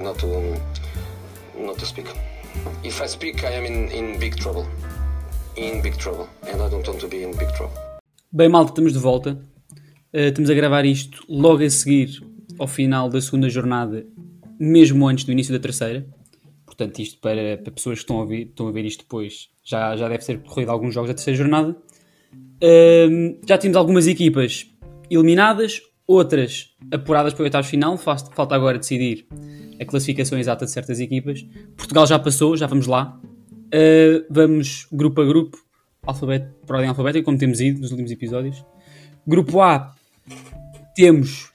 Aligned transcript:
not 0.00 0.18
to 0.20 0.26
not 1.58 1.78
to 1.78 1.86
speak. 1.86 2.06
If 2.84 3.02
I 3.02 3.08
speak, 3.08 3.44
I 3.44 3.56
am 3.56 3.66
in, 3.66 3.90
in 3.90 4.18
big 4.18 4.36
trouble. 4.36 4.66
In 5.56 5.82
big 5.82 5.96
trouble. 5.96 6.28
And 6.42 6.62
I 6.62 6.68
don't 6.68 6.86
want 6.86 7.00
to 7.00 7.08
be 7.08 7.24
in 7.24 7.36
big 7.36 7.52
trouble. 7.56 7.76
Bem, 8.30 8.48
malta, 8.48 8.70
estamos 8.70 8.92
de 8.92 8.98
volta. 8.98 9.38
Uh, 10.14 10.28
estamos 10.28 10.48
a 10.50 10.54
gravar 10.54 10.84
isto 10.86 11.24
logo 11.28 11.64
a 11.64 11.70
seguir 11.70 12.22
ao 12.58 12.68
final 12.68 13.08
da 13.08 13.20
segunda 13.20 13.50
jornada, 13.50 14.06
mesmo 14.60 15.08
antes 15.08 15.24
do 15.24 15.32
início 15.32 15.52
da 15.52 15.58
terceira. 15.58 16.06
Portanto, 16.64 17.00
isto 17.00 17.20
para, 17.20 17.58
para 17.58 17.72
pessoas 17.72 17.98
que 17.98 18.04
estão 18.04 18.22
a, 18.22 18.34
estão 18.34 18.68
a 18.68 18.72
ver 18.72 18.84
isto 18.84 19.00
depois, 19.00 19.48
já, 19.64 19.96
já 19.96 20.08
deve 20.08 20.22
ser 20.24 20.38
corrido 20.40 20.70
alguns 20.70 20.94
jogos 20.94 21.08
da 21.08 21.14
terceira 21.14 21.36
jornada. 21.36 21.76
Uh, 22.62 23.40
já 23.46 23.58
temos 23.58 23.76
algumas 23.76 24.06
equipas 24.06 24.66
eliminadas, 25.10 25.80
outras 26.08 26.74
apuradas 26.90 27.34
para 27.34 27.42
o 27.42 27.44
oitavo 27.44 27.68
final. 27.68 27.98
Falta 27.98 28.54
agora 28.54 28.78
decidir 28.78 29.26
a 29.78 29.84
classificação 29.84 30.38
exata 30.38 30.64
de 30.64 30.70
certas 30.70 30.98
equipas. 30.98 31.46
Portugal 31.76 32.06
já 32.06 32.18
passou, 32.18 32.56
já 32.56 32.66
vamos 32.66 32.86
lá. 32.86 33.20
Uh, 33.66 34.24
vamos 34.30 34.88
grupo 34.90 35.20
a 35.20 35.26
grupo, 35.26 35.58
alfabeto, 36.02 36.54
por 36.66 36.76
ordem 36.76 36.88
alfabética, 36.88 37.24
como 37.24 37.36
temos 37.36 37.60
ido 37.60 37.80
nos 37.80 37.90
últimos 37.90 38.10
episódios. 38.10 38.64
Grupo 39.26 39.60
A, 39.60 39.94
temos 40.96 41.52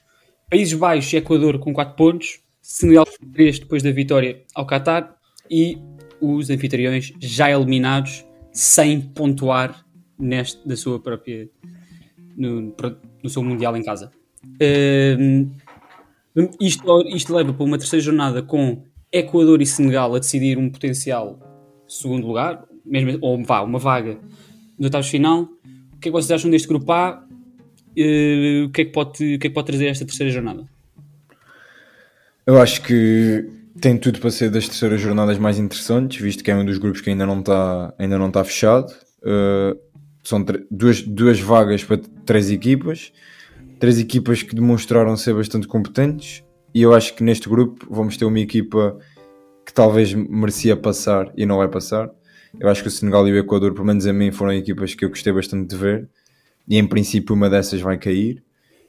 Países 0.48 0.74
Baixos 0.74 1.12
e 1.12 1.16
Equador 1.16 1.58
com 1.58 1.72
4 1.72 1.96
pontos, 1.96 2.40
Senegal 2.62 3.04
com 3.04 3.32
3 3.32 3.58
depois 3.58 3.82
da 3.82 3.90
vitória 3.90 4.44
ao 4.54 4.64
Qatar 4.64 5.16
e 5.50 5.76
os 6.20 6.48
anfitriões 6.50 7.12
já 7.18 7.50
eliminados 7.50 8.24
sem 8.52 9.00
pontuar 9.00 9.84
neste 10.16 10.66
da 10.66 10.76
sua 10.76 11.00
própria 11.00 11.50
no, 12.36 12.72
no 13.22 13.28
seu 13.28 13.42
Mundial 13.42 13.76
em 13.76 13.82
casa. 13.82 14.12
Isto, 16.60 17.02
isto 17.08 17.34
leva 17.34 17.52
para 17.52 17.64
uma 17.64 17.78
terceira 17.78 18.02
jornada 18.02 18.42
com 18.42 18.82
Equador 19.12 19.62
e 19.62 19.66
Senegal 19.66 20.14
a 20.14 20.18
decidir 20.18 20.58
um 20.58 20.68
potencial 20.68 21.38
segundo 21.86 22.26
lugar, 22.26 22.64
mesmo, 22.84 23.18
ou 23.20 23.42
vá, 23.44 23.60
uma 23.60 23.78
vaga 23.78 24.18
no 24.78 24.86
oitavos 24.86 25.08
final. 25.08 25.42
O 25.42 25.98
que 26.00 26.08
é 26.08 26.10
que 26.10 26.10
vocês 26.10 26.30
acham 26.32 26.50
deste 26.50 26.68
grupo 26.68 26.90
A? 26.92 27.24
Uh, 27.96 28.66
o, 28.66 28.70
que 28.70 28.82
é 28.82 28.84
que 28.84 28.90
pode, 28.90 29.36
o 29.36 29.38
que 29.38 29.46
é 29.46 29.50
que 29.50 29.50
pode 29.50 29.66
trazer 29.66 29.86
esta 29.86 30.04
terceira 30.04 30.32
jornada? 30.32 30.68
Eu 32.46 32.60
acho 32.60 32.82
que 32.82 33.48
tem 33.80 33.96
tudo 33.96 34.18
para 34.18 34.30
ser 34.30 34.50
das 34.50 34.66
terceiras 34.66 35.00
jornadas 35.00 35.38
mais 35.38 35.58
interessantes, 35.58 36.20
visto 36.20 36.42
que 36.42 36.50
é 36.50 36.56
um 36.56 36.64
dos 36.64 36.78
grupos 36.78 37.00
que 37.00 37.10
ainda 37.10 37.24
não 37.24 37.40
está, 37.40 37.94
ainda 37.98 38.18
não 38.18 38.28
está 38.28 38.42
fechado. 38.44 38.92
Uh, 39.22 39.78
são 40.22 40.44
duas, 40.70 41.02
duas 41.02 41.38
vagas 41.38 41.84
para 41.84 42.00
três 42.26 42.50
equipas, 42.50 43.12
três 43.84 43.98
equipas 43.98 44.42
que 44.42 44.54
demonstraram 44.54 45.14
ser 45.14 45.34
bastante 45.34 45.68
competentes, 45.68 46.42
e 46.74 46.80
eu 46.80 46.94
acho 46.94 47.14
que 47.14 47.22
neste 47.22 47.50
grupo 47.50 47.86
vamos 47.90 48.16
ter 48.16 48.24
uma 48.24 48.40
equipa 48.40 48.98
que 49.62 49.74
talvez 49.74 50.14
merecia 50.14 50.74
passar 50.74 51.30
e 51.36 51.44
não 51.44 51.58
vai 51.58 51.68
passar. 51.68 52.10
Eu 52.58 52.70
acho 52.70 52.80
que 52.80 52.88
o 52.88 52.90
Senegal 52.90 53.28
e 53.28 53.32
o 53.32 53.36
Equador, 53.36 53.74
pelo 53.74 53.84
menos 53.84 54.06
a 54.06 54.12
mim, 54.14 54.32
foram 54.32 54.54
equipas 54.54 54.94
que 54.94 55.04
eu 55.04 55.10
gostei 55.10 55.34
bastante 55.34 55.68
de 55.68 55.76
ver, 55.76 56.08
e 56.66 56.78
em 56.78 56.86
princípio 56.86 57.34
uma 57.34 57.50
dessas 57.50 57.82
vai 57.82 57.98
cair, 57.98 58.42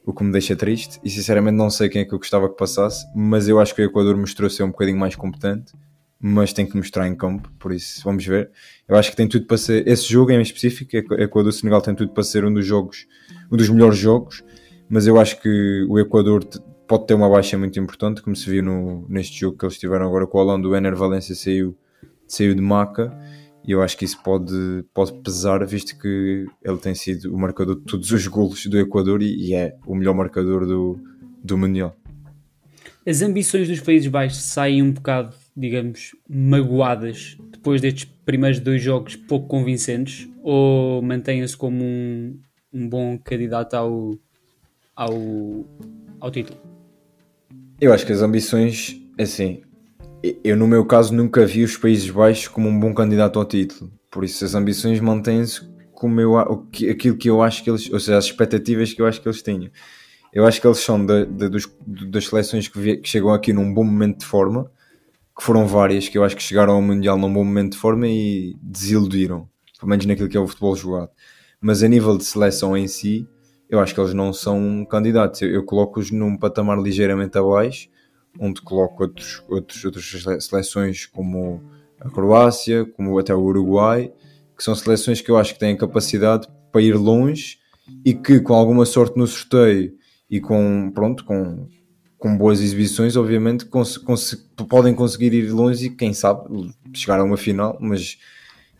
o 0.05 0.13
que 0.13 0.23
me 0.23 0.31
deixa 0.31 0.55
triste, 0.55 0.97
e 1.03 1.09
sinceramente 1.09 1.57
não 1.57 1.69
sei 1.69 1.89
quem 1.89 2.03
é 2.03 2.05
que 2.05 2.13
eu 2.13 2.17
gostava 2.17 2.47
que 2.47 2.55
passasse, 2.55 3.05
mas 3.13 3.49
eu 3.49 3.59
acho 3.59 3.75
que 3.75 3.81
o 3.81 3.85
Equador 3.85 4.15
mostrou 4.15 4.49
ser 4.49 4.63
um 4.63 4.69
bocadinho 4.69 4.97
mais 4.97 5.13
competente 5.13 5.73
mas 6.17 6.53
tem 6.53 6.65
que 6.65 6.75
mostrar 6.75 7.07
em 7.07 7.15
campo, 7.15 7.51
por 7.59 7.71
isso 7.71 8.01
vamos 8.03 8.25
ver. 8.25 8.49
Eu 8.87 8.95
acho 8.95 9.11
que 9.11 9.15
tem 9.15 9.27
tudo 9.27 9.45
para 9.45 9.57
ser, 9.57 9.87
esse 9.87 10.11
jogo 10.11 10.31
em 10.31 10.41
específico, 10.41 10.95
Equador-Senegal 10.95 11.81
tem 11.81 11.93
tudo 11.93 12.13
para 12.13 12.23
ser 12.23 12.43
um 12.45 12.51
dos 12.51 12.65
jogos, 12.65 13.05
um 13.51 13.55
dos 13.55 13.69
melhores 13.69 13.97
jogos, 13.97 14.43
mas 14.89 15.07
eu 15.07 15.19
acho 15.19 15.41
que 15.41 15.85
o 15.89 15.99
Equador 15.99 16.45
pode 16.87 17.07
ter 17.07 17.13
uma 17.13 17.29
baixa 17.29 17.57
muito 17.57 17.79
importante, 17.79 18.21
como 18.21 18.35
se 18.35 18.49
viu 18.49 18.63
no, 18.63 19.05
neste 19.09 19.39
jogo 19.39 19.57
que 19.57 19.65
eles 19.65 19.77
tiveram 19.77 20.05
agora 20.07 20.27
com 20.27 20.37
o 20.37 20.41
Holanda, 20.41 20.67
o 20.67 20.75
Ener 20.75 20.95
Valência 20.95 21.35
saiu, 21.35 21.75
saiu 22.27 22.53
de 22.53 22.61
maca, 22.61 23.11
e 23.67 23.71
eu 23.71 23.81
acho 23.81 23.97
que 23.97 24.05
isso 24.05 24.21
pode, 24.21 24.85
pode 24.93 25.13
pesar, 25.21 25.65
visto 25.65 25.97
que 25.99 26.45
ele 26.63 26.77
tem 26.77 26.93
sido 26.93 27.33
o 27.33 27.37
marcador 27.37 27.75
de 27.75 27.81
todos 27.81 28.11
os 28.11 28.27
golos 28.27 28.65
do 28.67 28.79
Equador 28.79 29.23
e, 29.23 29.49
e 29.49 29.55
é 29.55 29.75
o 29.87 29.95
melhor 29.95 30.13
marcador 30.13 30.67
do, 30.67 30.99
do 31.43 31.57
Mundial. 31.57 31.95
As 33.07 33.21
ambições 33.21 33.67
dos 33.67 33.79
Países 33.79 34.07
Baixos 34.07 34.41
saem 34.43 34.83
um 34.83 34.91
bocado 34.91 35.33
digamos, 35.55 36.15
magoadas 36.27 37.37
depois 37.51 37.79
destes 37.79 38.05
primeiros 38.25 38.59
dois 38.59 38.81
jogos 38.81 39.15
pouco 39.15 39.47
convincentes 39.47 40.27
ou 40.43 41.01
mantêm-se 41.01 41.55
como 41.55 41.83
um, 41.83 42.37
um 42.73 42.89
bom 42.89 43.17
candidato 43.17 43.75
ao, 43.75 44.11
ao, 44.95 45.13
ao 46.19 46.31
título? 46.31 46.57
Eu 47.79 47.93
acho 47.93 48.05
que 48.05 48.13
as 48.13 48.21
ambições, 48.21 48.95
assim, 49.19 49.61
eu 50.43 50.55
no 50.55 50.67
meu 50.67 50.85
caso 50.85 51.13
nunca 51.13 51.45
vi 51.45 51.63
os 51.63 51.77
Países 51.77 52.09
Baixos 52.09 52.47
como 52.47 52.69
um 52.69 52.79
bom 52.79 52.93
candidato 52.93 53.37
ao 53.37 53.45
título, 53.45 53.91
por 54.09 54.23
isso 54.23 54.45
as 54.45 54.55
ambições 54.55 54.99
mantêm-se 54.99 55.75
como 55.91 56.19
eu, 56.21 56.37
aquilo 56.37 57.17
que 57.17 57.29
eu 57.29 57.41
acho 57.41 57.63
que 57.63 57.69
eles, 57.69 57.91
ou 57.91 57.99
seja, 57.99 58.17
as 58.17 58.25
expectativas 58.25 58.93
que 58.93 59.01
eu 59.01 59.07
acho 59.07 59.21
que 59.21 59.27
eles 59.27 59.41
tinham. 59.41 59.71
Eu 60.31 60.45
acho 60.45 60.59
que 60.59 60.67
eles 60.67 60.79
são 60.79 61.03
de, 61.05 61.25
de, 61.25 61.49
dos, 61.49 61.65
das 61.87 62.27
seleções 62.27 62.67
que, 62.67 62.77
vi, 62.77 62.97
que 62.97 63.07
chegam 63.07 63.31
aqui 63.31 63.53
num 63.53 63.73
bom 63.73 63.83
momento 63.85 64.19
de 64.19 64.25
forma, 64.25 64.69
que 65.37 65.43
foram 65.43 65.65
várias, 65.65 66.09
que 66.09 66.17
eu 66.17 66.23
acho 66.23 66.35
que 66.35 66.43
chegaram 66.43 66.73
ao 66.73 66.81
Mundial 66.81 67.17
num 67.17 67.31
bom 67.31 67.43
momento 67.43 67.73
de 67.73 67.77
forma 67.77 68.07
e 68.07 68.55
desiludiram, 68.61 69.47
pelo 69.79 69.89
menos 69.89 70.05
naquilo 70.05 70.27
que 70.27 70.35
é 70.35 70.39
o 70.39 70.47
futebol 70.47 70.75
jogado. 70.75 71.09
Mas 71.61 71.81
a 71.83 71.87
nível 71.87 72.17
de 72.17 72.25
seleção 72.25 72.75
em 72.75 72.87
si, 72.87 73.27
eu 73.69 73.79
acho 73.79 73.93
que 73.93 73.99
eles 73.99 74.13
não 74.13 74.31
são 74.31 74.85
candidatos. 74.85 75.41
Eu, 75.41 75.49
eu 75.49 75.63
coloco-os 75.63 76.11
num 76.11 76.37
patamar 76.37 76.79
ligeiramente 76.79 77.37
abaixo, 77.37 77.89
onde 78.39 78.61
coloco 78.61 79.03
outros, 79.03 79.43
outros, 79.47 79.85
outras 79.85 80.43
seleções 80.43 81.05
como 81.05 81.61
a 81.99 82.09
Croácia, 82.09 82.85
como 82.85 83.17
até 83.17 83.33
o 83.33 83.41
Uruguai, 83.41 84.11
que 84.55 84.63
são 84.63 84.75
seleções 84.75 85.21
que 85.21 85.29
eu 85.29 85.37
acho 85.37 85.53
que 85.53 85.59
têm 85.59 85.75
capacidade 85.75 86.47
para 86.71 86.81
ir 86.81 86.95
longe 86.95 87.57
e 88.03 88.13
que 88.13 88.39
com 88.39 88.53
alguma 88.53 88.85
sorte 88.85 89.17
no 89.17 89.27
sorteio 89.27 89.93
e 90.29 90.39
com, 90.39 90.91
pronto, 90.93 91.23
com, 91.23 91.67
com 92.17 92.37
boas 92.37 92.59
exibições, 92.61 93.15
obviamente, 93.15 93.65
cons 93.65 93.97
cons 93.97 94.35
podem 94.69 94.93
conseguir 94.93 95.33
ir 95.33 95.51
longe 95.51 95.87
e, 95.87 95.89
quem 95.89 96.13
sabe, 96.13 96.73
chegar 96.93 97.19
a 97.19 97.23
uma 97.23 97.37
final, 97.37 97.77
mas 97.79 98.17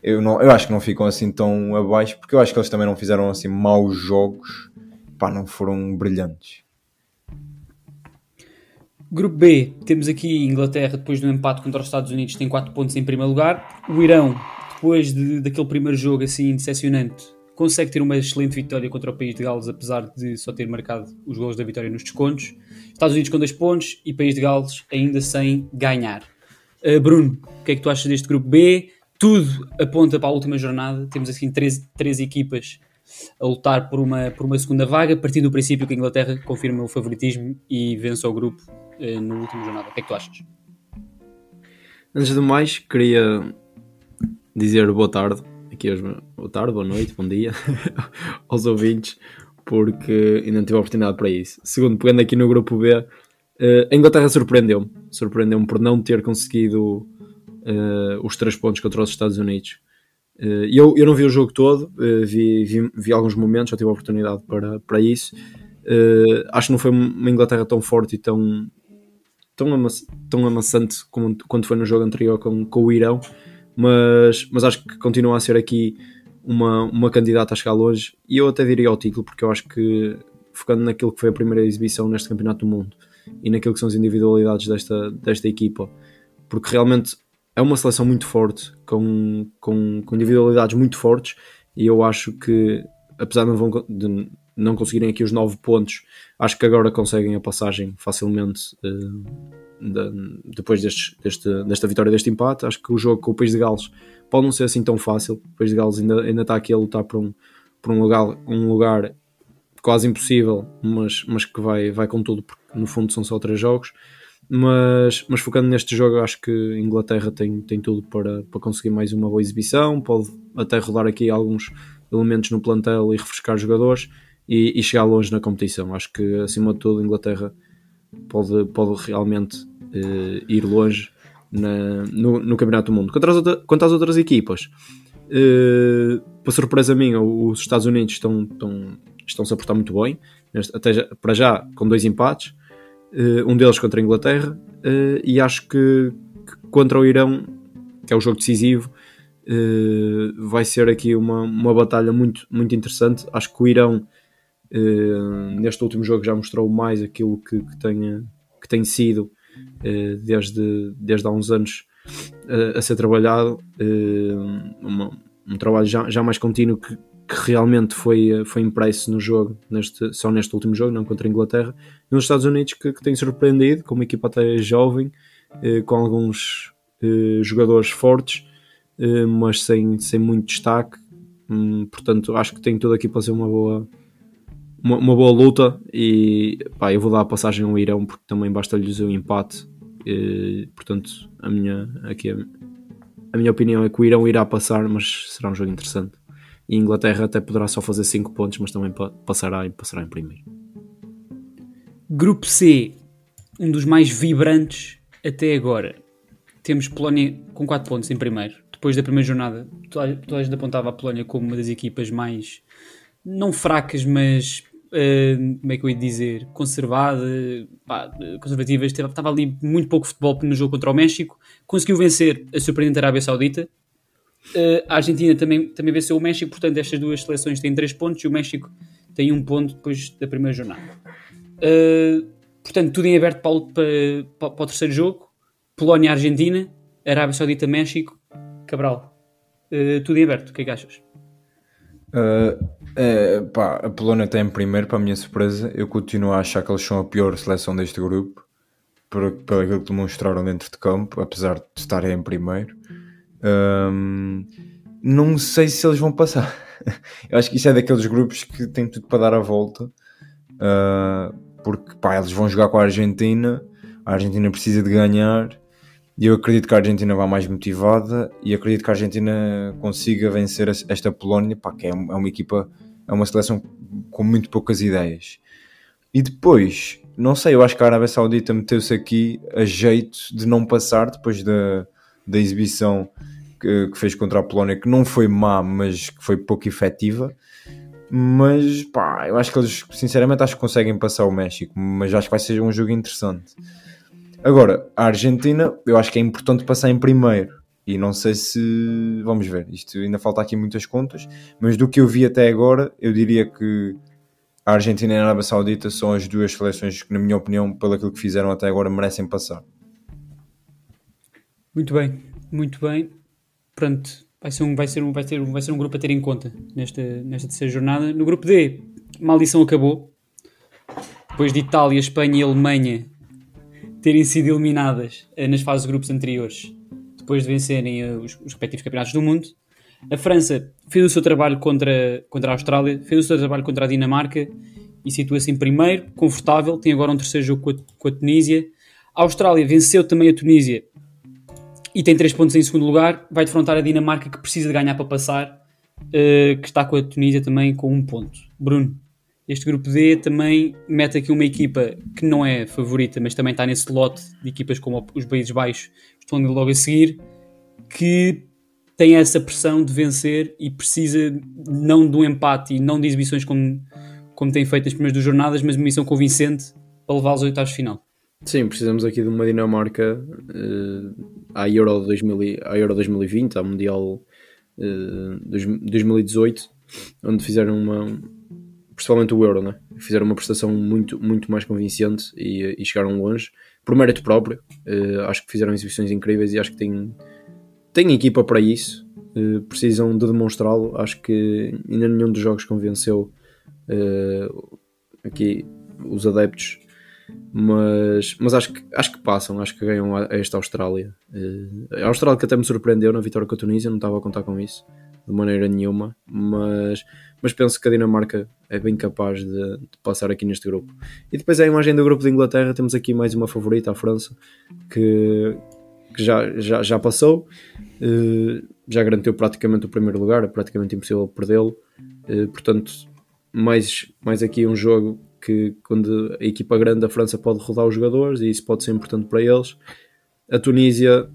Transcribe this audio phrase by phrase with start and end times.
[0.02, 2.68] eu, não, eu acho que não ficam assim tão abaixo, porque eu acho que eles
[2.68, 4.70] também não fizeram assim maus jogos,
[5.18, 6.64] pá, não foram brilhantes.
[9.10, 12.96] Grupo B, temos aqui Inglaterra, depois do empate contra os Estados Unidos, tem 4 pontos
[12.96, 13.82] em primeiro lugar.
[13.88, 14.34] O Irão,
[14.74, 17.24] depois de, daquele primeiro jogo assim decepcionante,
[17.54, 21.06] consegue ter uma excelente vitória contra o país de Gales, apesar de só ter marcado
[21.24, 22.54] os gols da vitória nos descontos.
[22.92, 26.22] Estados Unidos com dois pontos e país de Gales ainda sem ganhar.
[26.84, 28.90] Uh, Bruno, o que é que tu achas deste grupo B?
[29.18, 31.06] Tudo aponta para a última jornada.
[31.10, 32.78] Temos assim três, três equipas
[33.40, 36.82] a lutar por uma, por uma segunda vaga, partindo do princípio que a Inglaterra confirma
[36.82, 38.60] o favoritismo e vence o grupo
[38.98, 39.88] uh, na última jornada.
[39.88, 40.44] O que é que tu achas?
[42.14, 43.54] Antes de mais, queria
[44.54, 46.02] dizer boa tarde aqui hoje,
[46.36, 47.52] boa tarde, boa noite, bom dia
[48.48, 49.18] aos ouvintes,
[49.64, 51.60] porque ainda não tive a oportunidade para isso.
[51.62, 53.04] Segundo, pegando aqui no grupo B, uh,
[53.90, 57.06] a Inglaterra surpreendeu-me, surpreendeu-me por não ter conseguido
[57.66, 59.78] uh, os três pontos contra os Estados Unidos.
[60.38, 61.90] Uh, eu, eu não vi o jogo todo,
[62.24, 65.34] vi, vi, vi, alguns momentos, já tive a oportunidade para, para isso.
[66.52, 68.70] acho que não foi uma Inglaterra tão forte e tão,
[69.54, 69.86] tão,
[70.30, 73.20] tão amassante como quando foi no jogo anterior com, com o Irão
[73.76, 75.98] mas, mas acho que continua a ser aqui
[76.42, 79.68] uma, uma candidata a chegar longe e eu até diria ao título, porque eu acho
[79.68, 80.16] que
[80.52, 82.96] focando naquilo que foi a primeira exibição neste Campeonato do Mundo
[83.42, 85.90] e naquilo que são as individualidades desta, desta equipa,
[86.48, 87.16] porque realmente
[87.56, 91.34] é uma seleção muito forte, com, com, com individualidades muito fortes,
[91.74, 92.84] e eu acho que,
[93.18, 96.02] apesar de não, vão, de não conseguirem aqui os 9 pontos,
[96.38, 99.24] acho que agora conseguem a passagem facilmente uh,
[99.80, 102.66] de, depois destes, deste, desta vitória deste empate.
[102.66, 103.90] Acho que o jogo com o País de Gales
[104.30, 105.34] pode não ser assim tão fácil.
[105.34, 107.34] O País de Gales ainda, ainda está aqui a lutar por um,
[107.80, 109.14] por um, lugar, um lugar
[109.82, 113.60] quase impossível, mas, mas que vai, vai com tudo, porque no fundo são só três
[113.60, 113.92] jogos.
[114.48, 118.90] Mas, mas focando neste jogo, acho que a Inglaterra tem, tem tudo para, para conseguir
[118.90, 120.00] mais uma boa exibição.
[120.00, 121.72] Pode até rodar aqui alguns
[122.12, 124.08] elementos no plantel e refrescar jogadores
[124.48, 125.94] e, e chegar longe na competição.
[125.94, 127.52] Acho que acima de tudo, a Inglaterra
[128.28, 131.10] pode, pode realmente uh, ir longe
[131.50, 133.12] na, no, no, Campeonato do Mundo.
[133.12, 134.70] Quanto às, outra, quanto às outras equipas,
[135.26, 140.18] uh, para surpresa minha, os Estados Unidos estão, estão, estão-se a portar muito bem,
[140.72, 142.54] até já, para já com dois empates,
[143.16, 144.58] uh, um deles contra a Inglaterra,
[145.24, 146.12] e acho que,
[146.46, 147.44] que, contra o Irão,
[148.06, 148.88] que é o jogo decisivo,
[150.38, 153.26] vai ser aqui uma, uma batalha muito, muito interessante.
[153.32, 154.06] Acho que o Irão
[154.68, 158.26] Uh, neste último jogo já mostrou mais aquilo que, que, tem,
[158.60, 159.30] que tem sido
[159.80, 161.84] uh, desde, desde há uns anos
[162.46, 163.60] uh, a ser trabalhado,
[164.82, 165.16] uma,
[165.46, 170.12] um trabalho já, já mais contínuo que, que, realmente foi, foi impresso no jogo, neste,
[170.14, 171.74] só neste último jogo, não contra a Inglaterra,
[172.10, 175.10] e nos Estados Unidos que, que tem surpreendido, com uma equipa até jovem,
[175.84, 176.72] com alguns
[177.42, 178.44] jogadores fortes,
[179.28, 180.98] mas sem, sem muito destaque.
[181.48, 183.88] Hum, portanto, acho que tem tudo aqui para ser uma boa,
[184.82, 188.50] uma, uma, boa luta e pá, eu vou dar a passagem ao Irão porque também
[188.50, 189.68] basta-lhes o um empate.
[190.04, 192.36] E, portanto, a minha, aqui a,
[193.32, 196.12] a, minha opinião é que o Irão irá passar, mas será um jogo interessante.
[196.68, 198.92] E a Inglaterra até poderá só fazer 5 pontos, mas também
[199.24, 200.42] passará passará em primeiro.
[202.08, 202.94] Grupo C,
[203.58, 205.96] um dos mais vibrantes até agora.
[206.62, 208.54] Temos Polónia com 4 pontos em primeiro.
[208.72, 212.62] Depois da primeira jornada, toda a gente apontava a Polónia como uma das equipas mais
[213.24, 217.26] não fracas, mas uh, como é que eu ia dizer, conservada,
[217.84, 218.10] pá,
[218.40, 222.98] conservativas, estava ali muito pouco futebol no jogo contra o México, conseguiu vencer a surpreendente
[222.98, 223.68] Arábia Saudita.
[224.54, 228.22] Uh, a Argentina também, também venceu o México, portanto, estas duas seleções têm 3 pontos
[228.22, 228.70] e o México
[229.14, 230.82] tem um ponto depois da primeira jornada.
[231.56, 232.26] Uh,
[232.62, 235.28] portanto, tudo em aberto para, para, para o terceiro jogo:
[235.74, 236.68] Polónia-Argentina,
[237.04, 238.18] Arábia Saudita-México,
[238.66, 239.12] Cabral.
[239.72, 241.02] Uh, tudo em aberto, o que é que achas?
[242.08, 242.64] Uh,
[242.94, 245.72] é, pá, a Polónia está em primeiro, para a minha surpresa.
[245.74, 248.46] Eu continuo a achar que eles são a pior seleção deste grupo,
[249.10, 252.75] por aquilo que demonstraram dentro de campo, apesar de estarem em primeiro.
[253.46, 254.44] Um,
[255.02, 256.54] não sei se eles vão passar.
[257.30, 261.34] Eu acho que isso é daqueles grupos que tem tudo para dar a volta, uh,
[261.62, 263.62] porque pá, eles vão jogar com a Argentina.
[264.04, 265.58] A Argentina precisa de ganhar
[266.18, 270.30] e eu acredito que a Argentina vá mais motivada e acredito que a Argentina consiga
[270.30, 272.70] vencer esta Polónia, pá, que é, é uma equipa,
[273.06, 273.62] é uma seleção
[274.10, 275.38] com muito poucas ideias.
[276.14, 280.46] E depois, não sei, eu acho que a Arábia Saudita meteu-se aqui a jeito de
[280.46, 281.86] não passar depois da,
[282.26, 283.10] da exibição
[283.60, 287.34] que, que, fez contra a Polónia, que não foi má, mas que foi pouco efetiva.
[288.10, 292.28] Mas pá, eu acho que eles, sinceramente, acho que conseguem passar o México, mas acho
[292.28, 293.54] que vai ser um jogo interessante.
[294.44, 297.56] Agora, a Argentina, eu acho que é importante passar em primeiro.
[297.86, 299.22] E não sei se.
[299.24, 301.28] Vamos ver, isto ainda falta aqui muitas contas,
[301.60, 303.96] mas do que eu vi até agora, eu diria que
[304.64, 307.92] a Argentina e a Arábia Saudita são as duas seleções que, na minha opinião, pelo
[307.92, 309.62] aquilo que fizeram até agora, merecem passar.
[311.72, 312.20] Muito bem,
[312.50, 313.10] muito bem.
[313.76, 316.10] Pronto, vai ser um, vai ser um, vai um, vai ser um grupo a ter
[316.10, 318.10] em conta nesta, nesta terceira jornada.
[318.10, 318.80] No grupo D,
[319.20, 320.14] maldição acabou.
[321.30, 323.04] Depois de Itália, Espanha e Alemanha
[324.00, 326.72] terem sido eliminadas uh, nas fases de grupos anteriores,
[327.18, 329.46] depois de vencerem uh, os, os, respectivos campeonatos do mundo.
[330.10, 333.84] A França fez o seu trabalho contra, contra a Austrália, fez o seu trabalho contra
[333.84, 334.48] a Dinamarca
[335.04, 336.78] e situa-se em primeiro, confortável.
[336.78, 338.64] Tem agora um terceiro jogo com a, com a Tunísia.
[339.14, 340.82] A Austrália venceu também a Tunísia
[341.96, 343.26] e tem 3 pontos em segundo lugar.
[343.30, 345.62] Vai defrontar a Dinamarca que precisa de ganhar para passar,
[346.02, 348.38] uh, que está com a Tunísia também com um ponto.
[348.60, 348.94] Bruno,
[349.48, 353.64] este grupo D também mete aqui uma equipa que não é favorita, mas também está
[353.64, 357.18] nesse lote de equipas como os Países Baixos, estão logo a seguir,
[357.88, 358.42] que
[358.94, 361.34] tem essa pressão de vencer e precisa
[361.66, 363.80] não de um empate e não de exibições como,
[364.34, 366.74] como tem feito nas primeiras duas jornadas, mas uma missão convincente
[367.06, 368.05] para levar aos oitavos de final.
[368.44, 374.22] Sim, precisamos aqui de uma Dinamarca uh, à, Euro 2000, à Euro 2020, à Mundial
[374.78, 376.68] uh, 2018,
[377.24, 378.20] onde fizeram uma,
[378.94, 379.78] principalmente o Euro, né?
[379.98, 383.50] fizeram uma prestação muito, muito mais convincente e, e chegaram longe,
[383.84, 384.60] por mérito próprio.
[384.86, 387.14] Uh, acho que fizeram exibições incríveis e acho que têm,
[387.92, 389.06] têm equipa para isso.
[389.34, 390.94] Uh, precisam de demonstrá-lo.
[390.98, 393.32] Acho que ainda nenhum dos jogos convenceu
[395.22, 395.64] aqui
[396.04, 396.80] os adeptos
[397.52, 401.14] Mas, mas acho, que, acho que passam, acho que ganham a, a esta Austrália.
[401.32, 404.20] Uh, a Austrália que até me surpreendeu na vitória com a Tunísia, não estava a
[404.20, 404.84] contar com isso
[405.26, 407.04] de maneira nenhuma, mas,
[407.42, 410.94] mas penso que a Dinamarca é bem capaz de, de, passar aqui neste grupo.
[411.32, 414.36] E depois a imagem do grupo de Inglaterra, temos aqui mais uma favorita, a França,
[414.88, 415.56] que,
[416.14, 417.48] que já, já, já passou,
[418.00, 421.76] uh, já garantiu praticamente o primeiro lugar, é praticamente impossível perdê-lo,
[422.28, 422.92] uh, portanto,
[423.52, 427.94] mais, mais aqui um jogo que quando a equipa grande da França pode rodar os
[427.94, 429.76] jogadores e isso pode ser importante para eles.
[430.50, 431.30] A Tunísia,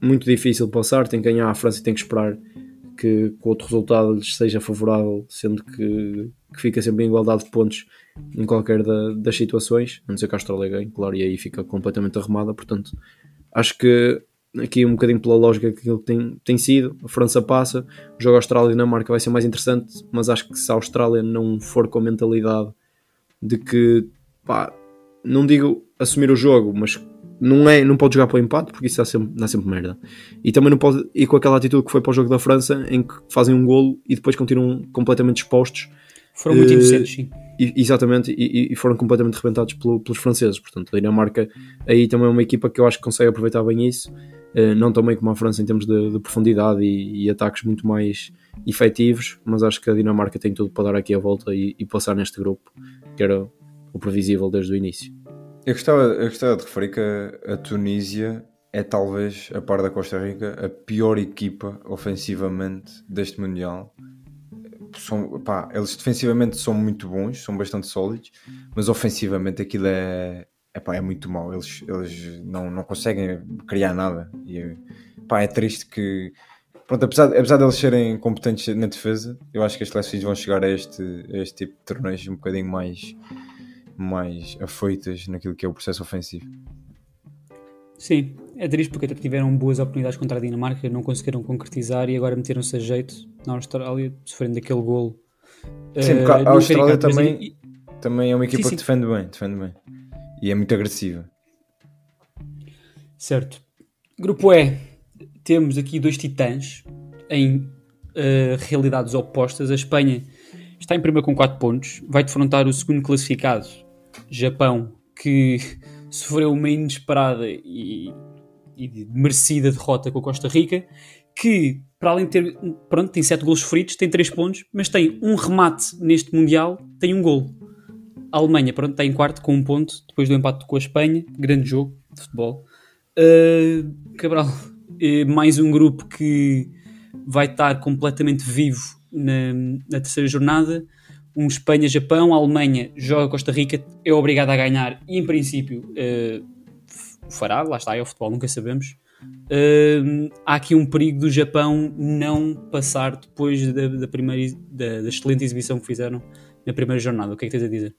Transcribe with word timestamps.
muito 0.00 0.24
difícil 0.24 0.66
passar, 0.68 1.06
tem 1.06 1.20
que 1.20 1.30
ganhar 1.30 1.50
a 1.50 1.54
França 1.54 1.78
e 1.78 1.82
tem 1.82 1.92
que 1.92 2.00
esperar 2.00 2.38
que, 2.96 3.30
que 3.30 3.36
outro 3.42 3.66
resultado 3.66 4.14
lhes 4.14 4.34
seja 4.34 4.62
favorável, 4.62 5.26
sendo 5.28 5.62
que, 5.62 6.30
que 6.54 6.60
fica 6.60 6.80
sempre 6.80 7.04
em 7.04 7.08
igualdade 7.08 7.44
de 7.44 7.50
pontos 7.50 7.84
em 8.34 8.46
qualquer 8.46 8.82
da, 8.82 9.12
das 9.12 9.36
situações, 9.36 10.00
a 10.08 10.12
não 10.12 10.16
ser 10.16 10.26
que 10.26 10.34
a 10.34 10.36
Austrália 10.36 10.70
ganhe, 10.70 10.90
claro, 10.90 11.14
e 11.14 11.22
aí 11.22 11.36
fica 11.36 11.62
completamente 11.62 12.18
arrumada. 12.18 12.54
Portanto, 12.54 12.96
acho 13.52 13.76
que 13.76 14.22
aqui 14.58 14.86
um 14.86 14.92
bocadinho 14.92 15.20
pela 15.20 15.36
lógica 15.36 15.70
que 15.70 15.80
aquilo 15.80 15.98
tem, 15.98 16.40
tem 16.42 16.56
sido, 16.56 16.96
a 17.04 17.08
França 17.08 17.42
passa, 17.42 17.86
o 18.18 18.22
jogo 18.22 18.36
Austrália-Dinamarca 18.36 19.12
vai 19.12 19.20
ser 19.20 19.28
mais 19.28 19.44
interessante, 19.44 20.02
mas 20.10 20.30
acho 20.30 20.48
que 20.48 20.58
se 20.58 20.72
a 20.72 20.74
Austrália 20.74 21.22
não 21.22 21.60
for 21.60 21.88
com 21.88 21.98
a 21.98 22.02
mentalidade 22.02 22.72
de 23.44 23.58
que, 23.58 24.08
pá, 24.44 24.72
não 25.22 25.44
digo 25.44 25.84
assumir 25.98 26.30
o 26.30 26.36
jogo, 26.36 26.72
mas 26.74 26.98
não, 27.38 27.68
é, 27.68 27.84
não 27.84 27.96
pode 27.96 28.14
jogar 28.14 28.26
para 28.26 28.36
o 28.36 28.38
empate 28.38 28.72
porque 28.72 28.86
isso 28.86 28.96
dá 28.96 29.04
sempre, 29.04 29.28
dá 29.34 29.46
sempre 29.46 29.68
merda. 29.68 29.98
E 30.42 30.50
também 30.50 30.70
não 30.70 30.78
pode 30.78 31.06
ir 31.14 31.26
com 31.26 31.36
aquela 31.36 31.58
atitude 31.58 31.84
que 31.84 31.92
foi 31.92 32.00
para 32.00 32.10
o 32.10 32.14
jogo 32.14 32.30
da 32.30 32.38
França 32.38 32.86
em 32.88 33.02
que 33.02 33.14
fazem 33.28 33.54
um 33.54 33.66
golo 33.66 34.00
e 34.08 34.14
depois 34.14 34.34
continuam 34.34 34.82
completamente 34.92 35.42
expostos. 35.42 35.90
Foram 36.34 36.56
muito 36.56 36.70
uh, 36.70 36.74
inocentes, 36.74 37.14
sim. 37.14 37.30
E, 37.60 37.72
exatamente, 37.76 38.34
e, 38.36 38.72
e, 38.72 38.74
foram 38.74 38.96
completamente 38.96 39.34
rebentados 39.34 39.74
pelo, 39.74 40.00
pelos 40.00 40.18
franceses. 40.18 40.58
Portanto, 40.58 40.90
a 40.92 40.98
Dinamarca 40.98 41.48
aí 41.86 42.08
também 42.08 42.26
é 42.26 42.30
uma 42.30 42.42
equipa 42.42 42.68
que 42.68 42.80
eu 42.80 42.86
acho 42.86 42.96
que 42.96 43.04
consegue 43.04 43.28
aproveitar 43.28 43.62
bem 43.62 43.86
isso. 43.86 44.12
Uh, 44.54 44.74
não 44.76 44.92
tão 44.92 45.02
bem 45.02 45.16
como 45.16 45.30
a 45.30 45.34
França 45.34 45.60
em 45.60 45.64
termos 45.64 45.84
de, 45.84 46.10
de 46.12 46.20
profundidade 46.20 46.80
e, 46.82 47.24
e, 47.24 47.30
ataques 47.30 47.64
muito 47.64 47.86
mais 47.86 48.32
efetivos, 48.64 49.40
mas 49.44 49.64
acho 49.64 49.80
que 49.80 49.90
a 49.90 49.94
Dinamarca 49.94 50.38
tem 50.38 50.54
tudo 50.54 50.70
para 50.70 50.84
dar 50.84 50.96
aqui 50.96 51.12
a 51.12 51.18
volta 51.18 51.52
e, 51.52 51.74
e 51.76 51.84
passar 51.84 52.14
neste 52.14 52.38
grupo, 52.38 52.72
que 53.16 53.22
era 53.22 53.50
o 53.92 53.98
previsível 53.98 54.48
desde 54.48 54.72
o 54.72 54.76
início. 54.76 55.12
Eu 55.66 55.72
gostava, 55.72 56.02
eu 56.02 56.28
gostava 56.28 56.56
de 56.56 56.62
referir 56.64 56.88
que 56.90 57.00
a, 57.00 57.54
a, 57.54 57.56
Tunísia 57.56 58.44
é 58.72 58.82
talvez, 58.82 59.50
a 59.54 59.62
par 59.62 59.80
da 59.80 59.88
Costa 59.88 60.18
Rica, 60.18 60.66
a 60.66 60.68
pior 60.68 61.16
equipa 61.16 61.80
ofensivamente 61.86 62.92
deste 63.08 63.40
Mundial. 63.40 63.94
São, 64.98 65.40
pá, 65.40 65.68
eles 65.72 65.96
defensivamente 65.96 66.56
são 66.56 66.74
muito 66.74 67.08
bons, 67.08 67.42
são 67.42 67.56
bastante 67.56 67.86
sólidos, 67.86 68.30
mas 68.76 68.88
ofensivamente 68.88 69.62
aquilo 69.62 69.86
é, 69.86 70.46
é, 70.74 70.80
pá, 70.80 70.96
é 70.96 71.00
muito 71.00 71.30
mau. 71.30 71.52
Eles, 71.52 71.84
eles 71.86 72.42
não, 72.44 72.68
não 72.68 72.82
conseguem 72.82 73.40
criar 73.66 73.94
nada. 73.94 74.28
E, 74.44 74.76
pá, 75.28 75.42
é 75.42 75.46
triste 75.46 75.86
que. 75.86 76.32
Pronto, 76.86 77.04
apesar, 77.04 77.26
apesar 77.28 77.56
de 77.56 77.62
eles 77.62 77.76
serem 77.76 78.18
competentes 78.18 78.74
na 78.76 78.86
defesa, 78.86 79.38
eu 79.54 79.62
acho 79.62 79.78
que 79.78 79.84
as 79.84 79.88
seleções 79.88 80.22
vão 80.22 80.34
chegar 80.34 80.62
a 80.62 80.68
este, 80.68 81.02
a 81.32 81.38
este 81.38 81.64
tipo 81.64 81.72
de 81.72 81.84
torneios 81.84 82.26
um 82.28 82.34
bocadinho 82.34 82.66
mais 82.66 83.14
mais 83.96 84.58
afoitas 84.60 85.28
naquilo 85.28 85.54
que 85.54 85.64
é 85.64 85.68
o 85.68 85.72
processo 85.72 86.02
ofensivo. 86.02 86.44
Sim, 87.96 88.34
é 88.56 88.66
triste 88.66 88.90
porque 88.90 89.06
até 89.06 89.14
tiveram 89.14 89.56
boas 89.56 89.78
oportunidades 89.78 90.18
contra 90.18 90.36
a 90.36 90.40
Dinamarca, 90.40 90.90
não 90.90 91.00
conseguiram 91.00 91.42
concretizar 91.44 92.10
e 92.10 92.16
agora 92.16 92.34
meteram-se 92.34 92.76
a 92.76 92.80
jeito 92.80 93.14
na 93.46 93.54
Austrália, 93.54 94.12
sofrendo 94.24 94.58
aquele 94.58 94.82
golo. 94.82 95.16
Sim, 95.98 96.24
uh, 96.24 96.48
a 96.48 96.50
Austrália 96.50 96.98
também, 96.98 97.56
também 98.00 98.32
é 98.32 98.36
uma 98.36 98.44
equipa 98.44 98.64
sim, 98.64 98.70
sim. 98.70 98.76
que 98.76 98.82
defende 98.82 99.06
bem, 99.06 99.28
defende 99.28 99.56
bem 99.56 99.72
e 100.44 100.50
é 100.50 100.54
muito 100.54 100.74
agressiva. 100.74 101.26
Certo. 103.16 103.62
Grupo 104.20 104.52
E, 104.52 104.76
temos 105.42 105.78
aqui 105.78 105.98
dois 105.98 106.18
titãs 106.18 106.84
em 107.30 107.56
uh, 107.56 108.56
realidades 108.58 109.14
opostas. 109.14 109.70
A 109.70 109.74
Espanha 109.74 110.22
está 110.78 110.94
em 110.94 111.00
primeiro 111.00 111.24
com 111.24 111.34
4 111.34 111.58
pontos, 111.58 112.02
vai 112.06 112.22
defrontar 112.22 112.68
o 112.68 112.72
segundo 112.74 113.00
classificado, 113.00 113.66
Japão, 114.28 114.92
que 115.18 115.56
sofreu 116.12 116.52
uma 116.52 116.68
inesperada 116.68 117.48
e, 117.48 118.12
e 118.76 119.06
merecida 119.14 119.72
derrota 119.72 120.12
com 120.12 120.18
a 120.18 120.22
Costa 120.22 120.46
Rica, 120.46 120.86
que, 121.34 121.80
para 121.98 122.10
além 122.10 122.26
de 122.26 122.32
ter, 122.32 122.58
pronto, 122.90 123.10
tem 123.10 123.22
7 123.22 123.42
golos 123.42 123.62
feridos, 123.62 123.96
tem 123.96 124.10
3 124.10 124.28
pontos, 124.28 124.66
mas 124.74 124.90
tem 124.90 125.18
um 125.22 125.36
remate 125.36 125.96
neste 126.02 126.34
Mundial, 126.34 126.76
tem 127.00 127.14
um 127.14 127.22
golo. 127.22 127.73
A 128.34 128.38
Alemanha, 128.38 128.72
pronto, 128.72 128.90
está 128.90 129.04
em 129.04 129.12
quarto 129.12 129.40
com 129.40 129.54
um 129.54 129.62
ponto, 129.62 129.94
depois 130.08 130.28
do 130.28 130.34
empate 130.34 130.66
com 130.66 130.74
a 130.74 130.78
Espanha, 130.80 131.24
grande 131.38 131.68
jogo 131.68 131.96
de 132.12 132.20
futebol. 132.20 132.64
Uh, 133.16 133.94
Cabral, 134.18 134.48
uh, 134.48 135.32
mais 135.32 135.60
um 135.60 135.70
grupo 135.70 136.04
que 136.08 136.68
vai 137.28 137.46
estar 137.46 137.78
completamente 137.78 138.42
vivo 138.42 138.82
na, 139.12 139.52
na 139.88 140.00
terceira 140.00 140.26
jornada 140.26 140.84
um 141.36 141.46
Espanha-Japão, 141.46 142.34
a 142.34 142.36
Alemanha 142.36 142.90
joga 142.96 143.28
Costa 143.28 143.52
Rica, 143.52 143.80
é 144.04 144.12
obrigada 144.12 144.52
a 144.52 144.56
ganhar 144.56 145.00
e 145.08 145.16
em 145.16 145.24
princípio 145.24 145.84
uh, 145.90 146.44
fará, 147.30 147.62
lá 147.62 147.76
está, 147.76 147.96
é 147.96 148.02
o 148.02 148.04
futebol, 148.04 148.32
nunca 148.32 148.48
sabemos. 148.48 148.96
Uh, 149.44 150.28
há 150.44 150.56
aqui 150.56 150.74
um 150.74 150.84
perigo 150.84 151.20
do 151.20 151.30
Japão 151.30 151.94
não 151.96 152.52
passar 152.52 153.14
depois 153.14 153.72
da, 153.72 153.86
da 153.86 154.08
primeira 154.08 154.56
da, 154.72 155.02
da, 155.02 155.08
excelente 155.08 155.44
exibição 155.44 155.78
que 155.78 155.86
fizeram 155.86 156.20
na 156.66 156.72
primeira 156.72 156.98
jornada. 156.98 157.32
O 157.32 157.36
que 157.36 157.44
é 157.44 157.48
que 157.48 157.56
tens 157.56 157.64
a 157.64 157.70
dizer? 157.70 157.94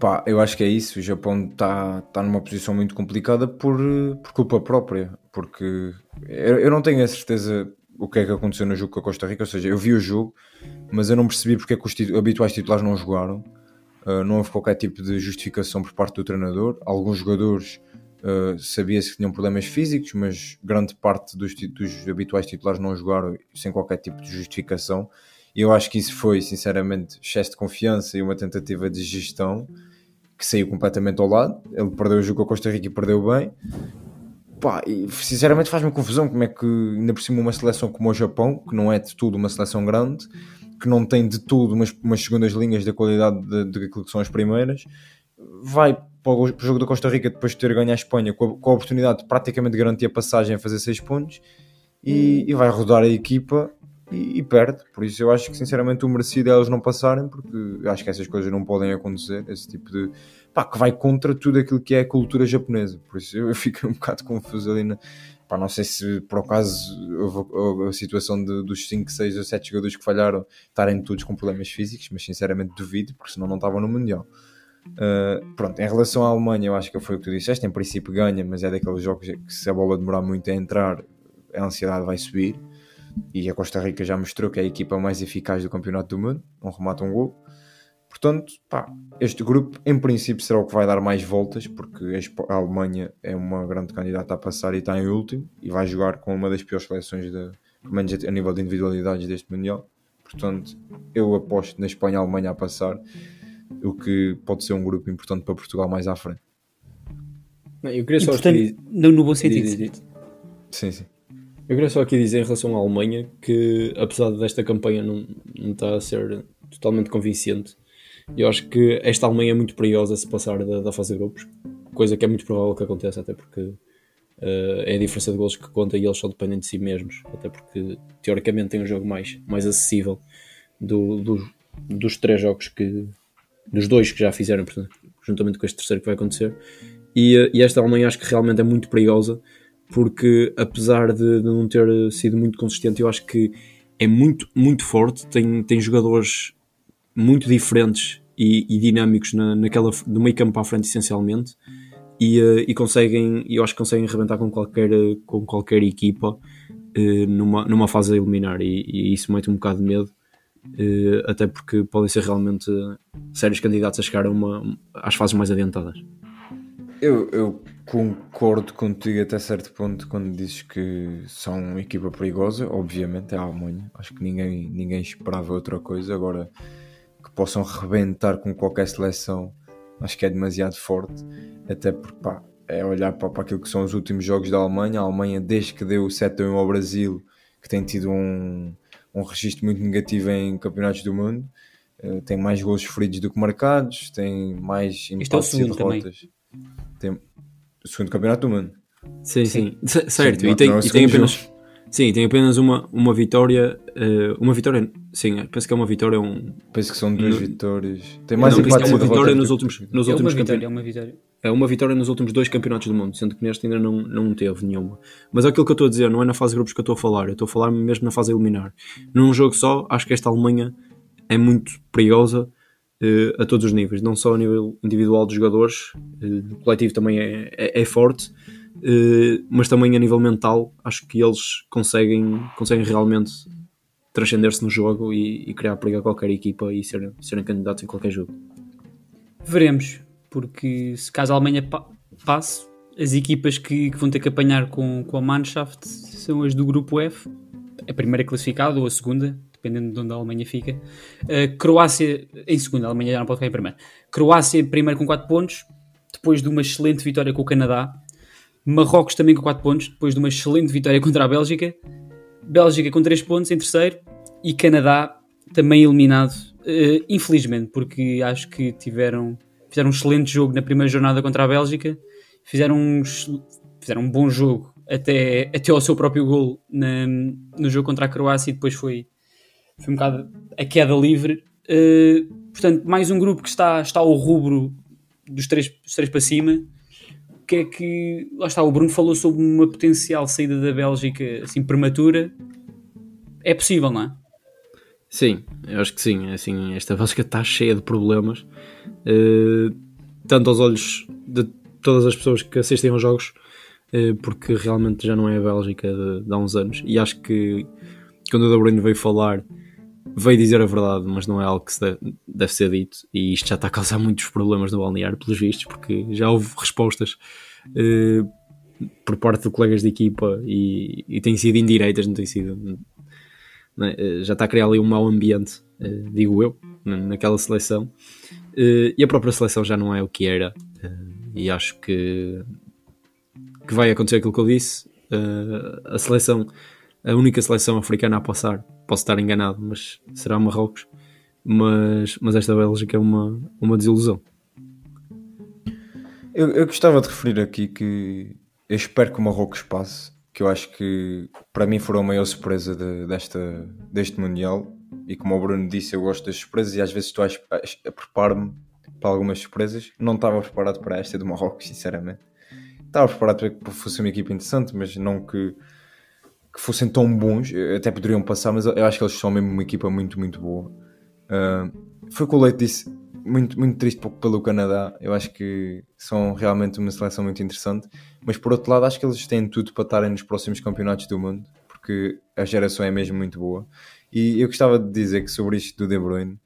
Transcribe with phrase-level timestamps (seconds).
[0.00, 0.98] Pá, eu acho que é isso.
[0.98, 3.78] O Japão está tá numa posição muito complicada por,
[4.22, 5.92] por culpa própria, porque
[6.26, 9.02] eu, eu não tenho a certeza o que é que aconteceu no jogo com a
[9.02, 10.34] Costa Rica, ou seja, eu vi o jogo,
[10.90, 13.44] mas eu não percebi porque é que os habituais titulares não jogaram.
[14.06, 16.78] Uh, não houve qualquer tipo de justificação por parte do treinador.
[16.86, 17.78] Alguns jogadores
[18.24, 23.36] uh, sabia-se que tinham problemas físicos, mas grande parte dos, dos, habituais titulares não jogaram
[23.54, 25.10] sem qualquer tipo de justificação.
[25.54, 29.68] E eu acho que isso foi, sinceramente, excesso de confiança e uma tentativa de gestão
[30.40, 31.60] que saiu completamente ao lado.
[31.70, 33.52] Ele perdeu o jogo com a Costa Rica e perdeu bem.
[34.58, 38.14] Pá, e sinceramente faz-me confusão como é que, ainda por cima, uma seleção como o
[38.14, 40.26] Japão, que não é de tudo uma seleção grande,
[40.80, 44.10] que não tem de tudo umas, umas segundas linhas da qualidade de, de, aquilo que
[44.10, 44.86] são as primeiras,
[45.62, 48.58] vai para o jogo da Costa Rica depois de ter ganho a Espanha com a,
[48.58, 51.40] com a oportunidade de praticamente garantir a passagem a fazer 6 pontos
[52.02, 53.70] e, e, vai rodar a equipa
[54.10, 54.82] e, e, perde.
[54.92, 58.10] Por isso eu acho que sinceramente o merecido é eles não passarem, porque acho que
[58.10, 60.10] essas coisas não podem acontecer, esse tipo de
[60.52, 62.98] pá, que vai contra tudo aquilo que é a cultura japonesa.
[63.08, 64.98] Por isso eu fico um bocado confuso ali na.
[65.48, 69.70] Pá, não sei se por acaso houve a situação de, dos 5, 6 ou 7
[69.70, 73.80] jogadores que falharam estarem todos com problemas físicos, mas sinceramente duvido, porque senão não estavam
[73.80, 74.26] no Mundial.
[74.88, 77.66] Uh, pronto, em relação à Alemanha, eu acho que foi o que tu disseste.
[77.66, 81.04] Em princípio ganha, mas é daqueles jogos que se a bola demorar muito a entrar,
[81.54, 82.58] a ansiedade vai subir.
[83.32, 86.18] E a Costa Rica já mostrou que é a equipa mais eficaz do campeonato do
[86.18, 87.44] mundo, um remate um gol.
[88.08, 92.04] Portanto, pá, este grupo em princípio será o que vai dar mais voltas, porque
[92.48, 96.18] a Alemanha é uma grande candidata a passar e está em último e vai jogar
[96.18, 99.88] com uma das piores seleções, de, pelo menos a nível de individualidades deste Mundial.
[100.24, 100.76] Portanto,
[101.14, 103.00] eu aposto na Espanha e Alemanha a passar.
[103.82, 106.40] o que pode ser um grupo importante para Portugal mais à frente.
[107.82, 108.76] Não, eu queria só Importante, aqui...
[108.90, 109.62] não no bom sentido.
[109.62, 110.04] Diz, diz, diz.
[110.70, 111.06] Sim, sim.
[111.70, 115.24] Eu queria só aqui dizer em relação à Alemanha que, apesar desta campanha não,
[115.56, 117.76] não estar a ser totalmente convincente,
[118.36, 121.46] eu acho que esta Alemanha é muito perigosa se passar da, da fase de grupos,
[121.94, 123.72] coisa que é muito provável que aconteça, até porque
[124.40, 127.22] eh, é a diferença de golos que conta e eles só dependem de si mesmos,
[127.32, 130.18] até porque teoricamente tem um jogo mais, mais acessível
[130.80, 131.48] do, do-
[131.88, 133.06] dos três jogos que.
[133.72, 134.90] dos dois que já fizeram, portanto,
[135.22, 136.52] juntamente com este terceiro que vai acontecer.
[137.14, 139.40] E, eh, e esta Alemanha acho que realmente é muito perigosa,
[139.92, 143.52] porque apesar de, de não ter sido muito consistente, eu acho que
[143.98, 146.52] é muito, muito forte, tem, tem jogadores
[147.14, 151.56] muito diferentes e, e dinâmicos na, naquela, do meio campo à frente, essencialmente
[152.20, 156.38] e, eh, e conseguem, eu acho que conseguem arrebentar com qualquer, eh, com qualquer equipa
[156.94, 160.10] eh, numa, numa fase a eliminar e, e isso mete um bocado de medo
[161.26, 162.70] até porque podem ser realmente
[163.32, 165.98] sérios candidatos a chegar a uma, às fases mais adiantadas.
[167.00, 173.34] Eu, eu concordo contigo até certo ponto quando dizes que são uma equipa perigosa, obviamente
[173.34, 173.90] é a Alemanha.
[173.94, 176.14] Acho que ninguém, ninguém esperava outra coisa.
[176.14, 176.48] Agora
[177.22, 179.52] que possam rebentar com qualquer seleção,
[180.00, 181.26] acho que é demasiado forte.
[181.68, 185.00] Até porque pá, é olhar para, para aquilo que são os últimos jogos da Alemanha.
[185.00, 187.20] A Alemanha, desde que deu o 7 1 ao Brasil,
[187.60, 188.72] que tem tido um,
[189.12, 191.44] um registro muito negativo em campeonatos do mundo.
[191.98, 196.00] eh, tem mais gols feridos do que marcados, tem mais é empates e segundo também.
[196.00, 196.28] derrotas.
[197.00, 197.18] Tem
[197.84, 198.70] segundo campeonato do mundo.
[199.22, 200.40] Sim, sim, C- certo.
[200.40, 201.50] Sim, e não- tem, é e tem apenas.
[201.90, 203.80] Sim, tem apenas uma, uma vitória.
[203.96, 204.88] eh, uma vitória.
[205.12, 206.20] Sim, penso que é uma vitória.
[206.20, 208.20] Um, Penso que são duas Não- vitórias.
[208.28, 210.34] Tem mais não, penso que empates é uma vitória nos últimos, nos É uma últimos
[210.34, 210.62] vitória, campeonatos.
[210.64, 211.18] é uma vitória.
[211.42, 214.34] É uma vitória nos últimos dois campeonatos do mundo, sendo que neste ainda não, não
[214.34, 215.00] teve nenhuma.
[215.32, 216.82] Mas aquilo que eu estou a dizer não é na fase de grupos que eu
[216.82, 218.72] estou a falar, eu estou a falar mesmo na fase a eliminar.
[219.14, 220.72] Num jogo só, acho que esta Alemanha
[221.28, 222.48] é muito perigosa
[223.38, 227.18] a todos os níveis, não só a nível individual dos jogadores, eh, o coletivo também
[227.18, 228.30] é, é, é forte,
[228.82, 233.32] eh, mas também a nível mental, acho que eles conseguem, conseguem realmente
[234.12, 237.86] transcender-se no jogo e, e criar perigo a qualquer equipa e serem, serem candidatos em
[237.86, 238.34] qualquer jogo.
[239.44, 241.86] Veremos, porque se caso a Alemanha pa
[242.24, 242.66] passe,
[242.98, 246.66] as equipas que, que vão ter que apanhar com, com a Mannschaft são as do
[246.66, 247.30] grupo F,
[247.88, 250.80] a primeira classificada ou a segunda, dependendo de onde a Alemanha fica.
[251.24, 253.76] A Croácia em segunda, a Alemanha já não pode ficar em primeiro.
[254.10, 255.64] Croácia primeiro com 4 pontos,
[256.12, 257.92] depois de uma excelente vitória com o Canadá.
[258.64, 261.74] Marrocos também com 4 pontos, depois de uma excelente vitória contra a Bélgica.
[262.42, 263.98] Bélgica com 3 pontos em terceiro
[264.42, 265.16] e Canadá
[265.52, 266.32] também eliminado,
[266.64, 269.36] eh, infelizmente, porque acho que tiveram,
[269.68, 271.96] fizeram um excelente jogo na primeira jornada contra a Bélgica,
[272.44, 273.02] fizeram um,
[273.80, 277.06] fizeram um bom jogo até, até ao seu próprio gol na-
[277.58, 279.06] no jogo contra a Croácia e depois foi,
[279.80, 281.42] foi um bocado a queda livre.
[281.68, 284.72] Eh, portanto, mais um grupo que está, está ao rubro
[285.28, 286.60] dos três, dos três para cima.
[287.30, 288.28] O que é que.
[288.36, 292.32] Lá está, o Bruno falou sobre uma potencial saída da Bélgica assim prematura.
[293.42, 294.12] É possível, não é?
[295.08, 296.30] Sim, eu acho que sim.
[296.30, 298.46] Assim, esta Bélgica está cheia de problemas,
[299.06, 299.74] eh,
[300.26, 301.44] tanto aos olhos de
[301.82, 303.32] todas as pessoas que assistem aos jogos,
[303.92, 306.82] eh, porque realmente já não é a Bélgica de, de há uns anos.
[306.84, 307.66] E acho que
[308.30, 309.42] quando o De Bruyne veio falar,
[310.16, 312.98] veio dizer a verdade, mas não é algo que deve, deve ser dito.
[313.12, 316.48] E isto já está a causar muitos problemas no balneário, pelos vistos, porque já houve
[316.58, 317.16] respostas.
[317.74, 318.22] eh,
[319.04, 322.78] por parte de colegas de equipa e, e têm sido indiretas, não tem sido
[323.76, 323.94] né?
[323.98, 327.90] Eh, já está a criar ali um mau ambiente, eh, digo eu, na- naquela seleção.
[328.56, 330.54] Eh, e a própria seleção já não é o que era.
[331.34, 332.42] e acho que,
[333.68, 334.88] que vai acontecer aquilo que eu disse.
[335.84, 336.46] A seleção,
[337.04, 340.86] a única seleção africana a passar, posso estar enganado, mas será Marrocos.
[341.42, 344.20] Mas, mas esta Bélgica é uma, uma desilusão.
[346.34, 348.36] Eu, eu gostava de referir aqui que
[348.68, 352.24] eu espero que o Marrocos passe, que eu acho que para mim foram a maior
[352.24, 354.72] surpresa de- desta, deste Mundial.
[355.08, 357.92] E como o Bruno disse, eu gosto das surpresas e às vezes estou a, a
[357.92, 358.52] preparo-me
[359.00, 359.92] para algumas surpresas.
[359.98, 362.20] Não estava preparado para esta do Marrocos, sinceramente.
[362.86, 365.54] Estava preparado para que fosse uma equipa interessante, mas não que,
[366.52, 367.52] que fossem tão bons.
[367.76, 370.72] Até poderiam passar, mas eu acho que eles são mesmo uma equipa muito, muito boa.
[371.28, 371.70] Ah,
[372.10, 374.96] foi o que o Leite disse, muito, muito triste pelo Canadá.
[375.00, 377.88] Eu acho que são realmente uma seleção muito interessante,
[378.24, 381.18] mas por outro lado, acho que eles têm tudo para estarem nos próximos campeonatos do
[381.18, 383.66] mundo, porque a geração é mesmo muito boa.
[384.12, 386.38] E eu gostava de dizer que sobre isto do De Bruyne,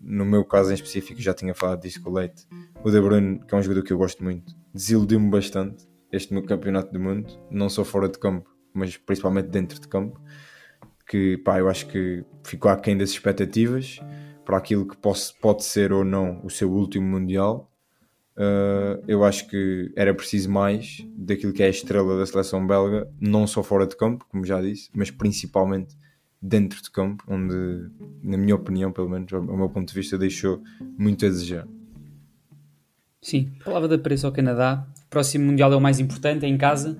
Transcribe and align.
no 0.00 0.24
meu 0.24 0.44
caso 0.44 0.70
em 0.70 0.74
específico, 0.74 1.20
já 1.20 1.34
tinha 1.34 1.52
falado 1.52 1.82
disso 1.82 2.00
com 2.00 2.10
o 2.10 2.14
Leite. 2.14 2.46
O 2.84 2.90
De 2.90 3.00
Bruyne, 3.00 3.40
que 3.40 3.52
é 3.52 3.58
um 3.58 3.62
jogador 3.62 3.82
que 3.82 3.92
eu 3.92 3.98
gosto 3.98 4.22
muito, 4.22 4.54
desiludiu-me 4.72 5.28
bastante 5.28 5.88
este 6.12 6.32
no 6.32 6.42
campeonato 6.42 6.92
do 6.92 7.00
mundo, 7.00 7.28
não 7.50 7.68
só 7.68 7.84
fora 7.84 8.08
de 8.08 8.18
campo, 8.18 8.48
mas 8.78 8.96
principalmente 8.96 9.48
dentro 9.48 9.80
de 9.80 9.88
campo. 9.88 10.20
Que 11.06 11.38
pá, 11.38 11.58
eu 11.58 11.68
acho 11.68 11.86
que 11.88 12.24
ficou 12.44 12.70
aquém 12.70 12.96
das 12.96 13.10
expectativas 13.10 13.98
para 14.44 14.56
aquilo 14.56 14.86
que 14.86 14.96
posse, 14.96 15.34
pode 15.38 15.62
ser 15.64 15.92
ou 15.92 16.02
não 16.02 16.40
o 16.42 16.48
seu 16.48 16.72
último 16.72 17.06
Mundial, 17.06 17.70
uh, 18.34 19.02
eu 19.06 19.22
acho 19.22 19.46
que 19.46 19.92
era 19.94 20.14
preciso 20.14 20.50
mais 20.50 21.06
daquilo 21.14 21.52
que 21.52 21.62
é 21.62 21.66
a 21.66 21.68
estrela 21.68 22.16
da 22.16 22.24
seleção 22.24 22.66
belga, 22.66 23.06
não 23.20 23.46
só 23.46 23.62
fora 23.62 23.86
de 23.86 23.94
campo, 23.94 24.24
como 24.30 24.46
já 24.46 24.60
disse, 24.62 24.88
mas 24.94 25.10
principalmente 25.10 25.94
dentro 26.40 26.82
de 26.82 26.90
campo, 26.90 27.24
onde, 27.28 27.90
na 28.22 28.38
minha 28.38 28.54
opinião, 28.54 28.90
pelo 28.90 29.10
menos, 29.10 29.30
ao 29.32 29.42
meu 29.42 29.68
ponto 29.68 29.88
de 29.88 29.94
vista, 29.94 30.16
deixou 30.16 30.62
muito 30.96 31.26
a 31.26 31.28
desejar. 31.28 31.68
Sim, 33.20 33.52
palavra 33.64 33.88
de 33.88 33.96
apreço 33.96 34.26
ao 34.26 34.32
Canadá. 34.32 34.86
O 35.04 35.10
próximo 35.10 35.44
Mundial 35.44 35.72
é 35.72 35.76
o 35.76 35.80
mais 35.80 35.98
importante, 35.98 36.46
é 36.46 36.48
em 36.48 36.56
casa, 36.56 36.96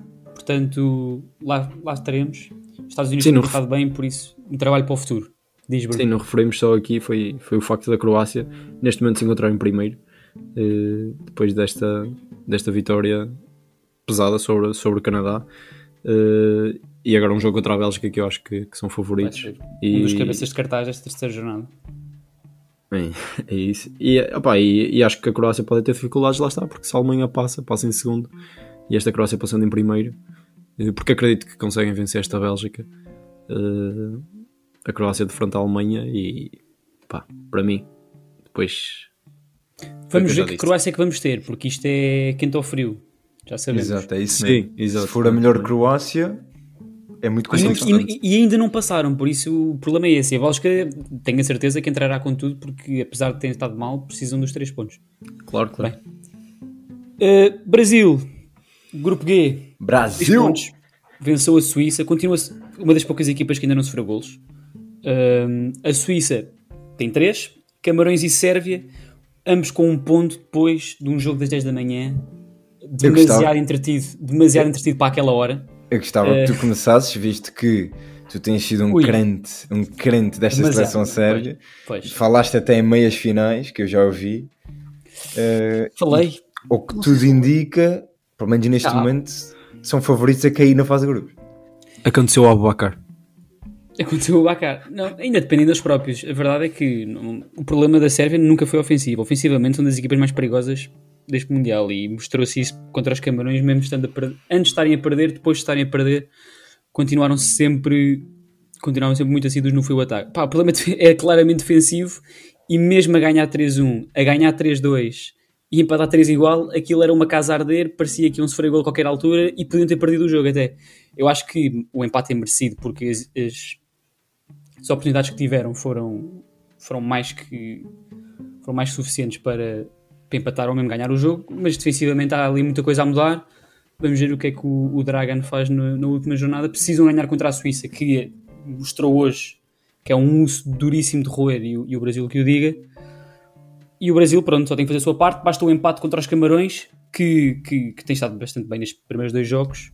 portanto, 0.49 1.23
lá, 1.43 1.71
lá 1.83 1.93
estaremos. 1.93 2.49
Os 2.79 2.87
Estados 2.87 3.11
Unidos 3.11 3.23
têm 3.23 3.39
estado 3.39 3.67
bem, 3.67 3.89
por 3.89 4.03
isso, 4.03 4.35
um 4.49 4.57
trabalho 4.57 4.83
para 4.83 4.93
o 4.93 4.97
futuro. 4.97 5.31
Diz 5.69 5.87
Sim, 5.91 6.05
não 6.07 6.17
referimos 6.17 6.57
só 6.57 6.75
aqui, 6.75 6.99
foi, 6.99 7.35
foi 7.39 7.59
o 7.59 7.61
facto 7.61 7.91
da 7.91 7.97
Croácia 7.97 8.47
neste 8.81 9.03
momento 9.03 9.19
se 9.19 9.25
encontrar 9.25 9.51
em 9.51 9.57
primeiro, 9.57 9.99
eh, 10.55 11.13
depois 11.25 11.53
desta, 11.53 12.07
desta 12.47 12.71
vitória 12.71 13.29
pesada 14.07 14.39
sobre, 14.39 14.73
sobre 14.73 14.97
o 14.97 15.01
Canadá. 15.01 15.45
Eh, 16.03 16.79
e 17.05 17.15
agora 17.15 17.31
um 17.31 17.39
jogo 17.39 17.57
contra 17.57 17.75
a 17.75 17.77
Bélgica 17.77 18.09
que 18.09 18.19
eu 18.19 18.25
acho 18.25 18.43
que, 18.43 18.65
que 18.65 18.75
são 18.75 18.89
favoritos. 18.89 19.53
E... 19.83 19.97
Um 19.97 20.01
dos 20.01 20.13
cabeças 20.15 20.49
de 20.49 20.55
cartaz 20.55 20.87
desta 20.87 21.03
terceira 21.03 21.31
jornada. 21.31 21.67
Bem, 22.89 23.11
é 23.47 23.53
isso. 23.53 23.93
E, 23.99 24.19
opa, 24.33 24.57
e, 24.57 24.89
e, 24.89 25.03
acho 25.03 25.21
que 25.21 25.29
a 25.29 25.33
Croácia 25.33 25.63
pode 25.63 25.83
ter 25.83 25.93
dificuldades, 25.93 26.39
lá 26.39 26.47
está, 26.47 26.65
porque 26.65 26.85
se 26.85 26.95
a 26.95 26.99
Alemanha 26.99 27.27
passa, 27.27 27.61
passa 27.61 27.85
em 27.85 27.91
segundo 27.91 28.27
e 28.89 28.97
esta 28.97 29.11
Croácia 29.11 29.37
passando 29.37 29.63
em 29.63 29.69
primeiro, 29.69 30.15
porque 30.95 31.13
acredito 31.13 31.45
que 31.45 31.57
conseguem 31.57 31.93
vencer 31.93 32.21
esta 32.21 32.39
Bélgica. 32.39 32.85
Uh, 33.49 34.21
a 34.85 34.93
Croácia 34.93 35.25
de 35.25 35.33
frente 35.33 35.55
à 35.55 35.59
Alemanha 35.59 36.05
e 36.07 36.51
pá, 37.07 37.25
para 37.51 37.63
mim, 37.63 37.85
depois. 38.43 39.07
Vamos 40.09 40.33
ver 40.33 40.45
que 40.45 40.57
Croácia 40.57 40.89
é 40.89 40.91
que 40.91 40.97
vamos 40.97 41.19
ter, 41.19 41.43
porque 41.43 41.67
isto 41.67 41.85
é 41.85 42.33
quente 42.33 42.55
ou 42.55 42.63
frio. 42.63 43.01
Já 43.45 43.57
sabemos. 43.57 43.89
Exato, 43.89 44.13
é 44.13 44.21
isso 44.21 44.45
Sim, 44.45 44.71
exato. 44.77 45.07
Se 45.07 45.11
for 45.11 45.27
a 45.27 45.31
melhor 45.31 45.61
Croácia, 45.63 46.39
é 47.21 47.29
muito 47.29 47.49
complicado. 47.49 48.05
E, 48.07 48.19
e, 48.21 48.35
ainda 48.35 48.57
não 48.57 48.69
passaram, 48.69 49.15
por 49.15 49.27
isso 49.27 49.71
o 49.71 49.77
problema 49.77 50.07
é 50.07 50.11
esse. 50.11 50.35
A 50.35 50.39
Bélgica 50.39 50.69
tenho 51.23 51.39
a 51.39 51.43
certeza 51.43 51.81
que 51.81 51.89
entrará 51.89 52.19
com 52.19 52.35
tudo, 52.35 52.55
porque 52.57 53.01
apesar 53.01 53.31
de 53.31 53.39
terem 53.39 53.51
estado 53.51 53.75
mal, 53.75 54.01
precisam 54.01 54.39
dos 54.39 54.51
três 54.51 54.71
pontos. 54.71 54.99
Claro, 55.45 55.71
claro. 55.71 55.95
Uh, 57.15 57.59
Brasil, 57.65 58.21
grupo 58.93 59.27
G. 59.27 59.68
Brasil! 59.79 60.43
Pontos, 60.43 60.71
venceu 61.19 61.57
a 61.57 61.61
Suíça, 61.61 62.03
continua 62.03 62.35
uma 62.77 62.93
das 62.93 63.03
poucas 63.03 63.27
equipas 63.27 63.59
que 63.59 63.65
ainda 63.65 63.75
não 63.75 63.83
sofreu 63.83 64.05
golos. 64.05 64.39
Uh, 65.03 65.71
a 65.83 65.93
Suíça 65.93 66.49
tem 66.97 67.09
3, 67.09 67.51
Camarões 67.81 68.23
e 68.23 68.29
Sérvia, 68.29 68.85
ambos 69.45 69.71
com 69.71 69.89
um 69.89 69.97
ponto 69.97 70.37
depois 70.37 70.95
de 70.99 71.09
um 71.09 71.19
jogo 71.19 71.39
das 71.39 71.49
10 71.49 71.63
da 71.63 71.71
manhã. 71.71 72.15
Demasiado 72.91 73.57
entretido, 73.57 74.05
demasiado 74.19 74.67
entretido 74.67 74.97
para 74.97 75.07
aquela 75.07 75.31
hora. 75.31 75.65
Eu 75.89 75.99
gostava 75.99 76.29
uh... 76.29 76.33
que 76.33 76.45
tu 76.47 76.53
eh, 76.53 76.57
começasses, 76.57 77.15
visto 77.15 77.53
que 77.53 77.91
tu 78.29 78.39
tens 78.39 78.63
sido 78.63 78.85
um 78.85 78.93
Ui. 78.93 79.03
crente, 79.03 79.51
um 79.71 79.83
crente 79.83 80.39
desta 80.39 80.71
seleção 80.71 81.05
sérvia. 81.05 81.57
Pois, 81.85 82.01
pois. 82.01 82.13
Falaste 82.13 82.57
até 82.57 82.77
em 82.77 82.81
meias 82.81 83.15
finais, 83.15 83.71
que 83.71 83.81
eu 83.81 83.87
já 83.87 84.03
ouvi. 84.03 84.47
Uh, 85.33 85.89
Falei. 85.97 86.39
O 86.69 86.79
que 86.79 86.99
tudo 87.01 87.25
indica, 87.25 88.03
pelo 88.37 88.49
menos 88.49 88.67
neste 88.67 88.87
ah. 88.87 88.93
momento, 88.93 89.31
são 89.81 90.01
favoritos 90.01 90.45
a 90.45 90.51
cair 90.51 90.75
na 90.75 90.85
fase 90.85 91.05
de 91.05 91.13
grupos. 91.13 91.33
Aconteceu 92.03 92.45
ao 92.45 92.51
Abubacar. 92.51 92.99
Aconteceu 93.99 94.39
o 94.39 94.43
Bacar. 94.43 94.89
Não, 94.89 95.13
ainda 95.17 95.41
dependem 95.41 95.65
dos 95.65 95.81
próprios. 95.81 96.23
A 96.23 96.31
verdade 96.31 96.65
é 96.65 96.69
que 96.69 97.05
não, 97.05 97.43
o 97.57 97.65
problema 97.65 97.99
da 97.99 98.09
Sérvia 98.09 98.39
nunca 98.39 98.65
foi 98.65 98.79
ofensivo. 98.79 99.21
Ofensivamente 99.21 99.75
são 99.75 99.83
das 99.83 99.97
equipas 99.97 100.17
mais 100.17 100.31
perigosas 100.31 100.89
deste 101.27 101.51
Mundial 101.51 101.91
e 101.91 102.07
mostrou-se 102.07 102.61
isso 102.61 102.79
contra 102.93 103.13
os 103.13 103.19
Camarões, 103.19 103.61
mesmo 103.61 103.81
estando 103.81 104.05
a 104.05 104.07
perder, 104.07 104.37
antes 104.49 104.63
de 104.63 104.69
estarem 104.69 104.93
a 104.93 104.97
perder, 104.97 105.33
depois 105.33 105.57
de 105.57 105.63
estarem 105.63 105.83
a 105.83 105.85
perder, 105.85 106.29
continuaram 106.91 107.37
sempre 107.37 108.23
continuaram 108.81 109.13
sempre 109.13 109.31
muito 109.31 109.45
assíduos 109.45 109.73
no 109.73 109.83
fio 109.83 109.99
ataque. 109.99 110.31
Pá, 110.31 110.43
o 110.43 110.47
problema 110.47 110.71
é 110.97 111.13
claramente 111.13 111.59
defensivo 111.59 112.21
e 112.69 112.77
mesmo 112.77 113.17
a 113.17 113.19
ganhar 113.19 113.47
3-1, 113.47 114.07
a 114.15 114.23
ganhar 114.23 114.53
3-2 114.53 115.33
e 115.71 115.81
empatar 115.81 116.07
3 116.07 116.29
igual, 116.29 116.71
aquilo 116.71 117.03
era 117.03 117.13
uma 117.13 117.27
casa 117.27 117.53
a 117.53 117.57
arder, 117.57 117.95
parecia 117.95 118.29
que 118.31 118.39
iam 118.39 118.47
sofrer 118.47 118.71
gol 118.71 118.81
a 118.81 118.83
qualquer 118.83 119.05
altura 119.05 119.53
e 119.55 119.63
podiam 119.65 119.85
ter 119.85 119.97
perdido 119.97 120.25
o 120.25 120.29
jogo 120.29 120.49
até. 120.49 120.75
Eu 121.15 121.27
acho 121.27 121.45
que 121.45 121.85
o 121.93 122.03
empate 122.03 122.31
é 122.31 122.35
merecido 122.35 122.75
porque 122.77 123.05
as, 123.05 123.29
as 123.37 123.79
as 124.81 124.89
oportunidades 124.89 125.29
que 125.29 125.35
tiveram 125.35 125.73
foram, 125.73 126.41
foram 126.77 127.01
mais 127.01 127.33
que 127.33 127.85
foram 128.61 128.75
mais 128.75 128.91
suficientes 128.91 129.37
para, 129.37 129.85
para 130.29 130.39
empatar 130.39 130.69
ou 130.69 130.75
mesmo 130.75 130.89
ganhar 130.89 131.11
o 131.11 131.17
jogo, 131.17 131.45
mas 131.49 131.75
defensivamente 131.75 132.33
há 132.33 132.47
ali 132.47 132.63
muita 132.63 132.81
coisa 132.81 133.03
a 133.03 133.05
mudar. 133.05 133.45
Vamos 133.99 134.19
ver 134.19 134.31
o 134.31 134.37
que 134.37 134.47
é 134.47 134.51
que 134.51 134.65
o, 134.65 134.95
o 134.95 135.03
Dragan 135.03 135.41
faz 135.41 135.69
no, 135.69 135.97
na 135.97 136.07
última 136.07 136.35
jornada. 136.35 136.69
Precisam 136.69 137.05
ganhar 137.05 137.27
contra 137.27 137.49
a 137.49 137.51
Suíça, 137.51 137.87
que 137.87 138.31
mostrou 138.65 139.17
hoje 139.17 139.59
que 140.01 140.13
é 140.13 140.15
um 140.15 140.43
uso 140.43 140.63
duríssimo 140.71 141.21
de 141.21 141.29
roer 141.29 141.61
e, 141.61 141.71
e 141.71 141.97
o 141.97 141.99
Brasil 141.99 142.27
que 142.27 142.39
o 142.39 142.45
diga. 142.45 142.75
E 143.99 144.11
o 144.11 144.15
Brasil, 144.15 144.41
pronto, 144.41 144.67
só 144.67 144.75
tem 144.75 144.85
que 144.85 144.89
fazer 144.89 145.01
a 145.01 145.03
sua 145.03 145.15
parte. 145.15 145.43
Basta 145.43 145.63
o 145.65 145.69
empate 145.69 145.99
contra 145.99 146.19
os 146.19 146.27
Camarões, 146.27 146.87
que, 147.11 147.61
que, 147.65 147.91
que 147.91 148.05
tem 148.05 148.13
estado 148.13 148.37
bastante 148.37 148.67
bem 148.67 148.79
nestes 148.79 148.99
primeiros 149.07 149.33
dois 149.33 149.47
jogos. 149.47 149.91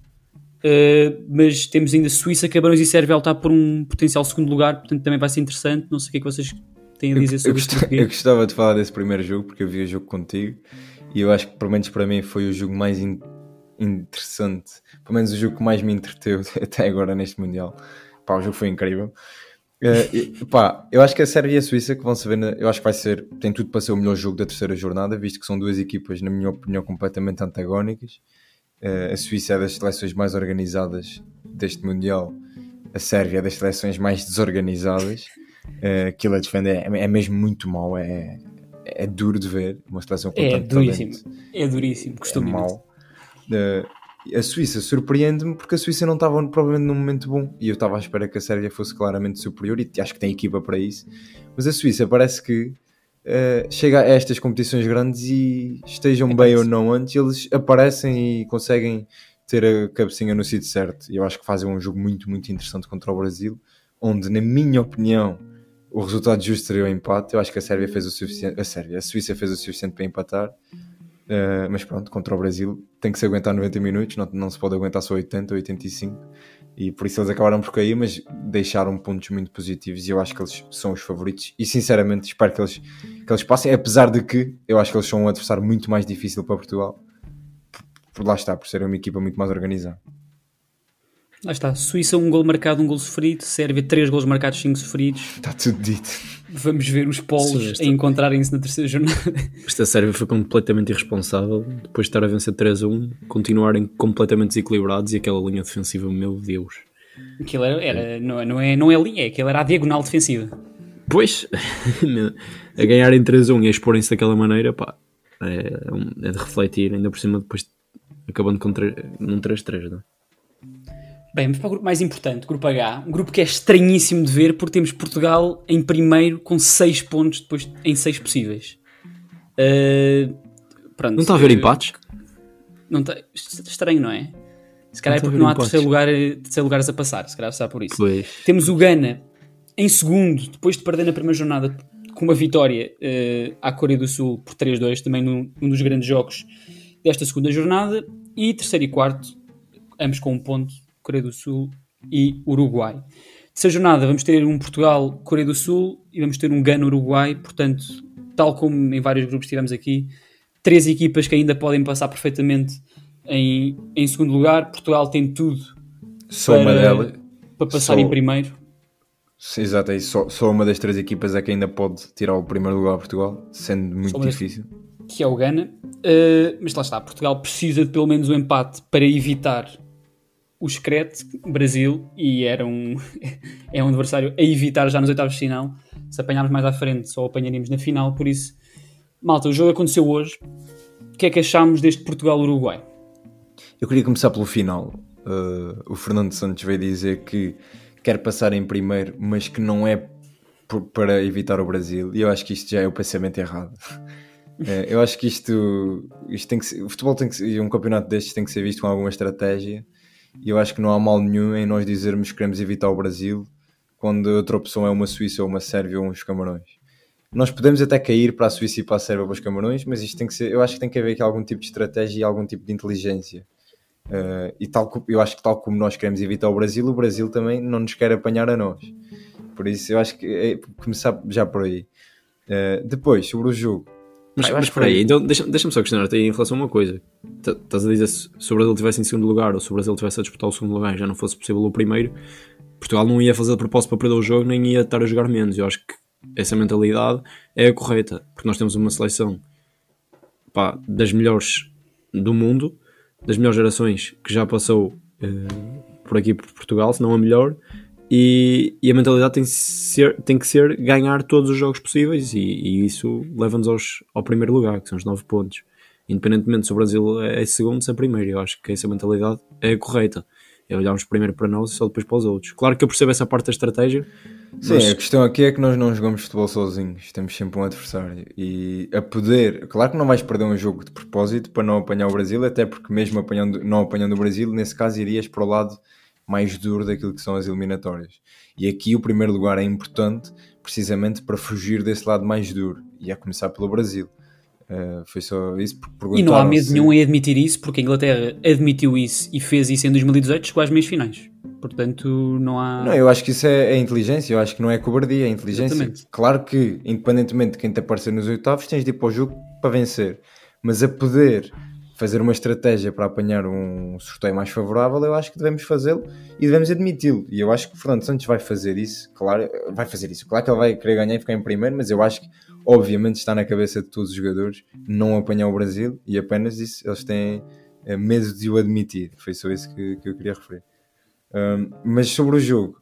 Uh, 0.59 1.25
mas 1.29 1.67
temos 1.67 1.93
ainda 1.93 2.09
Suíça, 2.09 2.49
Camarões 2.49 2.79
e 2.79 2.85
Sérvia 2.85 3.13
a 3.13 3.17
lutar 3.17 3.35
por 3.35 3.51
um 3.51 3.85
potencial 3.85 4.23
segundo 4.23 4.49
lugar, 4.49 4.79
portanto 4.79 5.03
também 5.03 5.19
vai 5.19 5.29
ser 5.29 5.41
interessante. 5.41 5.87
Não 5.91 5.99
sei 5.99 6.09
o 6.09 6.11
que 6.11 6.17
é 6.17 6.19
que 6.21 6.25
vocês 6.25 6.55
têm 6.97 7.13
a 7.13 7.19
dizer 7.19 7.39
sobre 7.39 7.59
isso. 7.59 7.85
Eu 7.91 8.05
gostava 8.05 8.47
de 8.47 8.53
falar 8.53 8.73
desse 8.73 8.91
primeiro 8.91 9.23
jogo 9.23 9.45
porque 9.45 9.63
eu 9.63 9.67
vi 9.67 9.83
o 9.83 9.87
jogo 9.87 10.05
contigo 10.05 10.59
e 11.13 11.21
eu 11.21 11.31
acho 11.31 11.47
que, 11.47 11.57
pelo 11.57 11.71
menos 11.71 11.89
para 11.89 12.05
mim, 12.07 12.21
foi 12.21 12.49
o 12.49 12.53
jogo 12.53 12.75
mais 12.75 12.99
in 12.99 13.19
interessante, 13.77 14.71
pelo 15.03 15.15
menos 15.15 15.33
o 15.33 15.35
jogo 15.35 15.57
que 15.57 15.63
mais 15.63 15.81
me 15.81 15.91
entreteu 15.91 16.39
até 16.61 16.87
agora 16.87 17.13
neste 17.13 17.39
Mundial. 17.39 17.75
Pá, 18.25 18.37
o 18.37 18.41
jogo 18.41 18.53
foi 18.53 18.69
incrível. 18.69 19.13
Uh, 19.85 20.15
e, 20.15 20.45
pá, 20.45 20.87
eu 20.91 20.99
acho 20.99 21.15
que 21.15 21.21
a 21.21 21.27
Sérvia 21.27 21.53
e 21.53 21.57
a 21.57 21.61
Suíça 21.61 21.95
que 21.95 22.01
vão 22.01 22.15
se 22.15 22.27
ver, 22.27 22.59
eu 22.59 22.67
acho 22.67 22.79
que 22.79 22.83
vai 22.83 22.93
ser, 22.93 23.27
tem 23.39 23.53
tudo 23.53 23.69
para 23.69 23.79
ser 23.79 23.91
o 23.91 23.95
melhor 23.95 24.15
jogo 24.15 24.35
da 24.35 24.43
terceira 24.43 24.75
jornada, 24.75 25.15
visto 25.15 25.39
que 25.39 25.45
são 25.45 25.59
duas 25.59 25.77
equipas, 25.77 26.21
na 26.21 26.29
minha 26.31 26.49
opinião, 26.49 26.81
completamente 26.81 27.43
antagónicas. 27.43 28.19
Uh, 28.81 29.13
a 29.13 29.17
Suíça 29.17 29.53
é 29.53 29.59
das 29.59 29.75
seleções 29.75 30.11
mais 30.13 30.33
organizadas 30.33 31.23
deste 31.43 31.85
Mundial, 31.85 32.33
a 32.95 32.99
Sérvia 32.99 33.39
é 33.39 33.41
das 33.43 33.53
seleções 33.53 33.99
mais 33.99 34.25
desorganizadas. 34.25 35.27
Uh, 35.83 36.07
aquilo 36.09 36.33
a 36.33 36.39
defender 36.39 36.77
é, 36.77 37.03
é 37.03 37.07
mesmo 37.07 37.35
muito 37.35 37.69
mau, 37.69 37.95
é, 37.95 38.39
é 38.85 39.05
duro 39.05 39.37
de 39.37 39.47
ver. 39.47 39.77
Uma 39.87 40.01
seleção 40.01 40.31
com 40.31 40.41
é 40.41 40.59
duríssimo, 40.59 41.11
talento. 41.11 41.39
é 41.53 41.67
duríssimo, 41.67 42.15
costumo 42.17 42.49
é 42.49 42.51
mau. 42.51 42.87
Uh, 43.51 43.87
a 44.33 44.41
Suíça 44.41 44.81
surpreende-me 44.81 45.55
porque 45.55 45.75
a 45.75 45.77
Suíça 45.77 46.05
não 46.05 46.15
estava 46.15 46.35
provavelmente 46.47 46.87
num 46.87 46.95
momento 46.95 47.29
bom 47.29 47.55
e 47.59 47.69
eu 47.69 47.73
estava 47.73 47.95
à 47.95 47.99
espera 47.99 48.27
que 48.27 48.37
a 48.37 48.41
Sérvia 48.41 48.71
fosse 48.71 48.95
claramente 48.95 49.39
superior 49.39 49.79
e 49.79 49.89
acho 49.99 50.13
que 50.13 50.19
tem 50.19 50.31
equipa 50.31 50.61
para 50.61 50.77
isso. 50.77 51.05
Mas 51.55 51.67
a 51.67 51.71
Suíça 51.71 52.07
parece 52.07 52.41
que 52.41 52.73
uh, 53.25 53.71
chega 53.71 54.01
a 54.01 54.05
estas 54.05 54.39
competições 54.39 54.87
grandes 54.87 55.21
e 55.23 55.81
estejam 55.85 56.29
é 56.31 56.33
bem 56.33 56.55
ou 56.55 56.63
não 56.63 56.91
antes, 56.91 57.15
eles 57.15 57.47
aparecem 57.51 58.41
e 58.41 58.45
conseguem 58.45 59.07
ter 59.47 59.63
a 59.63 59.89
cabecinha 59.89 60.33
no 60.33 60.43
sítio 60.43 60.67
certo. 60.67 61.11
E 61.11 61.17
eu 61.17 61.23
acho 61.23 61.39
que 61.39 61.45
fazem 61.45 61.69
um 61.69 61.79
jogo 61.79 61.99
muito, 61.99 62.29
muito 62.29 62.51
interessante 62.51 62.87
contra 62.87 63.11
o 63.11 63.17
Brasil, 63.17 63.59
onde, 64.01 64.29
na 64.29 64.41
minha 64.41 64.81
opinião, 64.81 65.37
o 65.91 66.01
resultado 66.01 66.43
justo 66.43 66.67
seria 66.67 66.83
o 66.83 66.87
empate. 66.87 67.35
Eu 67.35 67.39
acho 67.39 67.51
que 67.51 67.59
a 67.59 67.61
Sérvia 67.61 67.87
fez 67.87 68.05
o 68.05 68.11
suficiente, 68.11 68.59
a 68.59 68.63
Sérvia, 68.63 68.97
a 68.97 69.01
Suíça 69.01 69.35
fez 69.35 69.51
o 69.51 69.55
suficiente 69.55 69.93
para 69.93 70.03
empatar. 70.03 70.51
Uh, 71.25 71.67
mas 71.71 71.83
pronto, 71.83 72.11
contra 72.11 72.35
o 72.35 72.37
Brasil 72.37 72.87
tem 73.01 73.11
que 73.11 73.17
se 73.17 73.25
aguentar 73.25 73.51
90 73.51 73.79
minutos, 73.79 74.15
não, 74.15 74.29
não 74.31 74.47
se 74.47 74.59
pode 74.59 74.75
aguentar 74.75 75.01
só 75.01 75.15
80 75.15 75.55
ou 75.55 75.55
85 75.55 76.15
e 76.77 76.91
por 76.91 77.07
isso 77.07 77.19
eles 77.19 77.31
acabaram 77.31 77.59
por 77.61 77.71
cair, 77.71 77.95
mas 77.95 78.21
deixaram 78.43 78.95
pontos 78.95 79.31
muito 79.31 79.49
positivos 79.49 80.07
e 80.07 80.11
eu 80.11 80.19
acho 80.19 80.35
que 80.35 80.41
eles 80.43 80.63
são 80.69 80.91
os 80.91 81.01
favoritos 81.01 81.55
e 81.57 81.65
sinceramente 81.65 82.27
espero 82.27 82.53
que 82.53 82.61
eles, 82.61 82.77
que 82.77 83.31
eles 83.31 83.43
passem, 83.43 83.73
apesar 83.73 84.11
de 84.11 84.21
que 84.21 84.53
eu 84.67 84.77
acho 84.77 84.91
que 84.91 84.97
eles 84.97 85.07
são 85.07 85.23
um 85.23 85.27
adversário 85.27 85.63
muito 85.63 85.89
mais 85.89 86.05
difícil 86.05 86.43
para 86.43 86.57
Portugal 86.57 87.03
por, 87.71 87.83
por 88.13 88.27
lá 88.27 88.35
está, 88.35 88.55
por 88.55 88.67
serem 88.67 88.85
uma 88.85 88.95
equipa 88.95 89.19
muito 89.19 89.35
mais 89.35 89.49
organizada. 89.49 89.99
Lá 91.43 91.51
está, 91.51 91.73
Suíça 91.73 92.17
um 92.17 92.29
gol 92.29 92.43
marcado, 92.43 92.83
um 92.83 92.87
gol 92.87 92.99
sofrido, 92.99 93.43
Sérvia 93.43 93.81
três 93.81 94.11
gols 94.11 94.25
marcados, 94.25 94.59
cinco 94.59 94.77
sofridos. 94.77 95.37
Está 95.37 95.53
tudo 95.53 95.81
dito. 95.81 96.09
Vamos 96.57 96.87
ver 96.87 97.07
os 97.07 97.19
polos 97.19 97.79
a 97.79 97.83
encontrarem-se 97.83 98.51
na 98.51 98.59
terceira 98.59 98.87
jornada. 98.87 99.33
Esta 99.65 99.85
Sérvia 99.85 100.13
foi 100.13 100.25
completamente 100.25 100.89
irresponsável, 100.89 101.65
depois 101.83 102.05
de 102.05 102.09
estar 102.09 102.23
a 102.23 102.27
vencer 102.27 102.53
3 102.53 102.83
a 102.83 102.87
1, 102.87 103.09
continuarem 103.27 103.85
completamente 103.85 104.49
desequilibrados 104.49 105.13
e 105.13 105.17
aquela 105.17 105.39
linha 105.39 105.63
defensiva, 105.63 106.09
meu 106.09 106.39
Deus. 106.39 106.75
Aquilo 107.39 107.63
era, 107.63 107.83
era 107.83 108.19
não, 108.19 108.43
não, 108.45 108.59
é, 108.59 108.75
não 108.75 108.91
é 108.91 109.01
linha, 109.01 109.27
aquilo 109.27 109.49
era 109.49 109.61
a 109.61 109.63
diagonal 109.63 110.01
defensiva. 110.01 110.57
Pois, 111.09 111.47
a 112.77 112.85
ganharem 112.85 113.23
3 113.23 113.49
a 113.49 113.53
1 113.53 113.63
e 113.63 113.67
a 113.67 113.69
exporem-se 113.69 114.09
daquela 114.09 114.35
maneira, 114.35 114.73
pá, 114.73 114.95
é, 115.41 116.27
é, 116.27 116.31
de 116.31 116.37
refletir, 116.37 116.93
ainda 116.93 117.09
por 117.09 117.19
cima 117.19 117.39
depois 117.39 117.69
acabando 118.27 118.59
com 118.59 118.71
3, 118.73 118.93
num 119.19 119.39
3-3, 119.39 119.89
não 119.89 119.97
é? 119.99 120.14
Bem, 121.35 121.47
vamos 121.47 121.57
para 121.57 121.67
o 121.67 121.69
grupo 121.71 121.83
mais 121.83 121.99
importante, 121.99 122.47
grupo 122.47 122.65
H. 122.65 123.03
Um 123.05 123.11
grupo 123.11 123.29
que 123.29 123.41
é 123.41 123.43
estranhíssimo 123.43 124.23
de 124.23 124.31
ver 124.31 124.55
porque 124.55 124.71
temos 124.71 124.93
Portugal 124.93 125.61
em 125.67 125.83
primeiro 125.83 126.39
com 126.39 126.57
6 126.57 127.01
pontos 127.01 127.41
depois 127.41 127.69
em 127.83 127.93
6 127.93 128.19
possíveis. 128.19 128.79
Uh, 129.59 130.33
pronto, 130.95 131.15
Não 131.15 131.21
está 131.23 131.33
a 131.33 131.35
haver 131.35 131.49
uh, 131.49 131.53
empates? 131.53 131.91
Não 132.89 133.01
está, 133.01 133.17
estranho, 133.33 133.99
não 133.99 134.11
é? 134.11 134.31
Se 134.93 135.01
calhar 135.01 135.19
é 135.19 135.21
Não 135.21 135.27
a 135.27 135.29
porque 135.29 135.37
não 135.37 135.47
há 135.49 135.51
empates. 135.51 135.71
terceiro, 135.71 135.85
lugar, 135.85 136.07
terceiro 136.07 136.63
lugares 136.63 136.87
a 136.87 136.93
passar, 136.93 137.27
se 137.27 137.35
calhar 137.35 137.51
será 137.51 137.67
por 137.67 137.83
isso. 137.83 137.97
Pois. 137.97 138.25
Temos 138.45 138.69
o 138.69 138.75
Gana 138.77 139.21
em 139.77 139.89
segundo, 139.89 140.47
depois 140.49 140.77
de 140.77 140.83
perder 140.83 141.05
na 141.05 141.11
primeira 141.11 141.37
jornada 141.37 141.75
com 142.13 142.23
uma 142.23 142.33
vitória 142.33 142.93
eh, 143.01 143.57
à 143.61 143.73
Coreia 143.73 143.99
do 143.99 144.07
Sul 144.07 144.37
por 144.37 144.55
3-2, 144.55 145.01
também 145.01 145.21
num, 145.21 145.51
num 145.59 145.67
dos 145.67 145.81
grandes 145.81 146.07
jogos 146.07 146.45
desta 147.03 147.25
segunda 147.25 147.51
jornada. 147.51 148.05
E 148.37 148.53
terceiro 148.53 148.85
e 148.85 148.87
quarto, 148.87 149.37
ambos 149.99 150.19
com 150.19 150.31
um 150.31 150.39
ponto, 150.39 150.73
Coreia 151.05 151.21
do 151.21 151.31
Sul 151.31 151.69
e 152.11 152.41
Uruguai. 152.47 152.95
Terceira 153.53 153.73
jornada 153.73 154.07
vamos 154.07 154.23
ter 154.23 154.43
um 154.43 154.57
Portugal, 154.57 155.21
Coreia 155.23 155.45
do 155.45 155.53
Sul 155.53 156.03
e 156.11 156.19
vamos 156.19 156.35
ter 156.37 156.51
um 156.51 156.63
Gana, 156.63 156.83
Uruguai. 156.87 157.35
Portanto, 157.35 157.83
tal 158.35 158.55
como 158.55 158.75
em 158.93 158.99
vários 158.99 159.27
grupos 159.27 159.47
tivemos 159.47 159.71
aqui, 159.71 160.07
três 160.63 160.87
equipas 160.87 161.27
que 161.27 161.35
ainda 161.35 161.53
podem 161.53 161.83
passar 161.83 162.07
perfeitamente 162.07 162.73
em, 163.27 163.77
em 163.95 164.07
segundo 164.07 164.33
lugar. 164.33 164.71
Portugal 164.71 165.07
tem 165.09 165.31
tudo 165.31 165.61
uma 166.47 166.63
para, 166.73 167.13
para 167.57 167.67
passar 167.67 167.93
só- 167.93 167.99
em 167.99 168.09
primeiro. 168.09 168.57
Exato, 169.57 169.91
é 169.91 169.97
isso. 169.97 170.09
Só, 170.11 170.27
só 170.27 170.49
uma 170.49 170.65
das 170.65 170.79
três 170.79 170.97
equipas 170.97 171.35
é 171.35 171.41
que 171.41 171.51
ainda 171.51 171.67
pode 171.67 172.01
tirar 172.15 172.33
o 172.33 172.43
primeiro 172.43 172.77
lugar 172.77 172.95
a 172.95 172.97
Portugal, 172.97 173.47
sendo 173.51 173.95
muito 173.95 174.19
difícil. 174.19 174.63
que 175.07 175.21
é 175.21 175.27
o 175.27 175.35
Ghana. 175.35 175.71
Uh, 175.83 176.57
mas 176.61 176.73
lá 176.73 176.81
está, 176.81 176.99
Portugal 176.99 177.39
precisa 177.41 177.85
de 177.85 177.91
pelo 177.91 178.07
menos 178.07 178.27
um 178.29 178.33
empate 178.33 178.81
para 178.89 179.05
evitar 179.05 179.69
o 180.65 180.69
secreto 180.69 181.23
Brasil 181.47 182.09
e 182.17 182.43
era 182.43 182.65
um, 182.65 182.95
é 183.71 183.83
um 183.83 183.89
adversário 183.89 184.33
a 184.35 184.41
evitar 184.41 184.89
já 184.89 184.99
nos 184.99 185.11
oitavos 185.11 185.33
de 185.33 185.39
final. 185.39 185.75
Se 186.09 186.19
apanharmos 186.19 186.51
mais 186.51 186.65
à 186.65 186.73
frente, 186.73 187.07
só 187.07 187.25
apanharíamos 187.25 187.69
na 187.69 187.77
final. 187.77 188.15
Por 188.15 188.27
isso, 188.27 188.55
malta, 189.21 189.47
o 189.47 189.53
jogo 189.53 189.69
aconteceu 189.69 190.09
hoje. 190.09 190.39
O 191.13 191.17
que 191.17 191.27
é 191.27 191.29
que 191.29 191.39
achámos 191.39 191.81
deste 191.81 192.03
Portugal-Uruguai? 192.03 192.83
Eu 193.79 193.87
queria 193.87 194.03
começar 194.03 194.31
pelo 194.31 194.45
final. 194.45 194.91
Uh, 195.19 195.83
o 195.87 195.95
Fernando 195.95 196.31
Santos 196.31 196.63
veio 196.63 196.79
dizer 196.79 197.23
que 197.23 197.55
quer 198.01 198.17
passar 198.17 198.51
em 198.51 198.65
primeiro, 198.65 199.13
mas 199.19 199.47
que 199.47 199.61
não 199.61 199.87
é 199.87 200.09
para 200.93 201.23
evitar 201.23 201.59
o 201.59 201.65
Brasil. 201.65 202.11
E 202.15 202.21
eu 202.21 202.29
acho 202.29 202.43
que 202.43 202.53
isto 202.53 202.71
já 202.71 202.81
é 202.81 202.87
o 202.87 202.91
pensamento 202.91 203.37
errado. 203.37 203.71
Eh, 204.65 204.87
eu 204.89 204.99
acho 204.99 205.15
que 205.19 205.27
isto, 205.27 206.09
isto 206.27 206.47
tem 206.47 206.57
que 206.57 206.65
ser, 206.65 206.81
o 206.81 206.89
futebol 206.89 207.13
tem 207.13 207.29
que 207.29 207.35
ser, 207.35 207.59
um 207.59 207.69
campeonato 207.69 208.09
destes 208.09 208.33
tem 208.33 208.43
que 208.43 208.49
ser 208.49 208.63
visto 208.63 208.81
com 208.81 208.87
alguma 208.87 209.09
estratégia. 209.09 209.85
E 210.41 210.49
eu 210.49 210.57
acho 210.57 210.73
que 210.73 210.81
não 210.81 210.91
há 210.91 210.99
mal 210.99 211.19
nenhum 211.19 211.55
em 211.55 211.65
nós 211.65 211.85
dizermos 211.85 212.31
que 212.31 212.37
queremos 212.37 212.59
evitar 212.59 212.89
o 212.89 212.95
Brasil 212.95 213.45
quando 213.97 214.27
outra 214.27 214.57
opção 214.57 214.85
é 214.85 214.89
uma 214.89 215.07
Suíça 215.07 215.41
ou 215.41 215.49
uma 215.49 215.59
Sérvia 215.59 215.99
ou 215.99 216.05
uns 216.05 216.23
Camarões. 216.23 216.77
Nós 217.33 217.51
podemos 217.51 217.81
até 217.81 217.99
cair 217.99 218.35
para 218.35 218.47
a 218.47 218.49
Suíça 218.49 218.79
e 218.79 218.83
para 218.83 218.95
a 218.97 218.99
Sérvia 218.99 219.23
ou 219.23 219.27
para 219.27 219.33
os 219.33 219.39
Camarões, 219.39 219.83
mas 219.83 220.01
isto 220.01 220.17
tem 220.17 220.27
que 220.27 220.33
ser, 220.33 220.51
eu 220.51 220.61
acho 220.61 220.75
que 220.75 220.79
tem 220.79 220.89
que 220.89 220.99
haver 220.99 221.13
aqui 221.13 221.21
algum 221.21 221.43
tipo 221.43 221.59
de 221.59 221.67
estratégia 221.67 222.19
e 222.19 222.23
algum 222.23 222.45
tipo 222.45 222.63
de 222.63 222.71
inteligência. 222.71 223.45
Uh, 224.07 224.55
e 224.59 224.67
tal, 224.67 225.03
eu 225.07 225.19
acho 225.19 225.35
que 225.35 225.41
tal 225.41 225.59
como 225.59 225.75
nós 225.75 225.97
queremos 225.97 226.21
evitar 226.21 226.47
o 226.47 226.55
Brasil, 226.55 226.85
o 226.85 226.93
Brasil 226.93 227.27
também 227.29 227.59
não 227.59 227.79
nos 227.79 227.95
quer 227.95 228.11
apanhar 228.11 228.49
a 228.49 228.55
nós. 228.55 228.79
Por 229.55 229.67
isso 229.67 229.91
eu 229.91 229.99
acho 229.99 230.17
que 230.17 230.27
é 230.27 230.59
começar 230.77 231.19
já 231.27 231.45
por 231.45 231.63
aí. 231.63 231.87
Uh, 232.47 232.87
depois, 232.87 233.27
sobre 233.27 233.49
o 233.49 233.53
jogo. 233.53 233.94
Mas, 234.35 234.49
eu 234.49 234.55
mas 234.55 234.65
espera 234.65 234.85
aí, 234.87 235.01
então 235.01 235.19
deixa- 235.25 235.45
deixa-me 235.47 235.71
só 235.73 235.81
questionar-te 235.81 236.17
em 236.17 236.31
relação 236.31 236.57
a 236.57 236.61
uma 236.61 236.69
coisa. 236.69 237.01
Estás 237.45 237.85
a 237.85 237.89
dizer 237.89 238.07
se, 238.07 238.29
se 238.39 238.51
o 238.53 238.55
Brasil 238.55 238.73
estivesse 238.73 239.01
em 239.01 239.03
segundo 239.03 239.27
lugar 239.27 239.53
ou 239.53 239.59
se 239.59 239.71
o 239.71 239.73
Brasil 239.75 239.93
estivesse 239.93 240.19
a 240.19 240.23
disputar 240.23 240.49
o 240.49 240.51
segundo 240.51 240.73
lugar 240.73 240.93
e 240.95 240.97
já 240.97 241.07
não 241.07 241.15
fosse 241.15 241.37
possível 241.37 241.61
o 241.63 241.71
primeiro, 241.71 242.11
Portugal 242.79 243.05
não 243.05 243.21
ia 243.21 243.33
fazer 243.33 243.51
de 243.51 243.57
propósito 243.57 243.89
para 243.89 243.97
perder 243.99 244.15
o 244.15 244.21
jogo 244.21 244.43
nem 244.45 244.65
ia 244.67 244.81
estar 244.81 245.01
a 245.01 245.05
jogar 245.05 245.27
menos. 245.29 245.57
Eu 245.57 245.65
acho 245.65 245.79
que 245.79 245.93
essa 246.35 246.55
mentalidade 246.55 247.21
é 247.55 247.67
a 247.67 247.73
correta, 247.73 248.25
porque 248.35 248.47
nós 248.47 248.57
temos 248.57 248.75
uma 248.75 248.89
seleção 248.89 249.39
pá, 250.53 250.77
das 250.87 251.13
melhores 251.13 251.69
do 252.13 252.33
mundo, 252.33 252.77
das 253.25 253.37
melhores 253.37 253.55
gerações 253.55 254.15
que 254.23 254.33
já 254.33 254.45
passou 254.45 254.93
eh, 255.21 255.27
por 256.03 256.17
aqui 256.17 256.33
por 256.33 256.45
Portugal, 256.51 256.91
se 256.93 257.01
não 257.01 257.13
a 257.13 257.17
melhor, 257.17 257.55
e, 258.09 258.75
e 258.81 258.91
a 258.91 258.93
mentalidade 258.93 259.33
tem, 259.33 259.43
que 259.43 259.49
ser, 259.49 260.21
tem 260.21 260.37
que 260.37 260.47
ser 260.47 260.77
ganhar 260.77 261.23
todos 261.23 261.49
os 261.49 261.57
jogos 261.57 261.79
possíveis 261.79 262.33
e, 262.33 262.39
e 262.39 262.85
isso 262.85 263.25
leva-nos 263.35 264.03
ao 264.13 264.23
primeiro 264.23 264.53
lugar, 264.53 264.79
que 264.81 264.89
são 264.89 264.97
os 264.97 265.05
9 265.05 265.23
pontos. 265.23 265.63
Independentemente 266.07 266.67
se 266.67 266.71
o 266.73 266.75
Brasil 266.75 267.21
é 267.21 267.43
segundo, 267.45 267.83
se 267.83 267.89
é 267.89 267.93
primeiro, 267.93 268.29
eu 268.31 268.39
acho 268.39 268.61
que 268.61 268.71
essa 268.71 268.87
mentalidade 268.87 269.41
é 269.59 269.71
a 269.71 269.77
correta. 269.77 270.25
É 270.67 270.75
olharmos 270.75 271.03
primeiro 271.03 271.31
para 271.33 271.47
nós 271.47 271.71
e 271.71 271.75
só 271.75 271.85
depois 271.85 272.03
para 272.05 272.17
os 272.17 272.25
outros. 272.25 272.51
Claro 272.51 272.75
que 272.75 272.83
eu 272.83 272.87
percebo 272.87 273.11
essa 273.11 273.23
parte 273.25 273.45
da 273.45 273.51
estratégia, 273.51 274.03
Sim, 274.59 274.73
mas- 274.75 274.89
a 274.89 274.95
questão 274.95 275.21
aqui 275.23 275.43
é 275.43 275.51
que 275.51 275.61
nós 275.61 275.77
não 275.77 275.93
jogamos 275.93 276.21
futebol 276.23 276.47
sozinhos, 276.47 277.11
temos 277.11 277.35
sempre 277.35 277.59
um 277.59 277.63
adversário. 277.63 278.25
E 278.35 278.89
a 278.91 278.99
poder, 279.01 279.67
claro 279.67 279.91
que 279.91 279.97
não 279.97 280.07
vais 280.07 280.23
perder 280.23 280.45
um 280.45 280.57
jogo 280.57 280.83
de 280.83 280.89
propósito 280.91 281.51
para 281.51 281.61
não 281.61 281.77
apanhar 281.77 282.07
o 282.07 282.11
Brasil, 282.11 282.43
até 282.43 282.65
porque 282.65 282.91
mesmo 282.91 283.19
apanhando, 283.19 283.63
não 283.63 283.81
apanhando 283.81 284.13
o 284.13 284.17
Brasil, 284.17 284.51
nesse 284.51 284.73
caso 284.75 284.99
irias 284.99 285.27
para 285.27 285.43
o 285.43 285.47
lado 285.47 285.77
mais 286.27 286.57
duro 286.57 286.85
daquilo 286.85 287.13
que 287.13 287.21
são 287.21 287.35
as 287.35 287.47
eliminatórias. 287.47 288.13
E 288.57 288.67
aqui 288.67 288.95
o 288.95 288.99
primeiro 288.99 289.31
lugar 289.33 289.57
é 289.57 289.63
importante 289.63 290.31
precisamente 290.63 291.21
para 291.21 291.37
fugir 291.37 291.83
desse 291.83 292.07
lado 292.07 292.25
mais 292.25 292.51
duro, 292.51 292.81
e 292.99 293.11
a 293.11 293.15
começar 293.15 293.49
pelo 293.49 293.69
Brasil. 293.69 294.07
Uh, 294.67 295.03
foi 295.05 295.21
só 295.21 295.55
isso 295.57 295.79
porque 295.99 296.19
E 296.19 296.23
não 296.23 296.35
há 296.35 296.43
medo 296.43 296.63
se- 296.65 296.73
nenhum 296.73 296.91
em 296.91 296.99
admitir 296.99 297.37
isso, 297.37 297.59
porque 297.61 297.81
a 297.81 297.83
Inglaterra 297.83 298.35
admitiu 298.43 298.97
isso 298.97 299.29
e 299.31 299.39
fez 299.39 299.69
isso 299.69 299.85
em 299.85 299.91
2018, 299.91 300.47
chegou 300.47 300.63
às 300.63 300.71
meias 300.71 300.87
finais. 300.87 301.29
Portanto, 301.61 302.07
não 302.39 302.59
há. 302.59 302.83
Não, 302.83 302.93
eu 302.95 303.07
acho 303.07 303.23
que 303.23 303.29
isso 303.31 303.45
é, 303.45 303.73
é 303.73 303.77
inteligência, 303.77 304.33
eu 304.33 304.39
acho 304.39 304.55
que 304.55 304.61
não 304.63 304.71
é 304.71 304.77
cobardia, 304.79 305.25
é 305.25 305.29
inteligência. 305.29 305.75
Exatamente. 305.75 306.07
Claro 306.09 306.43
que, 306.43 306.79
independentemente 306.83 307.51
de 307.53 307.57
quem 307.59 307.71
te 307.71 307.79
aparecer 307.79 308.11
nos 308.11 308.27
oitavos, 308.27 308.65
tens 308.65 308.83
de 308.83 308.89
ir 308.89 308.93
para 308.93 309.07
o 309.07 309.11
jogo 309.11 309.35
para 309.61 309.69
vencer. 309.69 310.19
Mas 310.63 310.81
a 310.81 310.87
poder 310.87 311.51
fazer 311.95 312.21
uma 312.21 312.31
estratégia 312.31 312.91
para 312.91 313.05
apanhar 313.05 313.45
um 313.45 313.97
sorteio 313.99 314.35
mais 314.35 314.49
favorável, 314.49 315.03
eu 315.03 315.13
acho 315.13 315.31
que 315.31 315.37
devemos 315.37 315.63
fazê-lo 315.63 316.03
e 316.37 316.45
devemos 316.45 316.69
admiti-lo. 316.69 317.25
E 317.29 317.39
eu 317.39 317.51
acho 317.51 317.69
que 317.71 317.77
o 317.77 317.79
Fernando 317.79 318.03
Santos 318.03 318.25
vai 318.25 318.37
fazer 318.37 318.77
isso, 318.77 319.11
claro, 319.13 319.49
vai 319.73 319.85
fazer 319.85 320.11
isso. 320.11 320.27
Claro 320.27 320.43
que 320.43 320.51
ele 320.51 320.57
vai 320.57 320.75
querer 320.75 320.95
ganhar 320.95 321.15
e 321.15 321.19
ficar 321.19 321.33
em 321.33 321.41
primeiro, 321.41 321.75
mas 321.75 321.89
eu 321.89 322.01
acho 322.01 322.21
que, 322.21 322.27
obviamente, 322.65 323.15
está 323.15 323.33
na 323.33 323.45
cabeça 323.45 323.81
de 323.81 323.87
todos 323.87 324.09
os 324.09 324.15
jogadores 324.15 324.63
não 324.87 325.17
apanhar 325.17 325.47
o 325.47 325.53
Brasil 325.53 325.99
e 326.05 326.17
apenas 326.17 326.59
isso 326.59 326.85
eles 326.85 327.03
têm 327.03 327.41
eh, 327.85 327.95
medo 327.95 328.33
de 328.33 328.49
o 328.49 328.57
admitir. 328.57 329.11
Foi 329.17 329.33
só 329.33 329.49
isso 329.49 329.73
que, 329.73 329.95
que 329.97 330.09
eu 330.09 330.15
queria 330.17 330.33
referir. 330.33 330.63
Um, 331.33 331.71
mas 331.83 332.09
sobre 332.09 332.35
o 332.35 332.39
jogo, 332.39 332.81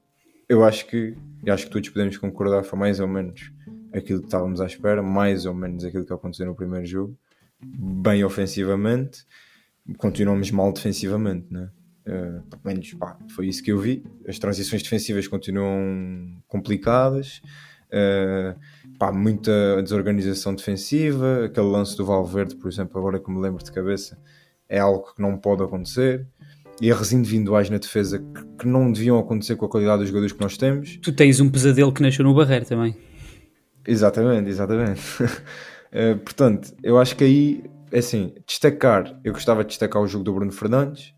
eu 0.50 0.64
acho 0.64 0.88
que 0.88 1.16
eu 1.46 1.54
acho 1.54 1.66
que 1.66 1.72
todos 1.72 1.90
podemos 1.90 2.18
concordar 2.18 2.64
foi 2.64 2.80
mais 2.80 3.00
ou 3.00 3.08
menos 3.08 3.52
aquilo 3.94 4.20
que 4.20 4.26
estávamos 4.26 4.62
à 4.62 4.66
espera, 4.66 5.04
mais 5.04 5.46
ou 5.46 5.54
menos 5.54 5.84
aquilo 5.84 6.06
que 6.06 6.14
aconteceu 6.14 6.46
no 6.46 6.56
primeiro 6.56 6.86
jogo, 6.86 7.18
bem 7.66 8.24
ofensivamente, 8.24 9.26
continuamos 9.98 10.52
mal 10.52 10.72
defensivamente, 10.72 11.48
né? 11.52 11.70
Uh, 12.06 12.44
pelo 12.50 12.62
menos 12.66 12.94
pá, 12.96 13.18
foi 13.34 13.48
isso 13.48 13.64
que 13.64 13.72
eu 13.72 13.80
vi. 13.80 14.04
As 14.28 14.38
transições 14.38 14.84
defensivas 14.84 15.28
continuam 15.28 16.42
complicadas, 16.48 17.42
uh, 17.88 18.60
pá, 19.00 19.12
muita 19.12 19.82
desorganização 19.82 20.54
defensiva. 20.54 21.46
Aquele 21.46 21.68
lance 21.68 21.96
do 21.96 22.06
Valverde, 22.06 22.56
por 22.56 22.70
exemplo, 22.70 22.98
agora 23.00 23.20
que 23.20 23.32
me 23.32 23.40
lembro 23.40 23.64
de 23.64 23.72
cabeça, 23.72 24.18
é 24.68 24.80
algo 24.80 25.14
que 25.14 25.22
não 25.22 25.38
pode 25.38 25.64
acontecer 25.64 26.28
erros 26.82 27.14
individuais 27.14 27.70
na 27.70 27.78
defesa 27.78 28.20
que, 28.20 28.46
que 28.60 28.68
não 28.68 28.92
deviam 28.92 29.18
acontecer 29.20 29.56
com 29.56 29.66
a 29.66 29.70
qualidade 29.70 30.00
dos 30.00 30.10
jogadores 30.10 30.34
que 30.34 30.42
nós 30.42 30.58
temos. 30.58 30.98
Tu 30.98 31.12
tens 31.14 31.40
um 31.40 31.50
pesadelo 31.50 31.94
que 31.94 32.02
nasceu 32.02 32.26
no 32.26 32.34
Barreiro 32.34 32.66
também. 32.66 32.96
Exatamente, 33.86 34.50
exatamente. 34.50 35.02
Eh, 35.94 36.16
portanto, 36.16 36.76
eu 36.82 36.98
acho 36.98 37.16
que 37.16 37.24
aí, 37.24 37.64
é 37.92 38.00
assim, 38.00 38.34
destacar, 38.48 39.20
eu 39.24 39.32
gostava 39.32 39.64
de 39.64 39.70
destacar 39.70 40.02
o 40.02 40.08
jogo 40.08 40.24
do 40.24 40.34
Bruno 40.34 40.52
Fernandes, 40.52 41.14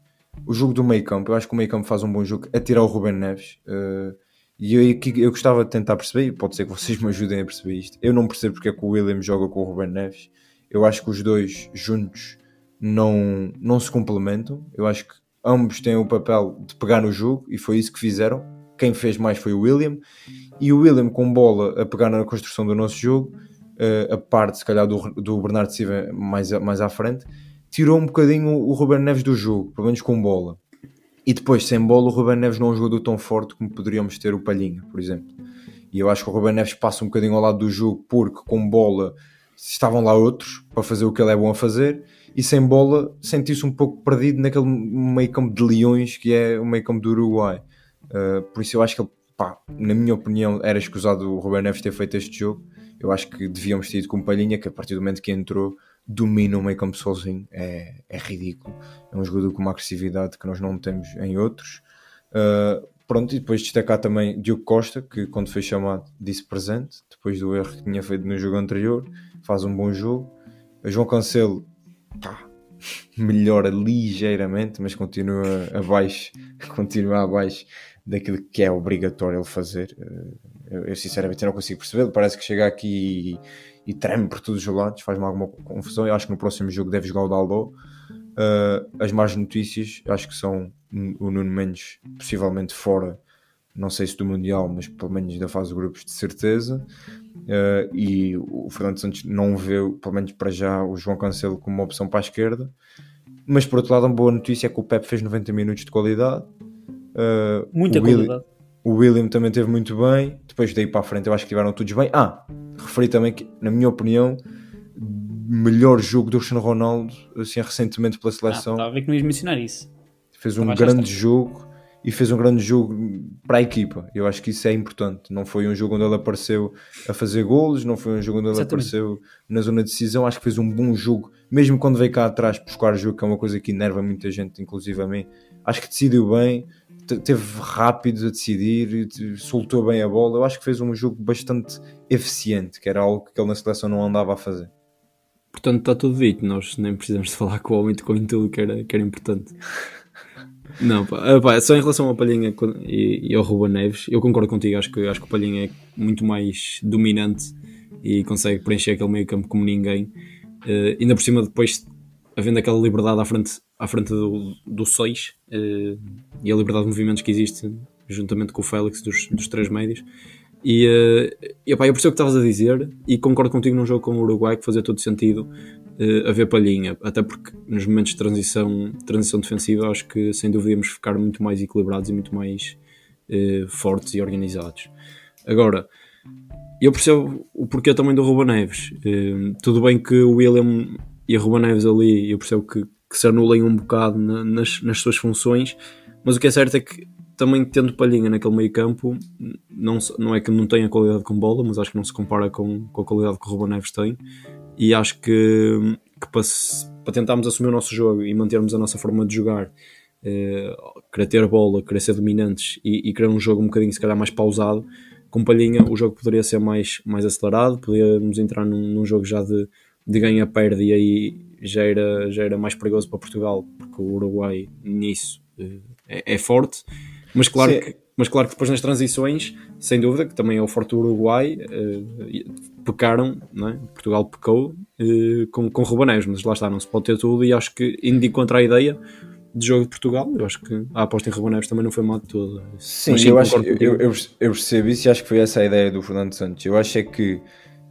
o 0.45 0.53
jogo 0.53 0.73
do 0.73 0.83
meio 0.83 1.03
campo, 1.03 1.31
eu 1.31 1.35
acho 1.35 1.47
que 1.47 1.53
o 1.53 1.57
meio 1.57 1.69
campo 1.69 1.87
faz 1.87 2.03
um 2.03 2.11
bom 2.11 2.25
jogo 2.25 2.49
a 2.53 2.59
tirar 2.59 2.83
o 2.83 2.85
Ruben 2.85 3.13
Neves. 3.13 3.57
eh, 3.67 4.13
e 4.57 4.73
eu, 4.73 4.99
eu 5.17 5.31
gostava 5.31 5.65
de 5.65 5.71
tentar 5.71 5.97
perceber, 5.97 6.27
e 6.27 6.31
pode 6.31 6.55
ser 6.55 6.65
que 6.65 6.71
vocês 6.71 6.97
me 7.01 7.09
ajudem 7.09 7.41
a 7.41 7.45
perceber 7.45 7.75
isto. 7.75 7.97
Eu 8.01 8.13
não 8.13 8.27
percebo 8.27 8.55
porque 8.55 8.69
é 8.69 8.71
que 8.73 8.85
o 8.85 8.89
William 8.89 9.21
joga 9.21 9.49
com 9.49 9.61
o 9.61 9.63
Ruben 9.65 9.89
Neves. 9.89 10.29
Eu 10.69 10.85
acho 10.85 11.03
que 11.03 11.09
os 11.09 11.21
dois 11.21 11.69
juntos 11.73 12.37
não, 12.79 13.51
não 13.59 13.79
se 13.81 13.91
complementam. 13.91 14.65
Eu 14.73 14.87
acho 14.87 15.05
que 15.05 15.13
ambos 15.43 15.81
têm 15.81 15.97
o 15.97 16.05
papel 16.05 16.57
de 16.65 16.75
pegar 16.75 17.01
no 17.01 17.11
jogo 17.11 17.45
e 17.49 17.57
foi 17.57 17.77
isso 17.77 17.91
que 17.91 17.99
fizeram. 17.99 18.45
Quem 18.77 18.93
fez 18.93 19.17
mais 19.17 19.37
foi 19.37 19.51
o 19.51 19.59
William. 19.59 19.97
E 20.59 20.71
o 20.71 20.79
William 20.79 21.09
com 21.09 21.31
bola 21.33 21.81
a 21.81 21.85
pegar 21.85 22.09
na 22.09 22.23
construção 22.23 22.65
do 22.65 22.73
nosso 22.73 22.95
jogo, 22.95 23.33
eh, 23.77 24.07
a 24.11 24.17
parte 24.17 24.57
se 24.57 24.65
calhar 24.65 24.87
do, 24.87 25.11
do 25.13 25.41
Bernardo 25.41 25.71
Silva 25.71 26.09
mais, 26.13 26.51
mais 26.51 26.81
à 26.81 26.89
frente, 26.89 27.25
tirou 27.69 27.97
um 27.97 28.05
bocadinho 28.05 28.49
o 28.49 28.73
Ruben 28.73 28.99
Neves 28.99 29.23
do 29.23 29.35
jogo, 29.35 29.71
pelo 29.71 29.85
menos 29.85 30.01
com 30.01 30.21
bola. 30.21 30.57
E 31.25 31.33
depois, 31.33 31.65
sem 31.65 31.79
bola, 31.79 32.07
o 32.07 32.09
Ruben 32.09 32.35
Neves 32.35 32.59
não 32.59 32.71
é 32.71 32.75
jogador 32.75 32.99
tão 32.99 33.17
forte 33.17 33.55
como 33.55 33.69
poderíamos 33.69 34.17
ter 34.19 34.33
o 34.33 34.39
Palhinha, 34.39 34.83
por 34.91 34.99
exemplo. 34.99 35.33
E 35.91 35.99
eu 35.99 36.09
acho 36.09 36.23
que 36.23 36.29
o 36.29 36.33
Ruben 36.33 36.53
Neves 36.53 36.73
passa 36.73 37.03
um 37.03 37.07
bocadinho 37.07 37.33
ao 37.33 37.41
lado 37.41 37.57
do 37.57 37.69
jogo, 37.69 38.05
porque 38.07 38.41
com 38.45 38.69
bola 38.69 39.15
estavam 39.57 40.03
lá 40.03 40.13
outros 40.13 40.63
para 40.73 40.83
fazer 40.83 41.05
o 41.05 41.11
que 41.11 41.21
ele 41.21 41.31
é 41.31 41.35
bom 41.35 41.49
a 41.49 41.55
fazer 41.55 42.03
e 42.35 42.43
sem 42.43 42.61
bola 42.61 43.15
sentiu-se 43.21 43.65
um 43.65 43.71
pouco 43.71 44.03
perdido 44.03 44.41
naquele 44.41 44.65
meio 44.65 45.31
campo 45.31 45.53
de 45.53 45.63
leões 45.63 46.17
que 46.17 46.33
é 46.33 46.59
o 46.59 46.65
meio 46.65 46.83
campo 46.83 46.99
do 46.99 47.11
Uruguai. 47.11 47.61
Uh, 48.05 48.41
por 48.53 48.61
isso 48.61 48.75
eu 48.75 48.83
acho 48.83 48.95
que 48.95 49.09
pá, 49.37 49.57
na 49.69 49.93
minha 49.93 50.13
opinião, 50.13 50.59
era 50.63 50.77
escusado 50.77 51.33
o 51.33 51.39
Ruben 51.39 51.61
Neves 51.61 51.81
ter 51.81 51.91
feito 51.91 52.17
este 52.17 52.39
jogo. 52.39 52.63
Eu 53.05 53.11
acho 53.11 53.29
que 53.29 53.47
devíamos 53.47 53.89
ter 53.89 53.99
ido 53.99 54.07
com 54.07 54.19
Palhinha, 54.21 54.57
que 54.57 54.67
a 54.67 54.71
partir 54.71 54.95
do 54.95 55.01
momento 55.01 55.21
que 55.21 55.31
entrou, 55.31 55.77
domina 56.07 56.57
o 56.57 56.63
meio 56.63 56.75
campo 56.75 56.97
sozinho. 56.97 57.47
É, 57.51 58.01
é 58.09 58.17
ridículo. 58.17 58.75
É 59.11 59.15
um 59.15 59.23
jogador 59.23 59.53
com 59.53 59.61
uma 59.61 59.69
agressividade 59.69 60.39
que 60.39 60.47
nós 60.47 60.59
não 60.59 60.75
temos 60.79 61.07
em 61.17 61.37
outros. 61.37 61.83
Uh, 62.31 62.87
pronto, 63.07 63.35
e 63.35 63.39
depois 63.39 63.61
destacar 63.61 63.99
também 63.99 64.41
Diogo 64.41 64.63
Costa, 64.63 65.03
que 65.03 65.27
quando 65.27 65.51
foi 65.51 65.61
chamado 65.61 66.11
disse 66.19 66.43
presente, 66.43 67.03
depois 67.09 67.39
do 67.39 67.55
erro 67.55 67.77
que 67.77 67.83
tinha 67.83 68.01
feito 68.01 68.25
no 68.25 68.37
jogo 68.39 68.57
anterior, 68.57 69.07
faz 69.43 69.63
um 69.63 69.75
bom 69.75 69.93
jogo. 69.93 70.31
João 70.83 71.05
Cancelo 71.05 71.63
pá, 72.19 72.43
melhora 73.15 73.69
ligeiramente, 73.69 74.81
mas 74.81 74.95
continua 74.95 75.69
abaixo, 75.75 76.31
continua 76.75 77.21
abaixo 77.21 77.67
daquilo 78.03 78.41
que 78.41 78.63
é 78.63 78.71
obrigatório 78.71 79.37
ele 79.37 79.45
fazer. 79.45 79.95
Eu, 80.69 80.85
eu 80.85 80.95
sinceramente 80.95 81.45
não 81.45 81.51
consigo 81.51 81.79
perceber. 81.79 82.11
Parece 82.11 82.37
que 82.37 82.43
chega 82.43 82.65
aqui 82.65 83.39
e, 83.85 83.91
e 83.91 83.93
treme 83.93 84.27
por 84.27 84.39
todos 84.39 84.65
os 84.65 84.73
lados, 84.73 85.01
faz-me 85.01 85.23
alguma 85.25 85.47
confusão. 85.47 86.07
Eu 86.07 86.13
acho 86.13 86.25
que 86.25 86.31
no 86.31 86.37
próximo 86.37 86.69
jogo 86.69 86.89
deve 86.89 87.07
jogar 87.07 87.23
o 87.23 87.27
Dalbo. 87.27 87.73
Uh, 88.11 88.85
as 88.99 89.13
más 89.13 89.33
notícias 89.35 90.03
acho 90.09 90.27
que 90.27 90.35
são 90.35 90.69
o 91.19 91.31
Nuno 91.31 91.49
Mendes 91.49 91.99
possivelmente 92.17 92.73
fora, 92.73 93.17
não 93.73 93.89
sei 93.89 94.07
se 94.07 94.17
do 94.17 94.25
Mundial, 94.25 94.67
mas 94.67 94.89
pelo 94.89 95.11
menos 95.11 95.37
da 95.39 95.47
fase 95.47 95.69
de 95.69 95.75
grupos 95.75 96.03
de 96.03 96.11
certeza. 96.11 96.85
Uh, 97.35 97.95
e 97.95 98.37
o 98.37 98.69
Fernando 98.69 98.99
Santos 98.99 99.23
não 99.23 99.55
vê, 99.55 99.77
pelo 100.01 100.15
menos 100.15 100.31
para 100.33 100.49
já, 100.49 100.83
o 100.83 100.97
João 100.97 101.17
Cancelo 101.17 101.57
como 101.57 101.77
uma 101.77 101.83
opção 101.83 102.07
para 102.07 102.19
a 102.19 102.21
esquerda. 102.21 102.71
Mas 103.45 103.65
por 103.65 103.77
outro 103.77 103.93
lado, 103.93 104.05
uma 104.05 104.15
boa 104.15 104.31
notícia 104.31 104.67
é 104.67 104.69
que 104.69 104.79
o 104.79 104.83
Pep 104.83 105.05
fez 105.05 105.21
90 105.21 105.53
minutos 105.53 105.85
de 105.85 105.91
qualidade. 105.91 106.45
Uh, 107.13 107.67
Muita 107.71 108.01
qualidade. 108.01 108.29
William, 108.29 108.43
o 108.85 108.93
William 108.97 109.27
também 109.27 109.49
teve 109.51 109.67
muito 109.69 109.97
bem. 109.97 110.39
Depois 110.47 110.71
daí 110.73 110.85
para 110.85 111.01
a 111.01 111.03
frente, 111.03 111.25
eu 111.27 111.33
acho 111.33 111.43
que 111.43 111.49
tiveram 111.49 111.73
todos 111.73 111.91
bem. 111.91 112.07
Ah, 112.13 112.45
referi 112.77 113.07
também 113.07 113.33
que, 113.33 113.49
na 113.59 113.71
minha 113.71 113.89
opinião, 113.89 114.37
melhor 115.47 115.99
jogo 115.99 116.29
do 116.29 116.37
Cristiano 116.37 116.61
Ronaldo 116.61 117.13
assim, 117.35 117.59
recentemente 117.61 118.19
pela 118.19 118.31
Ah, 118.31 118.37
seleção. 118.37 118.73
estava 118.73 118.89
a 118.89 118.93
ver 118.93 119.01
que 119.01 119.07
não 119.07 119.15
ias 119.15 119.23
mencionar 119.23 119.57
isso. 119.59 119.91
fez 120.39 120.57
um 120.59 120.67
grande 120.75 121.11
jogo 121.11 121.67
e 122.03 122.11
fez 122.11 122.31
um 122.31 122.37
grande 122.37 122.61
jogo 122.63 122.95
para 123.47 123.57
a 123.57 123.61
equipa. 123.63 124.07
Eu 124.13 124.27
acho 124.27 124.39
que 124.43 124.51
isso 124.51 124.67
é 124.67 124.71
importante. 124.71 125.33
Não 125.33 125.43
foi 125.43 125.67
um 125.67 125.73
jogo 125.73 125.95
onde 125.95 126.03
ele 126.03 126.13
apareceu 126.13 126.71
a 127.09 127.13
fazer 127.15 127.41
golos, 127.43 127.83
não 127.83 127.97
foi 127.97 128.19
um 128.19 128.21
jogo 128.21 128.37
onde 128.37 128.49
ele 128.49 128.53
Exatamente. 128.57 128.87
apareceu 128.95 129.19
na 129.49 129.61
zona 129.61 129.83
de 129.83 129.89
decisão. 129.89 130.27
Acho 130.27 130.37
que 130.37 130.43
fez 130.43 130.59
um 130.59 130.69
bom 130.69 130.93
jogo, 130.93 131.31
mesmo 131.49 131.79
quando 131.79 131.97
veio 131.97 132.11
cá 132.11 132.25
atrás 132.27 132.59
buscar 132.59 132.93
o 132.93 132.95
jogo, 132.97 133.17
que 133.17 133.25
é 133.25 133.27
uma 133.27 133.37
coisa 133.37 133.59
que 133.59 133.71
enerva 133.71 134.03
muita 134.03 134.29
gente, 134.29 134.61
inclusive 134.61 135.01
a 135.01 135.07
mim. 135.07 135.25
Acho 135.65 135.81
que 135.81 135.87
decidiu 135.87 136.29
bem, 136.29 136.67
teve 137.05 137.43
rápido 137.59 138.27
a 138.27 138.29
decidir, 138.29 139.09
e 139.19 139.37
soltou 139.37 139.85
bem 139.85 140.01
a 140.01 140.07
bola. 140.07 140.39
Eu 140.39 140.43
acho 140.43 140.59
que 140.59 140.65
fez 140.65 140.81
um 140.81 140.93
jogo 140.93 141.15
bastante 141.21 141.79
eficiente, 142.09 142.79
que 142.79 142.89
era 142.89 143.01
algo 143.01 143.25
que 143.25 143.39
ele 143.39 143.47
na 143.47 143.55
seleção 143.55 143.89
não 143.89 144.03
andava 144.03 144.33
a 144.33 144.37
fazer. 144.37 144.69
Portanto, 145.51 145.79
está 145.79 145.95
tudo 145.95 146.17
dito. 146.17 146.45
Nós 146.45 146.77
nem 146.77 146.95
precisamos 146.95 147.29
de 147.29 147.35
falar 147.35 147.59
com 147.59 147.75
o 147.75 147.79
homem, 147.79 147.93
em 147.93 148.25
tudo 148.25 148.49
que 148.49 148.61
era, 148.61 148.83
que 148.83 148.95
era 148.95 149.03
importante. 149.05 149.53
Não, 150.81 151.05
pá, 151.05 151.35
ah, 151.35 151.39
pá, 151.39 151.61
só 151.61 151.73
em 151.73 151.79
relação 151.79 152.07
ao 152.07 152.15
Palhinha 152.15 152.53
e, 152.81 153.31
e 153.31 153.35
ao 153.35 153.43
Ruba 153.43 153.69
Neves, 153.69 154.07
eu 154.09 154.19
concordo 154.19 154.49
contigo. 154.49 154.77
Acho 154.77 154.91
que, 154.91 155.07
acho 155.07 155.21
que 155.21 155.25
o 155.25 155.29
Palhinha 155.29 155.65
é 155.65 155.69
muito 155.95 156.25
mais 156.25 156.81
dominante 156.83 157.53
e 158.03 158.25
consegue 158.25 158.61
preencher 158.61 158.91
aquele 158.91 159.09
meio 159.09 159.25
campo 159.25 159.47
como 159.47 159.63
ninguém. 159.63 160.11
Eh, 160.67 160.97
ainda 160.99 161.15
por 161.15 161.21
cima, 161.21 161.41
depois, 161.41 161.87
havendo 162.35 162.59
aquela 162.59 162.79
liberdade 162.79 163.21
à 163.21 163.25
frente, 163.25 163.61
à 163.77 163.87
frente 163.87 164.09
do, 164.09 164.53
do 164.65 164.85
6 164.85 165.33
eh, 165.51 165.97
e 166.43 166.51
a 166.51 166.55
liberdade 166.55 166.85
de 166.85 166.89
movimentos 166.89 167.21
que 167.21 167.31
existe 167.31 167.71
juntamente 168.07 168.53
com 168.53 168.61
o 168.61 168.63
Félix 168.63 169.01
dos, 169.01 169.27
dos 169.31 169.47
três 169.47 169.69
médios. 169.69 170.03
E, 170.63 170.87
eh, 170.87 171.53
e 171.65 171.73
opá, 171.73 171.87
eu 171.87 171.93
percebo 171.93 172.09
o 172.09 172.15
que 172.15 172.21
estavas 172.21 172.35
a 172.35 172.41
dizer 172.41 172.89
e 173.07 173.17
concordo 173.17 173.51
contigo 173.51 173.75
num 173.75 173.85
jogo 173.85 174.01
com 174.01 174.15
o 174.15 174.21
Uruguai 174.21 174.57
que 174.57 174.65
fazia 174.65 174.81
todo 174.81 174.99
sentido 174.99 175.49
eh, 175.97 176.27
haver 176.27 176.47
palhinha, 176.47 176.97
até 177.01 177.23
porque 177.23 177.53
nos 177.67 177.85
momentos 177.85 178.11
de 178.11 178.17
transição, 178.17 178.91
transição 179.05 179.39
defensiva 179.39 179.89
acho 179.89 180.05
que 180.07 180.33
sem 180.33 180.51
dúvida 180.51 180.71
íamos 180.71 180.87
ficar 180.87 181.17
muito 181.17 181.41
mais 181.41 181.61
equilibrados 181.61 182.09
e 182.09 182.13
muito 182.13 182.35
mais 182.35 182.77
eh, 183.29 183.65
fortes 183.69 184.13
e 184.13 184.21
organizados. 184.21 184.89
Agora, 185.47 185.87
eu 186.81 186.91
percebo 186.91 187.47
o 187.53 187.65
porquê 187.65 187.93
também 187.93 188.13
do 188.13 188.23
Ruba 188.23 188.43
Neves. 188.43 188.91
Eh, 189.05 189.53
tudo 189.63 189.81
bem 189.81 189.97
que 189.97 190.21
o 190.21 190.35
William 190.35 190.97
e 191.29 191.35
a 191.35 191.39
Ruba 191.39 191.59
Neves 191.59 191.85
ali, 191.85 192.29
eu 192.29 192.37
percebo 192.37 192.63
que, 192.63 192.85
que 193.15 193.21
se 193.21 193.27
anulem 193.27 193.63
um 193.63 193.73
bocado 193.73 194.19
na- 194.19 194.43
nas, 194.43 194.81
nas 194.81 194.99
suas 194.99 195.15
funções, 195.15 195.77
mas 196.23 196.35
o 196.35 196.39
que 196.39 196.47
é 196.47 196.51
certo 196.51 196.75
é 196.75 196.81
que 196.81 197.07
também 197.37 197.63
tendo 197.63 197.93
palhinha 197.93 198.29
naquele 198.29 198.53
meio 198.55 198.71
campo, 198.71 199.17
não, 199.69 199.97
não 200.19 200.35
é 200.35 200.41
que 200.41 200.51
não 200.51 200.67
tenha 200.67 200.89
qualidade 200.89 201.23
com 201.23 201.37
bola, 201.37 201.63
mas 201.63 201.77
acho 201.77 201.91
que 201.91 201.97
não 201.97 202.03
se 202.03 202.11
compara 202.11 202.49
com, 202.49 202.87
com 202.87 203.01
a 203.01 203.05
qualidade 203.05 203.39
que 203.39 203.47
o 203.47 203.51
Ruba 203.51 203.67
Neves 203.67 203.91
tem. 203.91 204.17
E 204.77 204.93
acho 204.93 205.19
que, 205.21 205.97
que 206.21 206.29
para, 206.29 206.41
para 207.03 207.13
tentarmos 207.13 207.47
assumir 207.47 207.69
o 207.69 207.71
nosso 207.71 207.95
jogo 207.95 208.21
e 208.23 208.33
mantermos 208.33 208.73
a 208.73 208.77
nossa 208.77 208.97
forma 208.97 209.25
de 209.25 209.33
jogar, 209.35 209.71
eh, 210.23 210.75
querer 211.13 211.27
ter 211.27 211.47
bola, 211.47 211.81
querer 211.83 211.99
ser 212.01 212.13
dominantes 212.15 212.79
e, 212.83 213.09
e 213.09 213.13
querer 213.13 213.29
um 213.29 213.39
jogo 213.39 213.61
um 213.61 213.65
bocadinho 213.65 213.93
se 213.93 213.99
calhar 213.99 214.17
mais 214.17 214.29
pausado, 214.29 214.85
com 215.29 215.43
palhinha 215.43 215.83
o 215.89 215.95
jogo 215.95 216.15
poderia 216.15 216.43
ser 216.43 216.59
mais, 216.59 217.01
mais 217.05 217.25
acelerado, 217.25 217.79
podíamos 217.79 218.37
entrar 218.37 218.65
num, 218.65 218.81
num 218.93 219.05
jogo 219.05 219.25
já 219.25 219.43
de, 219.43 219.67
de 220.07 220.19
ganha-perde 220.19 220.83
e 220.83 220.93
aí 220.93 221.44
já 221.67 221.83
era, 221.83 222.31
já 222.31 222.43
era 222.43 222.57
mais 222.57 222.75
perigoso 222.75 223.09
para 223.09 223.19
Portugal, 223.19 223.65
porque 223.77 224.01
o 224.01 224.13
Uruguai 224.13 224.67
nisso 224.83 225.41
eh, 225.59 225.79
é, 226.07 226.33
é 226.35 226.37
forte, 226.37 226.83
mas 227.33 227.47
claro, 227.47 227.73
Sim. 227.73 227.79
que, 227.79 227.95
mas 228.17 228.29
claro 228.29 228.47
que 228.47 228.53
depois 228.53 228.69
nas 228.69 228.81
transições, 228.81 229.55
sem 229.79 229.99
dúvida, 229.99 230.25
que 230.25 230.33
também 230.33 230.57
é 230.57 230.61
o 230.61 230.67
forte 230.67 230.95
Uruguai, 230.95 231.57
eh, 231.59 232.45
pecaram, 232.85 233.37
é? 233.55 233.73
Portugal 233.93 234.25
pecou 234.25 234.75
eh, 234.99 235.47
com, 235.51 235.69
com 235.69 235.83
Ruba 235.83 236.05
Neves, 236.05 236.25
mas 236.25 236.43
lá 236.43 236.53
está, 236.53 236.69
não 236.69 236.79
se 236.79 236.87
pode 236.87 237.05
ter 237.05 237.17
tudo 237.17 237.43
e 237.43 237.51
acho 237.51 237.73
que 237.73 237.97
indo 238.01 238.29
contra 238.31 238.59
a 238.59 238.63
ideia 238.63 238.97
de 239.53 239.67
jogo 239.67 239.83
de 239.83 239.89
Portugal, 239.89 240.31
eu 240.37 240.45
acho 240.45 240.61
que 240.61 240.85
a 240.93 241.03
aposta 241.03 241.29
em 241.29 241.31
Ruba 241.31 241.49
Neves 241.49 241.67
também 241.67 241.83
não 241.83 241.91
foi 241.91 242.03
mal 242.03 242.19
de 242.19 242.27
todo. 242.27 242.61
Sim, 242.77 243.11
Mas 243.11 243.25
eu, 243.25 243.39
acho, 243.39 243.55
eu, 243.57 243.95
eu, 243.95 244.11
eu 244.39 244.51
percebo 244.51 244.89
isso 244.89 245.07
e 245.07 245.11
acho 245.11 245.23
que 245.23 245.29
foi 245.29 245.39
essa 245.39 245.61
a 245.61 245.65
ideia 245.65 245.89
do 245.89 246.01
Fernando 246.01 246.33
Santos. 246.33 246.65
Eu 246.65 246.77
acho 246.77 246.97
é 246.97 247.03
que 247.03 247.41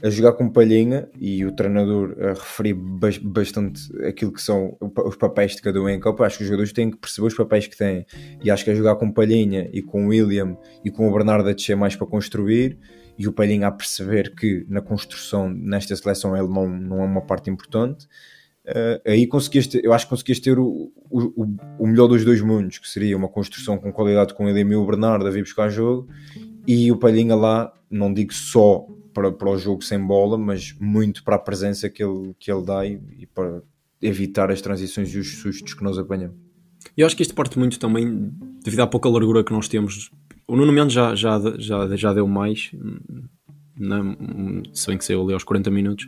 a 0.04 0.10
jogar 0.10 0.34
com 0.34 0.50
palhinha 0.50 1.08
e 1.18 1.44
o 1.46 1.50
treinador 1.52 2.14
a 2.20 2.28
referir 2.34 2.74
bas- 2.74 3.16
bastante 3.16 3.80
aquilo 4.06 4.30
que 4.32 4.42
são 4.42 4.76
os 4.80 5.16
papéis 5.16 5.56
de 5.56 5.62
cada 5.62 5.80
um 5.80 5.88
em 5.88 5.98
campo, 5.98 6.22
acho 6.22 6.36
que 6.36 6.42
os 6.42 6.48
jogadores 6.48 6.72
têm 6.74 6.90
que 6.90 6.98
perceber 6.98 7.28
os 7.28 7.34
papéis 7.34 7.66
que 7.66 7.76
têm. 7.76 8.04
E 8.42 8.50
acho 8.50 8.62
que 8.64 8.70
a 8.70 8.74
jogar 8.74 8.96
com 8.96 9.10
palhinha 9.10 9.70
e 9.72 9.80
com 9.80 10.04
o 10.04 10.08
William 10.08 10.58
e 10.84 10.90
com 10.90 11.08
o 11.08 11.12
Bernardo 11.12 11.48
a 11.48 11.52
descer 11.54 11.74
mais 11.74 11.96
para 11.96 12.06
construir 12.06 12.78
e 13.18 13.26
o 13.26 13.32
palhinha 13.32 13.66
a 13.68 13.72
perceber 13.72 14.34
que 14.34 14.66
na 14.68 14.82
construção 14.82 15.48
nesta 15.48 15.96
seleção 15.96 16.36
ele 16.36 16.48
não, 16.48 16.68
não 16.68 17.00
é 17.02 17.06
uma 17.06 17.22
parte 17.22 17.48
importante. 17.48 18.06
Uh, 18.66 19.00
aí 19.06 19.26
conseguias 19.26 19.66
ter, 19.66 19.84
eu 19.84 19.92
acho 19.92 20.06
que 20.06 20.10
conseguias 20.10 20.40
ter 20.40 20.58
o, 20.58 20.90
o, 21.10 21.42
o- 21.44 21.56
o 21.78 21.86
melhor 21.86 22.08
dos 22.08 22.24
dois 22.24 22.40
mundos, 22.40 22.78
que 22.78 22.88
seria 22.88 23.16
uma 23.16 23.28
construção 23.28 23.76
com 23.78 23.92
qualidade 23.92 24.34
com 24.34 24.48
ele 24.48 24.60
e 24.60 24.74
o 24.76 24.86
Bernardo 24.86 25.26
a 25.26 25.30
vir 25.30 25.42
buscar 25.42 25.68
jogo, 25.68 26.08
e 26.66 26.90
o 26.90 26.96
Palhinha 26.96 27.34
lá, 27.34 27.72
não 27.90 28.12
digo 28.12 28.32
só 28.32 28.86
para, 29.14 29.32
para 29.32 29.48
o 29.48 29.56
jogo 29.56 29.82
sem 29.82 29.98
bola, 29.98 30.36
mas 30.36 30.74
muito 30.78 31.24
para 31.24 31.36
a 31.36 31.38
presença 31.38 31.88
que 31.88 32.02
ele, 32.02 32.34
que 32.38 32.52
ele 32.52 32.64
dá 32.64 32.84
e, 32.84 33.00
e 33.18 33.26
para 33.26 33.62
evitar 34.02 34.50
as 34.50 34.60
transições 34.60 35.14
e 35.14 35.18
os 35.18 35.38
sustos 35.38 35.72
que 35.72 35.82
nós 35.82 35.96
apanhamos. 35.96 36.36
Eu 36.96 37.06
acho 37.06 37.16
que 37.16 37.22
isto 37.22 37.34
parte 37.34 37.58
muito 37.58 37.78
também 37.78 38.30
devido 38.62 38.80
à 38.80 38.86
pouca 38.86 39.08
largura 39.08 39.42
que 39.42 39.52
nós 39.52 39.68
temos. 39.68 40.10
O 40.46 40.56
Nuno 40.56 40.72
Mendes 40.72 40.92
já, 40.92 41.14
já, 41.14 41.40
já, 41.56 41.96
já 41.96 42.12
deu 42.12 42.28
mais, 42.28 42.70
né? 43.76 43.96
se 44.74 44.88
bem 44.88 44.98
que 44.98 45.04
saiu 45.04 45.22
ali 45.22 45.32
aos 45.32 45.44
40 45.44 45.70
minutos, 45.70 46.06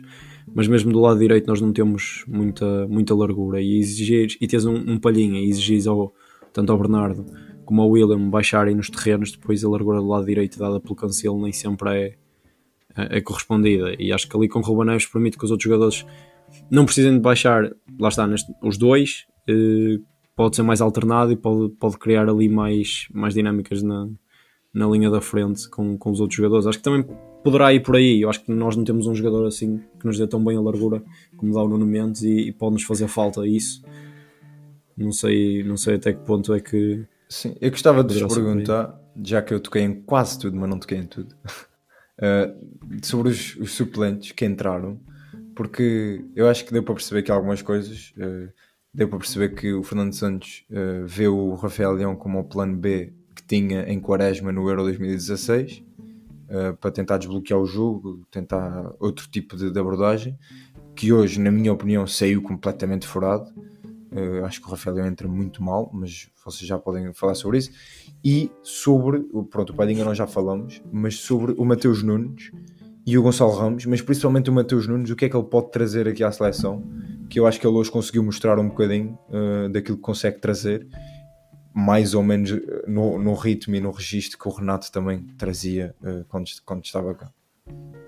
mas 0.53 0.67
mesmo 0.67 0.91
do 0.91 0.99
lado 0.99 1.19
direito 1.19 1.47
nós 1.47 1.59
não 1.59 1.73
temos 1.73 2.23
muita, 2.27 2.87
muita 2.87 3.15
largura. 3.15 3.59
E 3.59 3.79
exigir, 3.79 4.37
e 4.39 4.47
tens 4.47 4.65
um, 4.65 4.75
um 4.75 4.99
palhinha, 4.99 5.39
e 5.39 5.49
exigis 5.49 5.87
ao, 5.87 6.13
tanto 6.53 6.71
ao 6.71 6.77
Bernardo 6.77 7.25
como 7.67 7.81
ao 7.81 7.89
William 7.89 8.29
baixarem 8.29 8.73
nos 8.73 8.89
terrenos, 8.89 9.33
depois 9.33 9.61
a 9.61 9.69
largura 9.69 9.99
do 9.99 10.07
lado 10.07 10.25
direito 10.25 10.57
dada 10.57 10.79
pelo 10.79 10.95
Cancelo 10.95 11.41
nem 11.41 11.51
sempre 11.51 11.89
é, 11.89 12.17
é, 12.97 13.17
é 13.17 13.21
correspondida. 13.21 13.95
E 13.99 14.11
acho 14.11 14.27
que 14.27 14.35
ali 14.35 14.47
com 14.47 14.59
o 14.59 14.61
Ruben 14.61 14.87
Neves 14.87 15.05
permite 15.05 15.37
que 15.37 15.45
os 15.45 15.51
outros 15.51 15.63
jogadores 15.63 16.05
não 16.69 16.85
precisem 16.85 17.13
de 17.13 17.19
baixar, 17.19 17.71
lá 17.99 18.09
está, 18.09 18.25
neste, 18.25 18.51
os 18.61 18.77
dois. 18.77 19.25
eh, 19.47 19.99
pode 20.37 20.55
ser 20.55 20.61
mais 20.61 20.81
alternado 20.81 21.31
e 21.31 21.35
pode, 21.35 21.73
pode 21.73 21.97
criar 21.97 22.29
ali 22.29 22.47
mais, 22.47 23.07
mais 23.11 23.33
dinâmicas 23.33 23.81
na, 23.81 24.07
na 24.71 24.87
linha 24.87 25.09
da 25.09 25.19
frente 25.19 25.67
com, 25.67 25.97
com 25.97 26.11
os 26.11 26.19
outros 26.19 26.37
jogadores. 26.37 26.67
Acho 26.67 26.77
que 26.77 26.83
também 26.83 27.03
poderá 27.43 27.73
ir 27.73 27.81
por 27.81 27.95
aí. 27.95 28.21
Eu 28.21 28.29
acho 28.29 28.45
que 28.45 28.51
nós 28.51 28.75
não 28.75 28.83
temos 28.83 29.07
um 29.07 29.15
jogador 29.15 29.47
assim 29.47 29.81
que 29.99 30.05
nos 30.05 30.17
dê 30.17 30.27
tão 30.27 30.43
bem 30.43 30.55
a 30.55 30.61
largura 30.61 31.03
como 31.35 31.53
dá 31.53 31.63
o 31.63 31.67
Nuno 31.67 31.87
Mendes 31.87 32.21
e, 32.21 32.49
e 32.49 32.51
pode-nos 32.51 32.83
fazer 32.83 33.07
falta 33.07 33.47
isso. 33.47 33.81
Não 34.95 35.11
sei, 35.11 35.63
não 35.63 35.75
sei 35.75 35.95
até 35.95 36.13
que 36.13 36.23
ponto 36.23 36.53
é 36.53 36.59
que. 36.59 37.03
Sim, 37.29 37.55
eu 37.59 37.71
gostava 37.71 38.03
de 38.03 38.23
vos 38.23 38.33
perguntar, 38.33 38.99
já 39.23 39.41
que 39.41 39.53
eu 39.53 39.59
toquei 39.59 39.81
em 39.81 40.01
quase 40.01 40.39
tudo, 40.39 40.55
mas 40.55 40.69
não 40.69 40.79
toquei 40.79 40.99
em 40.99 41.05
tudo, 41.05 41.35
uh, 42.19 43.05
sobre 43.05 43.29
os, 43.29 43.55
os 43.57 43.71
suplentes 43.71 44.31
que 44.31 44.45
entraram. 44.45 44.99
porque 45.55 46.23
eu 46.35 46.47
acho 46.47 46.65
que 46.65 46.71
deu 46.73 46.83
para 46.83 46.95
perceber 46.95 47.23
que 47.23 47.31
algumas 47.31 47.61
coisas. 47.61 48.13
Uh, 48.17 48.51
deu 48.93 49.07
para 49.07 49.19
perceber 49.19 49.49
que 49.49 49.73
o 49.73 49.83
Fernando 49.83 50.13
Santos 50.13 50.65
uh, 50.71 51.05
vê 51.05 51.27
o 51.27 51.53
Rafael 51.53 51.91
Leão 51.91 52.15
como 52.15 52.39
o 52.39 52.43
plano 52.43 52.75
B 52.75 53.13
que 53.35 53.43
tinha 53.43 53.83
em 53.83 53.99
Quaresma 53.99 54.51
no 54.51 54.67
Euro 54.67 54.81
2016 54.83 55.83
uh, 56.49 56.75
para 56.77 56.91
tentar 56.91 57.17
desbloquear 57.19 57.59
o 57.59 57.65
jogo, 57.65 58.25
tentar 58.31 58.91
outro 58.99 59.27
tipo 59.29 59.55
de, 59.55 59.71
de, 59.71 59.79
abordagem, 59.79 60.37
que 60.95 61.13
hoje, 61.13 61.39
na 61.39 61.51
minha 61.51 61.71
opinião, 61.71 62.07
saiu 62.07 62.41
completamente 62.41 63.05
furado. 63.05 63.51
Uh, 64.11 64.43
acho 64.45 64.59
que 64.59 64.67
o 64.67 64.71
Rafael 64.71 65.05
entra 65.05 65.27
muito 65.27 65.61
mal, 65.61 65.91
mas 65.93 66.29
vocês 66.43 66.67
já 66.67 66.79
podem 66.79 67.13
falar 67.13 67.35
sobre 67.35 67.59
isso. 67.59 67.71
E 68.23 68.51
sobre, 68.61 69.21
pronto, 69.49 69.71
o 69.71 69.75
Padinha 69.75 70.03
nós 70.03 70.17
já 70.17 70.27
falamos, 70.27 70.81
mas 70.91 71.15
sobre 71.15 71.53
o 71.53 71.63
Mateus 71.63 72.03
Nunes 72.03 72.51
e 73.05 73.17
o 73.17 73.23
Gonçalo 73.23 73.53
Ramos, 73.53 73.85
mas 73.85 74.01
principalmente 74.01 74.49
o 74.49 74.53
Mateus 74.53 74.87
Nunes, 74.87 75.09
o 75.09 75.15
que 75.15 75.25
é 75.25 75.29
que 75.29 75.37
ele 75.37 75.45
pode 75.45 75.71
trazer 75.71 76.07
aqui 76.07 76.23
à 76.23 76.31
seleção 76.31 76.83
que 77.29 77.39
eu 77.39 77.45
acho 77.45 77.59
que 77.59 77.67
ele 77.67 77.75
hoje 77.75 77.91
conseguiu 77.91 78.23
mostrar 78.23 78.59
um 78.59 78.69
bocadinho 78.69 79.17
uh, 79.29 79.69
daquilo 79.69 79.97
que 79.97 80.03
consegue 80.03 80.39
trazer, 80.39 80.87
mais 81.73 82.13
ou 82.13 82.23
menos 82.23 82.51
eh, 82.51 82.85
no, 82.87 83.19
no, 83.19 83.33
ritmo 83.35 83.75
e 83.75 83.79
no 83.79 83.91
registro 83.91 84.39
que 84.39 84.47
o 84.47 84.51
Renato 84.51 84.91
também 84.91 85.19
trazia 85.37 85.93
uh, 86.01 86.25
quando, 86.27 86.49
quando 86.65 86.83
estava 86.83 87.13
cá. 87.13 87.31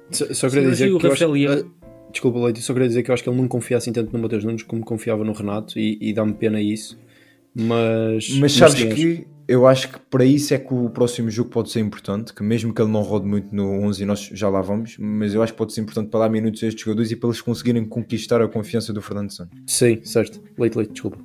Só, 0.10 0.34
só 0.34 0.49
queria 0.49 0.70
dizer 0.70 0.97
que. 0.97 1.07
Acho, 1.07 1.32
uh, 1.32 1.72
desculpa, 2.12 2.39
Leite, 2.39 2.62
só 2.62 2.74
queria 2.74 2.88
dizer 2.88 3.03
que 3.03 3.12
eu 3.12 3.14
acho 3.14 3.24
que 3.24 3.30
ele 3.30 3.39
não 3.39 3.47
confia 3.47 3.78
assim 3.78 3.93
tanto 3.93 4.12
no 4.12 4.20
Matheus 4.20 4.43
Nunes 4.43 4.64
como 4.64 4.84
confiava 4.84 5.24
no 5.24 5.34
Renato 5.34 5.78
e, 5.78 5.99
e 6.01 6.14
dá-me 6.14 6.34
pena 6.34 6.60
isso. 6.60 6.97
Mas, 7.53 8.30
mas 8.39 8.53
sabes 8.53 8.84
que 8.84 9.28
eu 9.50 9.66
acho 9.66 9.89
que 9.89 10.00
para 10.00 10.24
isso 10.24 10.54
é 10.54 10.60
que 10.60 10.72
o 10.72 10.91
próximo 10.91 11.28
jogo 11.28 11.50
pode 11.50 11.72
ser 11.72 11.80
importante, 11.80 12.36
que 12.36 12.43
mesmo 12.43 12.72
que 12.72 12.80
ele 12.80 12.91
não 12.91 13.02
rode 13.02 13.26
muito 13.26 13.54
no 13.54 13.82
11 13.82 14.04
e 14.04 14.06
nós 14.06 14.20
já 14.32 14.47
lá 14.47 14.62
vamos, 14.62 14.95
mas 15.00 15.34
eu 15.34 15.41
acho 15.41 15.54
que 15.54 15.58
pode 15.58 15.74
ser 15.74 15.82
importante 15.82 16.08
para 16.12 16.20
dar 16.20 16.30
minutos 16.30 16.62
a 16.62 16.68
estes 16.68 16.84
jogadores 16.84 17.10
e 17.10 17.16
para 17.16 17.30
eles 17.30 17.41
conseguirem 17.41 17.84
conquistar 17.84 18.43
a 18.43 18.47
confiança 18.47 18.93
do 18.93 19.02
Fernando 19.02 19.32
Santos. 19.32 19.58
Sim, 19.66 20.02
certo. 20.04 20.39
Leite, 20.56 20.78
leite, 20.78 20.91
desculpa. 20.91 21.18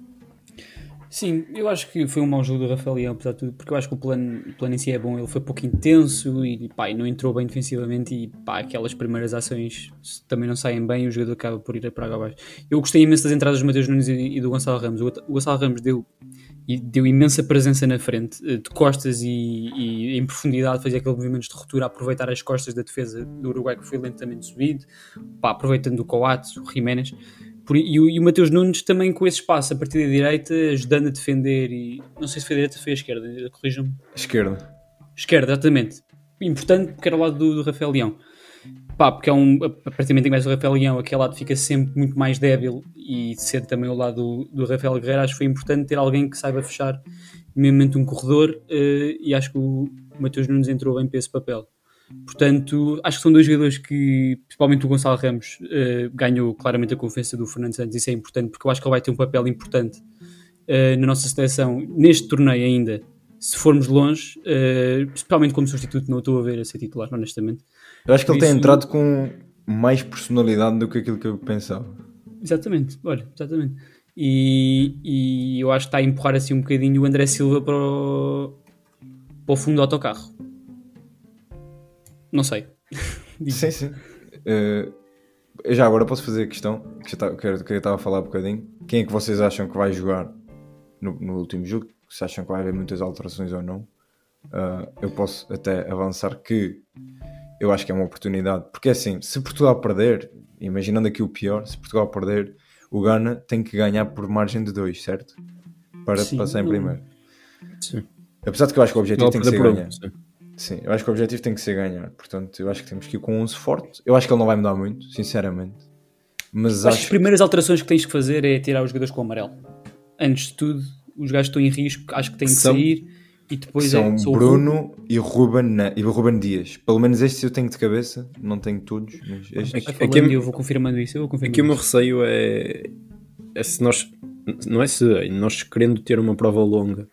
Sim, 1.10 1.44
eu 1.54 1.68
acho 1.68 1.92
que 1.92 2.06
foi 2.08 2.22
um 2.22 2.26
mau 2.26 2.42
jogo 2.42 2.60
do 2.64 2.70
Rafael 2.70 2.96
Leão, 2.96 3.12
apesar 3.12 3.32
de 3.32 3.38
tudo, 3.40 3.52
porque 3.52 3.72
eu 3.72 3.76
acho 3.76 3.88
que 3.88 3.94
o 3.94 3.98
plano, 3.98 4.42
o 4.48 4.52
plano 4.54 4.74
em 4.74 4.78
si 4.78 4.90
é 4.90 4.98
bom, 4.98 5.18
ele 5.18 5.28
foi 5.28 5.42
pouco 5.42 5.64
intenso 5.64 6.44
e 6.46 6.70
pá, 6.70 6.92
não 6.94 7.06
entrou 7.06 7.34
bem 7.34 7.46
defensivamente 7.46 8.14
e 8.14 8.28
pá, 8.28 8.60
aquelas 8.60 8.94
primeiras 8.94 9.34
ações 9.34 9.92
também 10.26 10.48
não 10.48 10.56
saem 10.56 10.84
bem 10.84 11.04
e 11.04 11.08
o 11.08 11.10
jogador 11.12 11.32
acaba 11.32 11.58
por 11.60 11.76
ir 11.76 11.88
para 11.92 12.12
abaixo. 12.12 12.36
Eu 12.70 12.80
gostei 12.80 13.02
imenso 13.02 13.24
das 13.24 13.32
entradas 13.32 13.60
do 13.60 13.66
Mateus 13.66 13.86
Nunes 13.86 14.08
e, 14.08 14.12
e 14.12 14.40
do 14.40 14.48
Gonçalo 14.48 14.78
Ramos. 14.78 15.02
O, 15.02 15.08
o 15.28 15.32
Gonçalo 15.34 15.58
Ramos 15.58 15.82
deu 15.82 16.06
e 16.66 16.78
deu 16.78 17.06
imensa 17.06 17.42
presença 17.42 17.86
na 17.86 17.98
frente, 17.98 18.38
eh, 18.44 18.56
de 18.56 18.70
costas 18.70 19.22
e, 19.22 19.28
e, 19.28 20.16
em 20.16 20.24
profundidade, 20.24 20.82
fazia 20.82 20.98
aquele 20.98 21.14
movimento 21.14 21.42
de 21.42 21.54
ruptura, 21.54 21.86
aproveitar 21.86 22.30
as 22.30 22.40
costas 22.40 22.72
da 22.72 22.82
defesa 22.82 23.24
do 23.24 23.50
Uruguai 23.50 23.76
que 23.76 23.86
foi 23.86 23.98
lentamente 23.98 24.46
subido, 24.46 24.84
pá, 25.40 25.50
aproveitando 25.50 26.00
o 26.00 26.04
Coates, 26.04 26.56
o 26.56 26.64
Jiménez, 26.70 27.14
por, 27.66 27.76
e, 27.76 28.00
o, 28.00 28.08
e 28.08 28.18
o 28.18 28.22
Mateus 28.22 28.50
Nunes 28.50 28.82
também 28.82 29.12
com 29.12 29.26
esse 29.26 29.40
espaço 29.40 29.74
a 29.74 29.76
partir 29.76 30.04
da 30.04 30.10
direita, 30.10 30.54
ajudando 30.54 31.08
a 31.08 31.10
defender, 31.10 31.70
e 31.70 32.02
não 32.20 32.26
sei 32.26 32.40
se 32.40 32.46
foi 32.46 32.56
a 32.56 32.58
direita 32.58 32.76
ou 32.76 32.82
foi 32.82 32.92
a 32.92 32.94
esquerda, 32.94 33.50
corrijam-me. 33.50 33.94
Esquerda. 34.14 34.74
Esquerda, 35.16 35.52
exatamente. 35.52 36.02
Importante 36.40 36.92
porque 36.92 37.08
era 37.08 37.16
ao 37.16 37.22
lado 37.22 37.38
do, 37.38 37.54
do 37.56 37.62
Rafael 37.62 37.90
Leão. 37.90 38.16
Pá, 38.96 39.10
porque 39.10 39.28
é 39.28 39.32
um, 39.32 39.58
a 39.64 39.90
partir 39.90 40.12
em 40.12 40.30
o 40.30 40.48
Rafael 40.48 40.72
Leão, 40.72 40.98
aquele 40.98 41.20
lado 41.20 41.34
fica 41.34 41.56
sempre 41.56 41.98
muito 41.98 42.16
mais 42.16 42.38
débil 42.38 42.84
e 42.96 43.34
sendo 43.36 43.66
também 43.66 43.90
o 43.90 43.94
lado 43.94 44.16
do, 44.16 44.48
do 44.52 44.66
Rafael 44.66 44.94
Guerreiro, 45.00 45.22
acho 45.22 45.32
que 45.32 45.38
foi 45.38 45.46
importante 45.46 45.88
ter 45.88 45.96
alguém 45.96 46.30
que 46.30 46.38
saiba 46.38 46.62
fechar 46.62 47.02
minimamente 47.56 47.98
um 47.98 48.04
corredor 48.04 48.50
uh, 48.50 49.16
e 49.20 49.34
acho 49.34 49.50
que 49.50 49.58
o 49.58 49.88
Matheus 50.18 50.46
Nunes 50.46 50.68
entrou 50.68 50.94
bem 50.96 51.08
para 51.08 51.18
esse 51.18 51.30
papel. 51.30 51.66
Portanto, 52.24 53.00
acho 53.02 53.18
que 53.18 53.22
são 53.22 53.32
dois 53.32 53.46
jogadores 53.46 53.78
que, 53.78 54.38
principalmente 54.46 54.84
o 54.84 54.88
Gonçalo 54.88 55.16
Ramos, 55.16 55.58
uh, 55.62 56.10
ganhou 56.14 56.54
claramente 56.54 56.94
a 56.94 56.96
confiança 56.96 57.36
do 57.36 57.46
Fernando 57.46 57.74
Santos. 57.74 57.96
Isso 57.96 58.10
é 58.10 58.12
importante 58.12 58.50
porque 58.50 58.66
eu 58.66 58.70
acho 58.70 58.80
que 58.80 58.86
ele 58.86 58.90
vai 58.92 59.00
ter 59.00 59.10
um 59.10 59.16
papel 59.16 59.48
importante 59.48 59.98
uh, 59.98 61.00
na 61.00 61.06
nossa 61.06 61.28
seleção, 61.28 61.80
neste 61.80 62.28
torneio 62.28 62.64
ainda, 62.64 63.02
se 63.40 63.56
formos 63.56 63.88
longe, 63.88 64.38
uh, 64.40 65.06
principalmente 65.08 65.52
como 65.52 65.66
substituto, 65.66 66.10
não 66.10 66.18
estou 66.18 66.38
a 66.38 66.42
ver 66.42 66.60
a 66.60 66.64
ser 66.64 66.78
titular, 66.78 67.08
honestamente. 67.12 67.64
Eu 68.06 68.14
acho 68.14 68.24
que 68.24 68.30
ele 68.30 68.38
isso... 68.38 68.46
tem 68.46 68.56
entrado 68.56 68.86
com 68.86 69.30
mais 69.66 70.02
personalidade 70.02 70.78
do 70.78 70.88
que 70.88 70.98
aquilo 70.98 71.18
que 71.18 71.26
eu 71.26 71.38
pensava. 71.38 71.86
Exatamente, 72.42 72.98
olha, 73.02 73.26
exatamente. 73.34 73.82
E, 74.16 74.98
e 75.02 75.60
eu 75.60 75.72
acho 75.72 75.86
que 75.86 75.88
está 75.88 75.98
a 75.98 76.02
empurrar 76.02 76.34
assim 76.34 76.54
um 76.54 76.60
bocadinho 76.60 77.02
o 77.02 77.06
André 77.06 77.26
Silva 77.26 77.62
para 77.62 77.74
o, 77.74 78.54
para 79.46 79.52
o 79.52 79.56
fundo 79.56 79.76
do 79.76 79.82
autocarro. 79.82 80.34
Não 82.30 82.44
sei. 82.44 82.66
sim, 83.48 83.70
sim. 83.70 83.86
Uh, 83.86 84.92
já 85.66 85.86
agora 85.86 86.04
posso 86.04 86.22
fazer 86.22 86.44
a 86.44 86.46
questão 86.46 86.98
que, 87.04 87.46
eu, 87.46 87.64
que 87.64 87.72
eu 87.72 87.78
estava 87.78 87.96
a 87.96 87.98
falar 87.98 88.20
um 88.20 88.24
bocadinho. 88.24 88.68
Quem 88.86 89.00
é 89.00 89.06
que 89.06 89.12
vocês 89.12 89.40
acham 89.40 89.66
que 89.66 89.76
vai 89.76 89.92
jogar 89.92 90.30
no, 91.00 91.18
no 91.18 91.38
último 91.38 91.64
jogo? 91.64 91.86
Se 92.10 92.22
acham 92.22 92.44
que 92.44 92.52
vai 92.52 92.60
haver 92.60 92.74
muitas 92.74 93.00
alterações 93.00 93.52
ou 93.52 93.62
não? 93.62 93.78
Uh, 94.46 94.86
eu 95.00 95.10
posso 95.10 95.50
até 95.52 95.90
avançar 95.90 96.34
que 96.42 96.82
eu 97.64 97.72
acho 97.72 97.84
que 97.84 97.92
é 97.92 97.94
uma 97.94 98.04
oportunidade. 98.04 98.64
Porque 98.70 98.90
assim, 98.90 99.20
se 99.20 99.40
Portugal 99.40 99.80
perder, 99.80 100.30
imaginando 100.60 101.08
aqui 101.08 101.22
o 101.22 101.28
pior, 101.28 101.66
se 101.66 101.76
Portugal 101.76 102.08
perder, 102.08 102.56
o 102.90 103.00
Ghana 103.00 103.36
tem 103.36 103.62
que 103.62 103.76
ganhar 103.76 104.06
por 104.06 104.28
margem 104.28 104.62
de 104.62 104.72
2, 104.72 105.02
certo? 105.02 105.34
Para 106.04 106.18
sim, 106.18 106.36
passar 106.36 106.60
em 106.60 106.68
primeiro. 106.68 107.02
Sim. 107.80 108.04
Apesar 108.46 108.66
de 108.66 108.74
que 108.74 108.78
eu 108.78 108.82
acho 108.82 108.92
que 108.92 108.98
o 108.98 109.00
objetivo 109.00 109.24
não, 109.24 109.30
tem 109.30 109.40
que 109.40 109.48
ser 109.48 109.62
ganhar. 109.62 109.90
Sim. 109.90 110.12
sim. 110.56 110.80
eu 110.82 110.92
acho 110.92 111.02
que 111.02 111.10
o 111.10 111.12
objetivo 111.12 111.42
tem 111.42 111.54
que 111.54 111.60
ser 111.60 111.74
ganhar. 111.74 112.10
Portanto, 112.10 112.60
eu 112.60 112.70
acho 112.70 112.82
que 112.82 112.88
temos 112.88 113.06
que 113.06 113.16
ir 113.16 113.20
com 113.20 113.40
11 113.40 113.56
forte. 113.56 114.02
Eu 114.04 114.14
acho 114.14 114.26
que 114.26 114.32
ele 114.32 114.38
não 114.38 114.46
vai 114.46 114.56
mudar 114.56 114.74
muito, 114.74 115.06
sinceramente. 115.06 115.88
Mas 116.52 116.84
acho, 116.84 116.88
acho 116.88 116.98
que 116.98 117.02
as 117.04 117.08
primeiras 117.08 117.40
alterações 117.40 117.82
que 117.82 117.88
tens 117.88 118.04
que 118.04 118.12
fazer 118.12 118.44
é 118.44 118.60
tirar 118.60 118.82
os 118.82 118.90
jogadores 118.90 119.10
com 119.10 119.22
o 119.22 119.24
amarelo. 119.24 119.52
Antes 120.20 120.48
de 120.48 120.54
tudo, 120.54 120.82
os 121.16 121.32
gajos 121.32 121.48
estão 121.48 121.60
em 121.60 121.68
risco, 121.68 122.14
acho 122.14 122.30
que 122.32 122.38
têm 122.38 122.46
que 122.46 122.54
São... 122.54 122.74
sair 122.74 123.23
e 123.50 123.56
depois 123.56 123.86
são 123.86 124.14
é, 124.14 124.16
Bruno 124.30 124.94
e 125.08 125.18
Ruben, 125.18 125.76
e 125.96 126.02
Ruben 126.02 126.38
Dias. 126.38 126.76
Pelo 126.78 126.98
menos 126.98 127.20
estes 127.20 127.42
eu 127.42 127.50
tenho 127.50 127.68
de 127.68 127.76
cabeça, 127.76 128.30
não 128.40 128.58
tenho 128.58 128.80
todos. 128.80 129.14
Mas 129.28 129.50
estes... 129.52 129.88
Aqui, 129.88 130.04
aqui, 130.04 130.32
eu 130.32 130.40
vou 130.40 130.52
confirmando 130.52 130.98
isso. 130.98 131.18
Eu 131.18 131.22
vou 131.22 131.28
confirmando 131.28 131.52
aqui 131.52 131.60
o 131.60 131.64
meu 131.64 131.74
receio 131.74 132.24
é, 132.24 132.84
é 133.54 133.62
se 133.62 133.82
nós, 133.82 134.10
não 134.66 134.82
é 134.82 134.86
se, 134.86 135.04
é 135.12 135.28
nós 135.28 135.62
querendo 135.62 136.00
ter 136.00 136.18
uma 136.18 136.34
prova 136.34 136.62
longa 136.62 137.06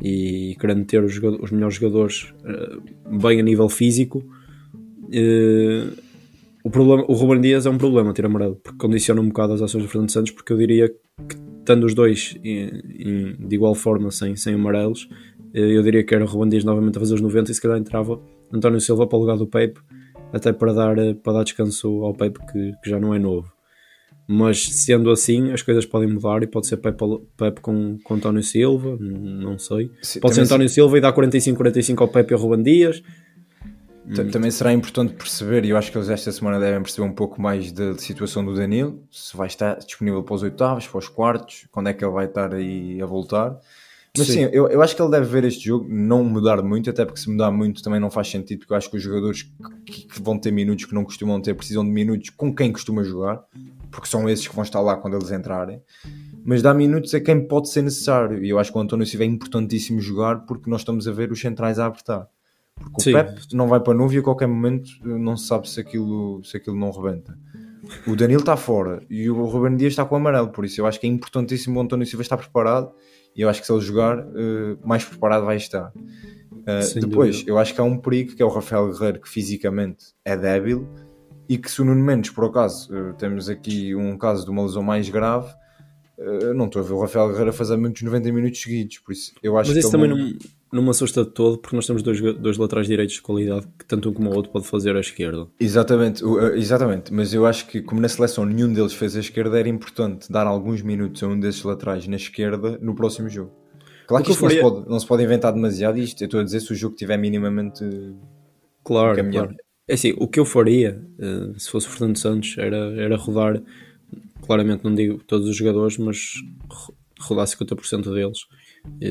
e 0.00 0.56
querendo 0.60 0.84
ter 0.84 1.02
os, 1.02 1.18
os 1.18 1.50
melhores 1.50 1.76
jogadores 1.76 2.32
uh, 2.44 3.18
bem 3.18 3.40
a 3.40 3.42
nível 3.42 3.68
físico, 3.68 4.18
uh, 4.18 6.02
o, 6.62 6.70
problema, 6.70 7.04
o 7.08 7.12
Ruben 7.12 7.40
Dias 7.40 7.66
é 7.66 7.70
um 7.70 7.78
problema 7.78 8.14
ter 8.14 8.24
amarelo, 8.24 8.56
porque 8.56 8.78
condiciona 8.78 9.20
um 9.20 9.28
bocado 9.28 9.52
as 9.54 9.62
ações 9.62 9.82
do 9.82 9.88
Fernando 9.88 10.10
Santos, 10.10 10.30
porque 10.30 10.52
eu 10.52 10.56
diria 10.56 10.88
que 10.88 11.36
estando 11.62 11.84
os 11.84 11.94
dois 11.94 12.36
em, 12.44 12.68
em, 12.98 13.48
de 13.48 13.54
igual 13.54 13.74
forma 13.74 14.10
sem, 14.10 14.36
sem 14.36 14.54
amarelos, 14.54 15.08
eh, 15.10 15.31
eu 15.52 15.82
diria 15.82 16.02
que 16.04 16.14
era 16.14 16.24
o 16.24 16.26
Ruben 16.26 16.48
Dias 16.48 16.64
novamente 16.64 16.96
a 16.96 17.00
fazer 17.00 17.14
os 17.14 17.20
90 17.20 17.50
e 17.50 17.54
se 17.54 17.60
calhar 17.60 17.78
entrava 17.78 18.20
António 18.52 18.80
Silva 18.80 19.06
para 19.06 19.16
o 19.16 19.20
lugar 19.20 19.36
do 19.36 19.46
Pepe, 19.46 19.80
até 20.32 20.52
para 20.52 20.72
dar, 20.72 20.98
eh, 20.98 21.14
para 21.14 21.34
dar 21.34 21.44
descanso 21.44 22.02
ao 22.04 22.14
Pepe 22.14 22.40
que, 22.46 22.72
que 22.82 22.90
já 22.90 22.98
não 22.98 23.14
é 23.14 23.18
novo. 23.18 23.52
Mas 24.26 24.64
sendo 24.64 25.10
assim, 25.10 25.52
as 25.52 25.62
coisas 25.62 25.84
podem 25.84 26.08
mudar 26.08 26.42
e 26.42 26.46
pode 26.46 26.66
ser 26.66 26.76
Pepe, 26.76 27.04
Pepe 27.36 27.60
com, 27.60 27.98
com 28.02 28.14
António 28.14 28.42
Silva, 28.42 28.96
não 28.98 29.58
sei. 29.58 29.90
Sim, 30.00 30.20
pode 30.20 30.34
ser 30.34 30.42
António 30.42 30.68
se... 30.68 30.76
Silva 30.76 30.96
e 30.96 31.00
dar 31.00 31.12
45-45 31.12 32.00
ao 32.00 32.08
Pepe 32.08 32.32
e 32.32 32.34
ao 32.34 32.40
Ruben 32.40 32.62
Dias. 32.62 33.02
Também 34.32 34.50
será 34.50 34.72
importante 34.72 35.14
perceber, 35.14 35.64
e 35.64 35.70
eu 35.70 35.76
acho 35.76 35.90
que 35.92 35.96
eles 35.96 36.08
esta 36.08 36.32
semana 36.32 36.58
devem 36.58 36.82
perceber 36.82 37.06
um 37.06 37.12
pouco 37.12 37.40
mais 37.40 37.70
da 37.70 37.96
situação 37.96 38.44
do 38.44 38.52
Danilo, 38.52 39.00
se 39.10 39.36
vai 39.36 39.46
estar 39.46 39.76
disponível 39.76 40.24
para 40.24 40.34
os 40.34 40.42
oitavos, 40.42 40.88
para 40.88 40.98
os 40.98 41.08
quartos, 41.08 41.66
quando 41.70 41.88
é 41.88 41.94
que 41.94 42.04
ele 42.04 42.12
vai 42.12 42.26
estar 42.26 42.52
aí 42.52 43.00
a 43.00 43.06
voltar. 43.06 43.56
Mas 44.16 44.26
sim, 44.26 44.32
sim 44.34 44.50
eu, 44.52 44.68
eu 44.68 44.82
acho 44.82 44.94
que 44.94 45.00
ele 45.00 45.10
deve 45.10 45.24
ver 45.24 45.44
este 45.44 45.64
jogo, 45.64 45.86
não 45.88 46.22
mudar 46.22 46.62
muito, 46.62 46.90
até 46.90 47.04
porque 47.04 47.18
se 47.18 47.30
mudar 47.30 47.50
muito 47.50 47.82
também 47.82 47.98
não 47.98 48.10
faz 48.10 48.28
sentido, 48.28 48.58
porque 48.58 48.72
eu 48.72 48.76
acho 48.76 48.90
que 48.90 48.96
os 48.98 49.02
jogadores 49.02 49.50
que, 49.86 50.06
que 50.06 50.22
vão 50.22 50.38
ter 50.38 50.50
minutos 50.50 50.84
que 50.84 50.94
não 50.94 51.02
costumam 51.02 51.40
ter 51.40 51.54
precisam 51.54 51.82
de 51.82 51.90
minutos 51.90 52.28
com 52.28 52.54
quem 52.54 52.70
costuma 52.70 53.02
jogar, 53.02 53.42
porque 53.90 54.06
são 54.06 54.28
esses 54.28 54.46
que 54.46 54.54
vão 54.54 54.64
estar 54.64 54.80
lá 54.80 54.96
quando 54.96 55.16
eles 55.16 55.30
entrarem. 55.30 55.80
Mas 56.44 56.60
dá 56.60 56.74
minutos 56.74 57.14
a 57.14 57.20
quem 57.20 57.46
pode 57.46 57.70
ser 57.70 57.82
necessário, 57.82 58.44
e 58.44 58.50
eu 58.50 58.58
acho 58.58 58.70
que 58.70 58.76
o 58.76 58.80
António 58.82 59.06
Silva 59.06 59.24
é 59.24 59.28
importantíssimo 59.28 59.98
jogar 59.98 60.40
porque 60.44 60.68
nós 60.68 60.82
estamos 60.82 61.08
a 61.08 61.12
ver 61.12 61.32
os 61.32 61.40
centrais 61.40 61.78
a 61.78 61.86
apertar. 61.86 62.28
Porque 62.74 63.02
Sim. 63.02 63.10
o 63.10 63.14
Pep 63.14 63.54
não 63.54 63.66
vai 63.66 63.80
para 63.80 63.94
a 63.94 63.96
nuvem 63.96 64.18
e 64.18 64.20
a 64.20 64.22
qualquer 64.22 64.48
momento 64.48 64.90
não 65.04 65.36
se 65.36 65.46
sabe 65.46 65.68
se 65.68 65.80
aquilo, 65.80 66.42
se 66.44 66.56
aquilo 66.56 66.76
não 66.76 66.90
rebenta. 66.90 67.38
O 68.06 68.14
Danilo 68.14 68.40
está 68.40 68.56
fora 68.56 69.02
e 69.08 69.28
o 69.30 69.44
Ruben 69.44 69.76
Dias 69.76 69.92
está 69.92 70.04
com 70.04 70.14
o 70.14 70.18
amarelo, 70.18 70.48
por 70.48 70.64
isso 70.64 70.80
eu 70.80 70.86
acho 70.86 71.00
que 71.00 71.06
é 71.06 71.10
importantíssimo 71.10 71.78
o 71.78 71.82
António 71.82 72.06
Silva 72.06 72.22
estar 72.22 72.36
preparado 72.36 72.92
e 73.34 73.42
eu 73.42 73.48
acho 73.48 73.60
que 73.60 73.66
se 73.66 73.72
ele 73.72 73.80
jogar, 73.80 74.18
uh, 74.18 74.78
mais 74.84 75.04
preparado 75.04 75.44
vai 75.44 75.56
estar. 75.56 75.92
Uh, 75.92 77.00
depois, 77.00 77.36
dúvida. 77.36 77.50
eu 77.50 77.58
acho 77.58 77.74
que 77.74 77.80
há 77.80 77.84
um 77.84 77.98
perigo 77.98 78.36
que 78.36 78.42
é 78.42 78.44
o 78.44 78.48
Rafael 78.48 78.90
Guerreiro, 78.90 79.20
que 79.20 79.28
fisicamente 79.28 80.06
é 80.24 80.36
débil 80.36 80.88
e 81.48 81.58
que 81.58 81.70
se 81.70 81.82
o 81.82 81.84
Nuno 81.84 82.02
Mendes, 82.02 82.30
por 82.30 82.44
acaso, 82.44 82.92
uh, 82.94 83.14
temos 83.14 83.48
aqui 83.48 83.94
um 83.94 84.16
caso 84.16 84.44
de 84.44 84.50
uma 84.50 84.62
lesão 84.62 84.82
mais 84.82 85.08
grave, 85.08 85.52
não 86.54 86.66
estou 86.66 86.80
a 86.80 86.84
ver 86.84 86.92
o 86.92 87.00
Rafael 87.00 87.28
Guerreiro 87.30 87.52
fazer 87.52 87.76
muitos 87.76 88.00
90 88.00 88.30
minutos 88.30 88.60
seguidos, 88.60 88.98
por 88.98 89.10
isso 89.10 89.32
eu 89.42 89.58
acho 89.58 89.74
Mas 89.74 89.84
que 89.84 89.90
também 89.90 90.08
não... 90.08 90.16
não 90.16 90.38
não 90.72 90.82
me 90.82 90.90
assusta 90.90 91.22
de 91.24 91.30
todo 91.30 91.58
porque 91.58 91.76
nós 91.76 91.86
temos 91.86 92.02
dois, 92.02 92.20
dois 92.36 92.56
laterais 92.56 92.86
direitos 92.86 93.16
de 93.16 93.22
qualidade 93.22 93.66
que 93.78 93.84
tanto 93.84 94.08
um 94.08 94.12
como 94.12 94.30
o 94.30 94.34
outro 94.34 94.50
pode 94.50 94.66
fazer 94.66 94.96
à 94.96 95.00
esquerda. 95.00 95.46
Exatamente, 95.60 96.24
uh, 96.24 96.54
exatamente, 96.54 97.12
mas 97.12 97.34
eu 97.34 97.44
acho 97.46 97.66
que 97.66 97.82
como 97.82 98.00
na 98.00 98.08
seleção 98.08 98.44
nenhum 98.46 98.72
deles 98.72 98.94
fez 98.94 99.14
a 99.16 99.20
esquerda, 99.20 99.58
era 99.60 99.68
importante 99.68 100.32
dar 100.32 100.46
alguns 100.46 100.80
minutos 100.82 101.22
a 101.22 101.28
um 101.28 101.38
desses 101.38 101.62
laterais 101.62 102.06
na 102.08 102.16
esquerda 102.16 102.78
no 102.80 102.94
próximo 102.94 103.28
jogo. 103.28 103.52
Claro 104.06 104.22
O 104.22 104.26
que 104.26 104.30
que 104.30 104.32
isto 104.32 104.42
não 104.42 104.50
se, 104.50 104.56
faria- 104.56 104.70
pode, 104.70 104.88
não 104.90 104.98
se 105.00 105.06
pode 105.06 105.22
inventar 105.22 105.52
demasiado 105.52 105.98
isto, 105.98 106.22
eu 106.22 106.26
estou 106.26 106.40
a 106.40 106.44
dizer 106.44 106.60
se 106.60 106.72
o 106.72 106.74
jogo 106.74 106.94
estiver 106.94 107.16
minimamente... 107.18 107.84
Claro, 108.84 109.30
claro. 109.30 109.54
É 109.88 109.94
assim, 109.94 110.14
o 110.16 110.26
que 110.26 110.40
eu 110.40 110.44
faria, 110.44 111.04
eh, 111.18 111.52
se 111.58 111.70
fosse 111.70 111.86
o 111.86 111.90
Fernando 111.90 112.16
Santos, 112.16 112.54
era, 112.58 112.76
era 113.00 113.16
rodar, 113.16 113.62
claramente 114.46 114.84
não 114.84 114.94
digo 114.94 115.22
todos 115.24 115.48
os 115.48 115.56
jogadores, 115.56 115.98
mas 115.98 116.34
ro- 116.68 116.94
rodar 117.20 117.46
50% 117.46 118.12
deles, 118.12 118.38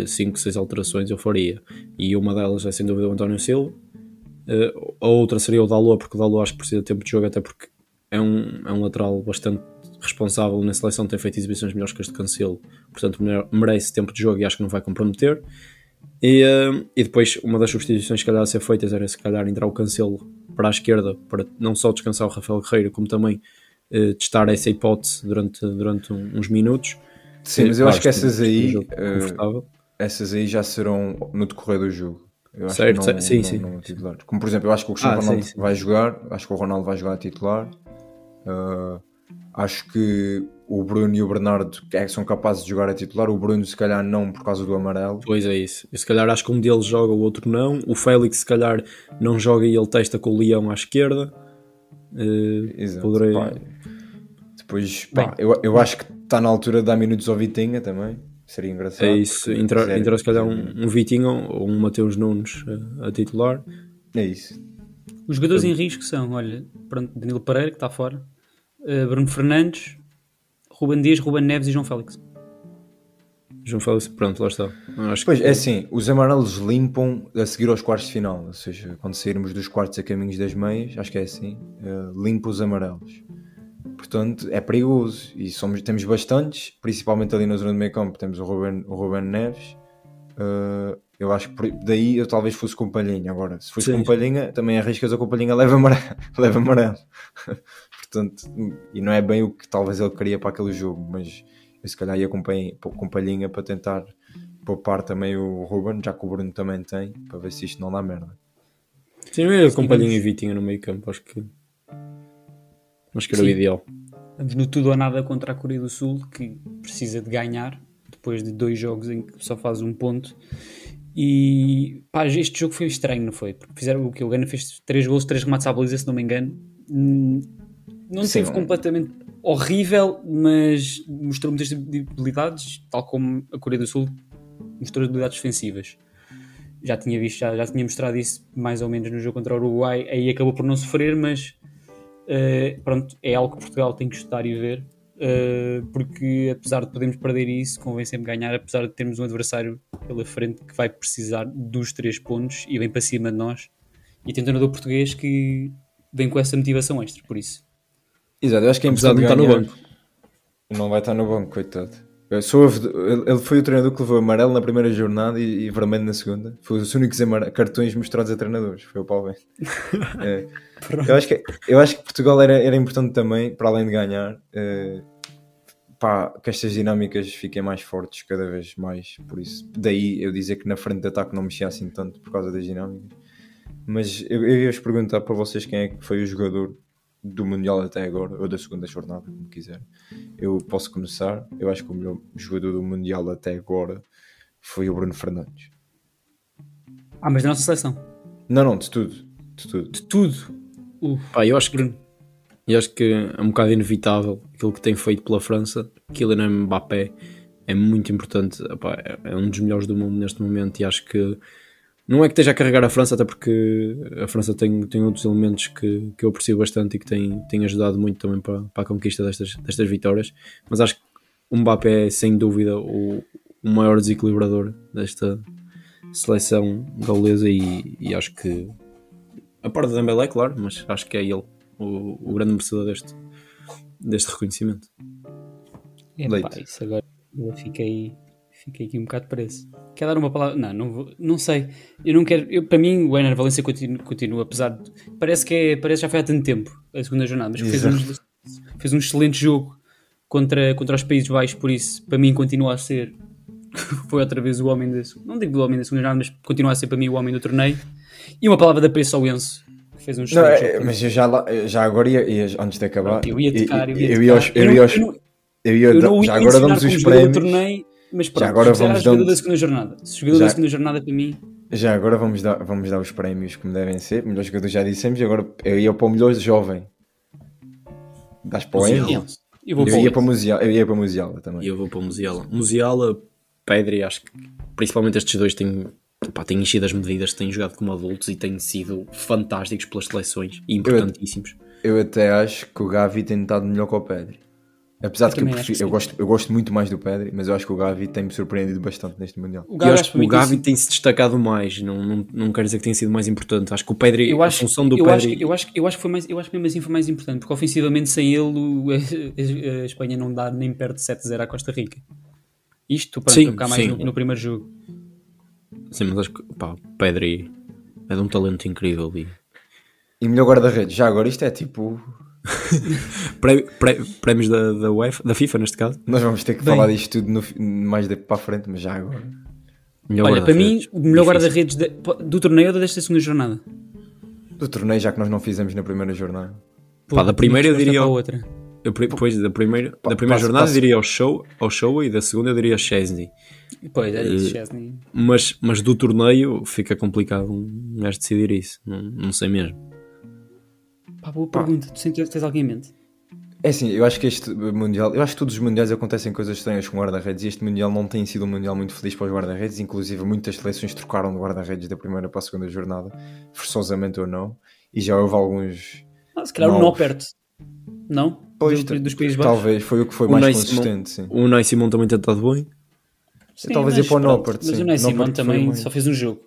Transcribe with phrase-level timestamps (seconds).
[0.05, 1.61] 5, 6 alterações eu faria.
[1.97, 3.74] E uma delas é sem dúvida o António Silva,
[4.47, 7.11] Eh, a outra seria o Dalot, porque o Dalot acho que precisa de tempo de
[7.11, 7.67] jogo, até porque
[8.09, 9.61] é um, é um lateral bastante
[10.01, 12.59] responsável na seleção, tem feito exibições melhores que as de Cancelo,
[12.91, 15.43] portanto mere- merece tempo de jogo e acho que não vai comprometer.
[16.22, 19.47] E, eh, e depois, uma das substituições que calhar a ser feitas era se calhar
[19.47, 20.17] entrar o Cancelo
[20.55, 23.39] para a esquerda, para não só descansar o Rafael Guerreiro, como também
[23.91, 26.97] eh, testar essa hipótese durante, durante uns minutos.
[27.44, 29.64] Sim, mas eu acho que essas aí, uh,
[29.98, 32.30] essas aí já serão no decorrer do jogo.
[32.54, 33.58] Eu acho Certo, que não, sim, não- sim.
[33.60, 34.18] não titular.
[34.26, 35.54] Como por exemplo, eu acho que o Cristiano Ah, Ronaldo sim.
[35.58, 37.70] vai jogar, acho que o Ronaldo vai jogar a titular.
[38.46, 39.00] Uh,
[39.54, 43.30] acho que o Bruno e o Bernardo é- são capazes de jogar a titular.
[43.30, 45.20] O Bruno, se calhar, não por causa do amarelo.
[45.26, 45.88] Pois é isso.
[45.92, 47.80] Eu, se calhar acho que um deles joga, o outro não.
[47.88, 48.84] O Félix, se calhar,
[49.20, 51.34] não joga e ele testa com o Leão à esquerda.
[52.16, 53.08] Eh, Exato.
[53.08, 53.52] poderei- Pá,
[54.58, 58.17] Depois, pá, eu, eu acho que está na altura de dar minutos ao Vitinha também.
[58.47, 59.05] Seria engraçado.
[59.05, 59.45] É isso.
[59.45, 63.11] porque, Entra, sério, entra se calhar um, um Vitinho ou um Mateus Nunes eh, a
[63.11, 63.61] titular.
[64.15, 64.61] É isso.
[65.27, 68.21] Os jogadores em risco são, olha, pronto, Danilo Pereira, que está fora,
[68.86, 69.97] eh, Bruno Fernandes,
[70.71, 72.17] Ruben Dias, Ruben Neves e João Félix.
[73.63, 74.71] João Félix, pronto, lá está.
[75.11, 78.53] Acho Pois que é assim, os amarelos limpam a seguir aos quartos de final, ou
[78.53, 82.49] seja, quando sairmos dos quartos a caminhos das meias, acho que é assim, eh, limpa
[82.49, 83.21] os amarelos.
[84.02, 88.39] Portanto, é perigoso e somos, temos bastantes, principalmente ali na zona do meio campo, temos
[88.39, 89.78] o Ruben, o Ruben Neves.
[90.38, 93.30] eh, eu acho que daí eu talvez fosse com palhinha.
[93.30, 93.99] Agora, se fosse Sim.
[93.99, 96.02] com palhinha, também arriscas a com palhinha, leva amarelo.
[96.36, 96.95] leva amarelo.
[98.02, 98.43] Portanto,
[98.91, 101.43] e não é bem o que talvez ele queria para aquele jogo, mas
[101.84, 104.04] eu se calhar ia com, palhinha- com palhinha para tentar
[104.66, 107.91] poupar também o Ruben, já que o Bruno também tem, para ver se isto não
[107.91, 108.36] dá merda.
[109.32, 111.10] Sim, eu ia com Palhinha e Vitinho no meio campo.
[111.10, 111.45] Acho que.
[113.16, 113.51] Acho que era o Sim.
[113.51, 113.86] ideal.
[114.38, 118.43] Vamos no tudo ou nada contra a Coreia do Sul, que precisa de ganhar depois
[118.43, 120.36] de dois jogos em que só faz um ponto.
[121.16, 123.53] E pá, este jogo foi estranho, não foi?
[123.53, 124.24] Porque fizeram o que?
[124.24, 126.57] O Gana fez três gols, três remates à baliza, se não me engano.
[126.89, 127.41] Hum,
[128.09, 128.53] Não Sim, teve é.
[128.53, 129.12] completamente
[129.43, 134.07] horrível, mas mostrou muitas debilidades, tal como a Coreia do Sul
[134.80, 135.97] mostrou debilidades defensivas.
[136.84, 139.57] Já tinha visto, já, já tinha mostrado isso mais ou menos no jogo contra o
[139.57, 141.55] Uruguai, aí acabou por não sofrer, mas
[142.32, 144.86] Uh, pronto, é algo que Portugal tem que estudar e ver,
[145.17, 149.82] uh, porque apesar de podermos perder isso, convém sempre ganhar, apesar de termos um adversário
[150.07, 153.69] pela frente que vai precisar dos três pontos e vem para cima de nós,
[154.25, 155.69] e tem um treinador português que
[156.13, 157.65] vem com essa motivação extra, por isso.
[158.41, 159.75] Exato, eu acho que é Apesar de importante não estar no ganhar.
[159.75, 159.91] banco.
[160.71, 162.11] Não vai estar no banco, coitado.
[162.32, 166.05] Eu sou ele foi o treinador que levou amarelo na primeira jornada e, e vermelho
[166.05, 166.57] na segunda.
[166.61, 167.19] Foi os únicos
[167.53, 168.84] cartões mostrados a treinadores.
[168.84, 169.32] Foi o Paulo.
[170.21, 170.47] É.
[171.09, 174.41] eu, acho que, eu acho que Portugal era, era importante também, para além de ganhar,
[174.53, 175.01] eh,
[175.99, 179.17] pá, que estas dinâmicas fiquem mais fortes cada vez mais.
[179.27, 182.32] Por isso, daí eu dizer que na frente de ataque não mexia assim tanto por
[182.32, 183.09] causa das dinâmicas.
[183.86, 186.77] Mas eu, eu ia-vos perguntar para vocês quem é que foi o jogador
[187.24, 189.82] do Mundial até agora, ou da segunda jornada, como quiser.
[190.38, 191.47] Eu posso começar.
[191.59, 194.03] Eu acho que o melhor jogador do Mundial até agora
[194.59, 195.69] foi o Bruno Fernandes.
[197.22, 197.95] Ah, mas da nossa seleção,
[198.49, 199.13] Não, não, de tudo.
[199.55, 199.91] De tudo.
[199.91, 200.36] de tudo.
[201.01, 201.93] Uf, Pá, eu acho que
[202.67, 203.03] eu acho que
[203.38, 205.91] é um bocado inevitável aquilo que tem feito pela França.
[206.13, 207.11] Kylian Mbappé
[207.67, 208.63] é muito importante.
[208.63, 211.38] Epá, é- é um dos melhores do mundo neste momento e acho que
[212.12, 215.24] não é que esteja a carregar a França, até porque a França tem, tem outros
[215.24, 218.84] elementos que, que eu aprecio bastante e que tem, tem ajudado muito também para, para
[218.84, 220.34] a conquista destas, destas vitórias.
[220.70, 221.01] Mas acho que
[221.49, 223.24] o Mbappé é sem dúvida o,
[223.64, 225.39] o maior desequilibrador desta
[226.12, 228.70] seleção gaulesa e, e acho que
[229.64, 231.43] a parte do Dembélé, claro, mas acho que é ele
[231.80, 233.16] o, o grande merecedor deste,
[233.99, 234.88] deste reconhecimento.
[236.18, 237.05] é, pá, isso agora
[237.38, 238.18] eu fiquei,
[238.66, 239.68] fiquei aqui um bocado preso.
[239.95, 240.55] Quer dar uma palavra?
[240.55, 241.68] Não, não, vou, não sei.
[242.05, 242.47] Eu não quero.
[242.49, 244.91] Eu, para mim, o Ener Valência continua, continua, apesar de.
[245.20, 247.86] Parece que é, parece que já foi há tanto tempo a segunda jornada, mas fez
[247.86, 248.14] um,
[248.80, 249.76] fez um excelente jogo
[250.28, 253.14] contra, contra os Países Baixos, por isso, para mim, continua a ser.
[254.09, 255.01] foi outra vez o homem da.
[255.26, 257.34] Não digo o homem da segunda jornada, mas continua a ser para mim o homem
[257.34, 257.78] do torneio.
[258.41, 259.64] E uma palavra da preço ao Enzo,
[259.97, 262.86] fez um Não, é, mas eu já, lá- eu já agora ia, ia- antes de
[262.86, 264.24] acabar, eu ia tocar, eu ia eu tocar.
[264.24, 265.16] ia aos- eu não- ia aos- eu não-
[265.64, 267.34] eu ia eu não já ia agora mencionar damos os prémios.
[267.34, 269.97] torneio, mas pronto, agora já era vamos jogador dando- da segunda jornada.
[270.03, 271.36] Se jogador Já- da segunda jornada para mim
[271.72, 274.26] Já agora vamos dar, vamos dar os prémios como devem ser.
[274.26, 276.84] Melhor jogador já dissemos, e agora eu ia para o melhor jovem.
[278.43, 278.88] Das para o.
[278.88, 279.38] Enzo?
[279.66, 281.66] Eu vou Eu ia para o Musiala, eu ia para o Musiala também.
[281.66, 282.45] Eu vou para o Musiala.
[282.49, 283.22] Musiala,
[283.66, 284.32] Pedri, acho que
[284.76, 285.86] principalmente estes dois têm,
[286.34, 290.62] pá, têm enchido as medidas, têm jogado como adultos e têm sido fantásticos pelas seleções
[290.68, 291.55] e importantíssimos.
[291.84, 294.39] Eu até acho que o Gavi tem estado melhor que o Pedri.
[295.04, 297.47] Apesar de que eu, prefiro- que eu, gosto, eu gosto muito mais do Pedri, mas
[297.47, 299.66] eu acho que o Gavi tem-me surpreendido bastante neste Mundial.
[299.68, 302.78] O Gavi, acho que o Gavi tem tem-se destacado mais, não, não, não quero dizer
[302.78, 303.74] que tenha sido mais importante.
[303.74, 305.34] Acho que o Pedri, Eu a acho, função do eu, Pedri.
[305.34, 306.91] acho, eu, acho, que- eu acho que foi mais, eu acho que mesmo assim foi
[306.93, 308.54] mais importante, porque ofensivamente sem ele
[309.80, 311.97] a, a Espanha não dá nem perto de 7-0 à Costa Rica.
[312.88, 313.89] Isto para Sim, tocar mais sim.
[313.89, 314.70] no, no primeiro jogo.
[315.89, 317.49] Sim, mas acho que pá, o Pedri
[318.08, 319.12] é de um talento incrível.
[319.16, 319.28] E...
[320.22, 321.99] E melhor guarda-redes, já agora isto é tipo.
[323.39, 326.00] Pré- pré- prémios da, da UEFA, da FIFA neste caso.
[326.08, 326.76] Nós vamos ter que Bem.
[326.76, 327.44] falar disto tudo no
[327.88, 329.22] mais de, para a frente, mas já agora.
[330.10, 331.92] Melhor Olha, para mim, o melhor guarda-redes de-
[332.26, 333.60] do torneio é desta segunda jornada.
[334.52, 336.54] Do torneio, já que nós não fizemos na primeira jornada.
[337.08, 338.44] Pá, da primeira eu diria outra.
[338.84, 340.72] Eu, depois da primeira, da primeira passo- jornada passo.
[340.78, 343.30] eu diria ao show, ao show e da segunda eu diria Chesney.
[343.94, 344.94] Pois, é isso, Eh, Chesney.
[345.14, 348.80] Mas, mas do torneio fica complicado um gajo decidir isso.
[348.86, 349.91] Não, não sei mesmo.
[351.32, 351.88] Pá, boa pergunta.
[351.93, 352.93] Tu sentes- tens alguém em mente?
[353.63, 356.57] É assim, eu acho que este Mundial, eu acho que todos os Mundiais acontecem coisas
[356.57, 359.32] estranhas com guarda-redes e este Mundial não tem sido um Mundial muito feliz para os
[359.32, 363.11] guarda-redes, inclusive muitas seleções trocaram de guarda-redes da primeira para a segunda jornada,
[363.53, 364.57] forçosamente ou não,
[364.91, 366.03] e já houve alguns.
[366.36, 366.86] Ah, se calhar o Novos.
[366.88, 367.23] Noppert.
[368.09, 368.41] Não?
[368.57, 369.53] Pois, Do- dos Países Baixos.
[369.55, 371.27] talvez, foi o que foi O mais Ney consistente, sim.
[371.29, 372.67] O Ney Simon também tem estado bem.
[373.55, 374.82] Sim, talvez ir para o Noppert, Mas sim.
[374.82, 376.41] o Ney Simon também só fez um jogo.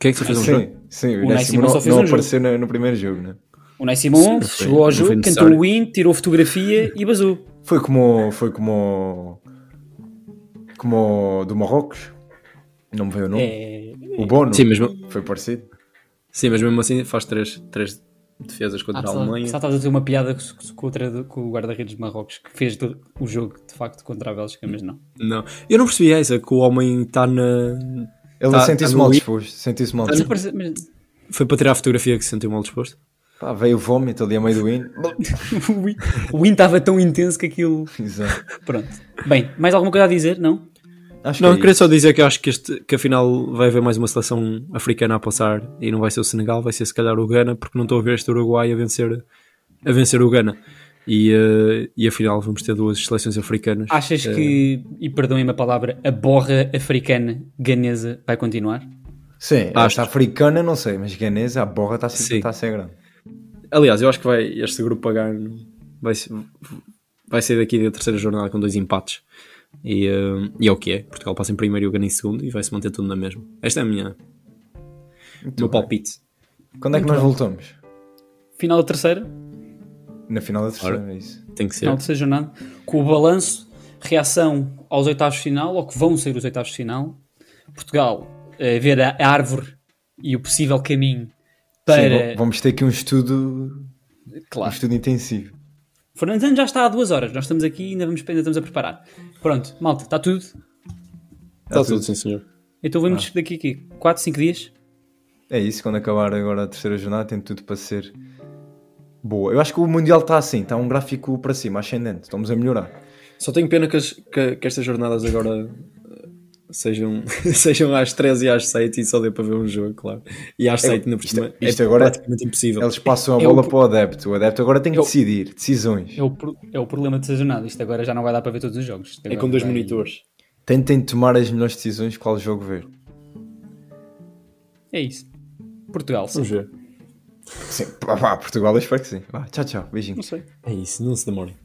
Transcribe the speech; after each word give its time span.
Quem 0.00 0.10
é 0.10 0.12
que 0.12 0.18
só 0.18 0.24
fez 0.24 0.38
um 0.38 0.42
sim, 0.42 0.50
jogo? 0.50 0.76
Sim, 0.94 1.16
o 1.16 1.24
O 1.26 1.38
Simon 1.38 1.38
Simon 1.38 1.68
só 1.68 1.74
não, 1.74 1.80
fez 1.80 1.94
não 1.94 2.02
um 2.02 2.06
apareceu 2.06 2.40
no, 2.40 2.58
no 2.58 2.66
primeiro 2.68 2.96
jogo, 2.96 3.20
né? 3.20 3.34
O 3.78 3.84
Ney 3.86 3.96
Simon 3.96 4.18
não 4.22 4.40
foi- 4.42 4.48
chegou 4.66 4.78
ao 4.78 4.84
não 4.84 4.90
jogo, 4.92 5.20
cantou 5.20 5.48
o 5.58 5.64
hino, 5.64 5.90
tirou 5.90 6.14
fotografia 6.14 6.92
e 6.94 7.04
basou. 7.04 7.44
Foi 7.64 7.80
como. 7.80 8.30
Foi 8.30 8.50
como. 8.52 9.40
Como 10.78 11.40
o 11.40 11.44
do 11.44 11.56
Marrocos. 11.56 12.12
Não 12.92 13.06
me 13.06 13.12
veio 13.12 13.26
o 13.26 13.28
nome. 13.28 13.42
É... 13.42 13.92
O 14.18 14.26
Bono. 14.26 14.54
Sim, 14.54 14.64
mas, 14.66 14.78
Foi 15.08 15.22
parecido. 15.22 15.62
sim, 16.30 16.50
mas 16.50 16.62
mesmo 16.62 16.80
assim 16.80 17.04
faz 17.04 17.24
três, 17.24 17.58
três 17.72 18.00
defesas 18.38 18.82
contra 18.82 19.02
Ah, 19.02 19.10
a 19.10 19.16
Alemanha. 19.16 19.46
só 19.48 19.56
estás 19.56 19.74
a 19.74 19.78
ter 19.80 19.88
uma 19.88 20.02
piada 20.02 20.36
com, 20.76 21.24
com, 21.24 21.40
o 21.48 21.50
guarda-redes 21.50 21.94
de 21.94 22.00
Marrocos 22.00 22.38
que 22.38 22.50
fez 22.56 22.76
do- 22.76 22.96
o 23.18 23.26
jogo 23.26 23.54
de 23.66 23.74
facto 23.74 24.04
contra 24.04 24.30
a 24.30 24.34
Bélgica, 24.34 24.66
mas 24.68 24.82
não. 24.82 24.98
Não. 25.18 25.44
Eu 25.68 25.78
não 25.78 25.86
percebi 25.86 26.12
essa, 26.12 26.38
que 26.38 26.54
o 26.54 26.58
homem 26.58 27.02
está 27.02 27.26
na. 27.26 27.76
Ele 28.44 28.52
Tá- 28.52 28.60
sentiu-se 28.66 28.92
tá 28.92 28.98
mal 28.98 29.10
disposto. 29.10 29.50
Sentiu-se 29.50 29.96
mal 29.96 30.06
Mas, 30.06 30.16
disposto. 30.18 30.52
Foi 31.30 31.46
para 31.46 31.56
tirar 31.56 31.70
a 31.72 31.74
fotografia 31.74 32.18
que 32.18 32.24
se 32.24 32.30
sentiu 32.30 32.50
mal 32.50 32.62
disposto. 32.62 32.98
Pá, 33.40 33.52
veio 33.52 33.76
o 33.76 33.78
vómito 33.78 34.22
ali 34.22 34.36
a 34.36 34.40
meio 34.40 34.56
do 34.60 34.68
hino. 34.68 34.90
o 36.32 36.44
hino 36.44 36.52
estava 36.52 36.80
tão 36.80 37.00
intenso 37.00 37.38
que 37.38 37.46
aquilo. 37.46 37.86
Exato. 37.98 38.44
Pronto. 38.64 38.86
Bem, 39.26 39.50
mais 39.58 39.74
alguma 39.74 39.90
coisa 39.90 40.04
a 40.04 40.08
dizer? 40.08 40.38
Não? 40.38 40.68
Acho 41.24 41.42
Não, 41.42 41.50
que 41.50 41.54
é 41.54 41.56
queria 41.60 41.72
isso. 41.72 41.78
só 41.78 41.86
dizer 41.88 42.12
que 42.12 42.20
acho 42.20 42.38
que, 42.38 42.50
este, 42.50 42.80
que 42.86 42.94
afinal 42.96 43.50
vai 43.54 43.68
haver 43.68 43.80
mais 43.80 43.96
uma 43.96 44.06
seleção 44.06 44.62
africana 44.74 45.14
a 45.14 45.18
passar 45.18 45.62
e 45.80 45.90
não 45.90 45.98
vai 46.00 46.10
ser 46.10 46.20
o 46.20 46.24
Senegal, 46.24 46.62
vai 46.62 46.72
ser 46.72 46.84
se 46.84 46.92
calhar 46.92 47.18
o 47.18 47.26
Ghana, 47.26 47.56
porque 47.56 47.78
não 47.78 47.84
estou 47.86 47.98
a 47.98 48.02
ver 48.02 48.14
este 48.16 48.30
Uruguai 48.30 48.70
a 48.70 48.76
vencer, 48.76 49.24
a 49.86 49.90
vencer 49.92 50.20
o 50.20 50.28
Ghana. 50.28 50.54
E, 51.06 51.30
eh, 51.32 51.90
e 51.96 52.08
afinal 52.08 52.40
vamos 52.40 52.62
ter 52.62 52.74
duas 52.74 53.04
seleções 53.04 53.36
africanas. 53.36 53.88
Achas 53.90 54.24
Eh, 54.26 54.34
que, 54.34 54.84
e 55.00 55.10
perdoem-me 55.10 55.50
a 55.50 55.54
palavra, 55.54 55.98
a 56.02 56.10
borra 56.10 56.70
africana 56.74 57.42
ganesa 57.58 58.22
vai 58.26 58.36
continuar? 58.36 58.82
Sim, 59.38 59.70
Acho. 59.74 60.00
africana 60.00 60.62
não 60.62 60.74
sei, 60.74 60.96
mas 60.96 61.14
ganesa, 61.14 61.60
a 61.62 61.66
borra 61.66 61.96
está 61.96 62.06
a 62.06 62.40
tá 62.40 62.48
a 62.48 62.52
ser 62.52 62.72
grande. 62.72 62.92
Aliás, 63.70 64.00
eu 64.00 64.08
acho 64.08 64.18
que 64.20 64.26
vai, 64.26 64.44
este 64.60 64.82
grupo 64.82 65.12
ganhar 65.12 65.34
vai, 66.00 66.14
ser- 66.14 66.32
vai 67.28 67.42
ser 67.42 67.58
daqui 67.58 67.82
da 67.82 67.90
terceira 67.90 68.18
jornada 68.18 68.48
com 68.48 68.58
dois 68.58 68.74
empates. 68.74 69.20
E, 69.84 70.06
eh, 70.06 70.50
e 70.60 70.68
é 70.68 70.72
o 70.72 70.76
que 70.76 70.92
é. 70.92 70.98
Portugal 71.02 71.34
passa 71.34 71.52
em 71.52 71.56
primeiro 71.56 71.84
e 71.84 71.88
o 71.88 71.90
Ghana 71.90 72.06
em 72.06 72.10
segundo 72.10 72.42
e 72.44 72.48
vai 72.48 72.62
se 72.62 72.72
manter 72.72 72.90
tudo 72.90 73.06
na 73.08 73.16
mesma. 73.16 73.42
Esta 73.60 73.80
é 73.80 73.82
a 73.82 73.86
minha, 73.86 74.16
o 75.44 75.52
meu 75.58 75.68
palpite. 75.68 76.12
Quando 76.80 76.96
é 76.96 77.00
que 77.00 77.06
nós 77.06 77.20
voltamos? 77.20 77.74
Final 78.58 78.78
da 78.78 78.84
terceira? 78.84 79.26
Na 80.28 80.40
final 80.40 80.64
da 80.64 80.70
terceira, 80.70 80.98
Ora. 81.00 81.12
é 81.12 81.16
isso. 81.16 81.44
Tem 81.54 81.68
que 81.68 81.74
ser. 81.74 81.80
Final 81.80 81.94
da 81.94 81.98
terceira 81.98 82.18
jornada. 82.18 82.52
Com 82.86 83.02
o 83.02 83.04
balanço, 83.04 83.70
reação 84.00 84.86
aos 84.88 85.06
oitavos 85.06 85.36
de 85.36 85.42
final, 85.42 85.74
ou 85.74 85.86
que 85.86 85.98
vão 85.98 86.16
ser 86.16 86.36
os 86.36 86.44
oitavos 86.44 86.70
de 86.70 86.76
final. 86.76 87.18
Portugal, 87.74 88.26
a 88.54 88.78
ver 88.80 89.00
a 89.00 89.16
árvore 89.20 89.74
e 90.22 90.36
o 90.36 90.40
possível 90.40 90.80
caminho 90.80 91.26
Sim, 91.26 91.32
para. 91.86 92.28
va- 92.30 92.34
vamos 92.36 92.60
ter 92.60 92.68
aqui 92.70 92.84
um 92.84 92.88
estudo, 92.88 93.88
um 94.28 94.40
claro. 94.50 94.72
estudo 94.72 94.94
intensivo. 94.94 95.52
Fernando 96.14 96.54
já 96.56 96.64
está 96.64 96.84
há 96.84 96.88
duas 96.88 97.10
horas. 97.10 97.32
Nós 97.32 97.44
estamos 97.44 97.64
aqui 97.64 97.82
e 97.82 97.90
ainda, 97.92 98.06
vamos, 98.06 98.20
ainda 98.28 98.40
estamos 98.40 98.56
a 98.56 98.62
preparar. 98.62 99.02
Pronto, 99.42 99.74
malta, 99.80 100.04
está 100.04 100.18
tudo. 100.18 100.38
Está 100.38 101.84
tudo, 101.84 102.02
sim 102.02 102.14
senhor. 102.14 102.44
Então 102.82 103.00
vamos 103.00 103.30
daqui 103.30 103.54
aqui 103.54 103.74
4, 103.98 104.22
5 104.22 104.38
dias. 104.38 104.72
É 105.50 105.58
isso, 105.58 105.82
quando 105.82 105.96
acabar 105.96 106.32
agora 106.32 106.64
a 106.64 106.66
terceira 106.68 106.96
jornada 106.96 107.24
tem 107.24 107.40
tudo 107.40 107.64
para 107.64 107.74
ser 107.76 108.12
boa. 109.24 109.52
Eu 109.52 109.60
acho 109.60 109.72
que 109.74 109.80
o 109.80 109.86
Mundial 109.86 110.20
está 110.20 110.36
assim, 110.36 110.60
está 110.62 110.76
um 110.76 110.86
gráfico 110.86 111.38
para 111.38 111.54
cima, 111.54 111.80
ascendente, 111.80 112.24
estamos 112.24 112.50
a 112.50 112.54
melhorar. 112.56 113.02
Só 113.38 113.50
tenho 113.50 113.68
pena 113.68 113.88
que, 113.88 113.96
as- 113.96 114.12
que- 114.12 114.56
que 114.56 114.66
estas 114.68 114.84
jornadas 114.84 115.24
agora 115.24 115.68
eh, 115.68 116.28
sejam, 116.70 117.22
sejam 117.52 117.94
às 117.94 118.12
13 118.12 118.46
e 118.46 118.48
às 118.48 118.68
7 118.68 119.00
e 119.00 119.04
só 119.04 119.18
dê 119.20 119.30
para 119.30 119.42
ver 119.44 119.54
um 119.54 119.66
jogo, 119.66 119.94
claro. 119.94 120.22
E 120.58 120.68
às 120.68 120.80
7 120.82 121.04
ainda 121.06 121.16
por 121.16 121.24
isto- 121.24 121.54
isto 121.60 121.82
é 121.82 121.86
agora- 121.86 122.04
praticamente 122.04 122.44
impossível. 122.46 122.82
Eles 122.82 122.98
passam 122.98 123.36
a 123.38 123.42
É 123.42 123.46
bola 123.46 123.62
o- 123.62 123.68
para 123.68 123.76
o 123.78 123.82
adepto, 123.82 124.30
o 124.30 124.34
adepto 124.34 124.62
agora 124.62 124.78
tem 124.80 124.92
que 124.92 124.98
É 124.98 125.02
o- 125.02 125.04
decidir, 125.04 125.52
decisões. 125.54 126.16
É 126.16 126.22
o, 126.22 126.36
é 126.72 126.78
o 126.78 126.86
problema 126.86 127.18
de 127.18 127.26
ser 127.26 127.36
jornada. 127.36 127.66
Isto 127.66 127.82
agora 127.82 128.04
já 128.04 128.14
não 128.14 128.22
vai 128.22 128.32
dar 128.32 128.42
para 128.42 128.52
ver 128.52 128.60
todos 128.60 128.76
os 128.76 128.84
jogos. 128.84 129.20
É 129.24 129.34
com 129.36 129.48
dois 129.50 129.62
vai- 129.62 129.72
monitores. 129.72 130.20
Tentem 130.66 131.00
tomar 131.02 131.36
as 131.36 131.50
melhores 131.50 131.74
decisões 131.74 132.16
qual 132.16 132.38
jogo 132.38 132.64
ver. 132.64 132.86
É 134.92 135.00
isso. 135.00 135.26
Portugal, 135.92 136.26
sim. 136.28 136.34
Vamos 136.34 136.50
ver. 136.50 136.70
Sim, 137.46 137.86
pá, 138.00 138.36
Portugal 138.36 138.72
eu 138.74 138.78
espero 138.78 139.02
que 139.02 139.08
sim. 139.08 139.22
Vá, 139.30 139.44
tchau, 139.46 139.64
tchau, 139.64 139.88
beijinho. 139.92 140.16
Não 140.16 140.22
sei. 140.22 140.44
É 140.62 140.72
isso, 140.72 141.02
não 141.04 141.14
se 141.14 141.26
demorem. 141.26 141.56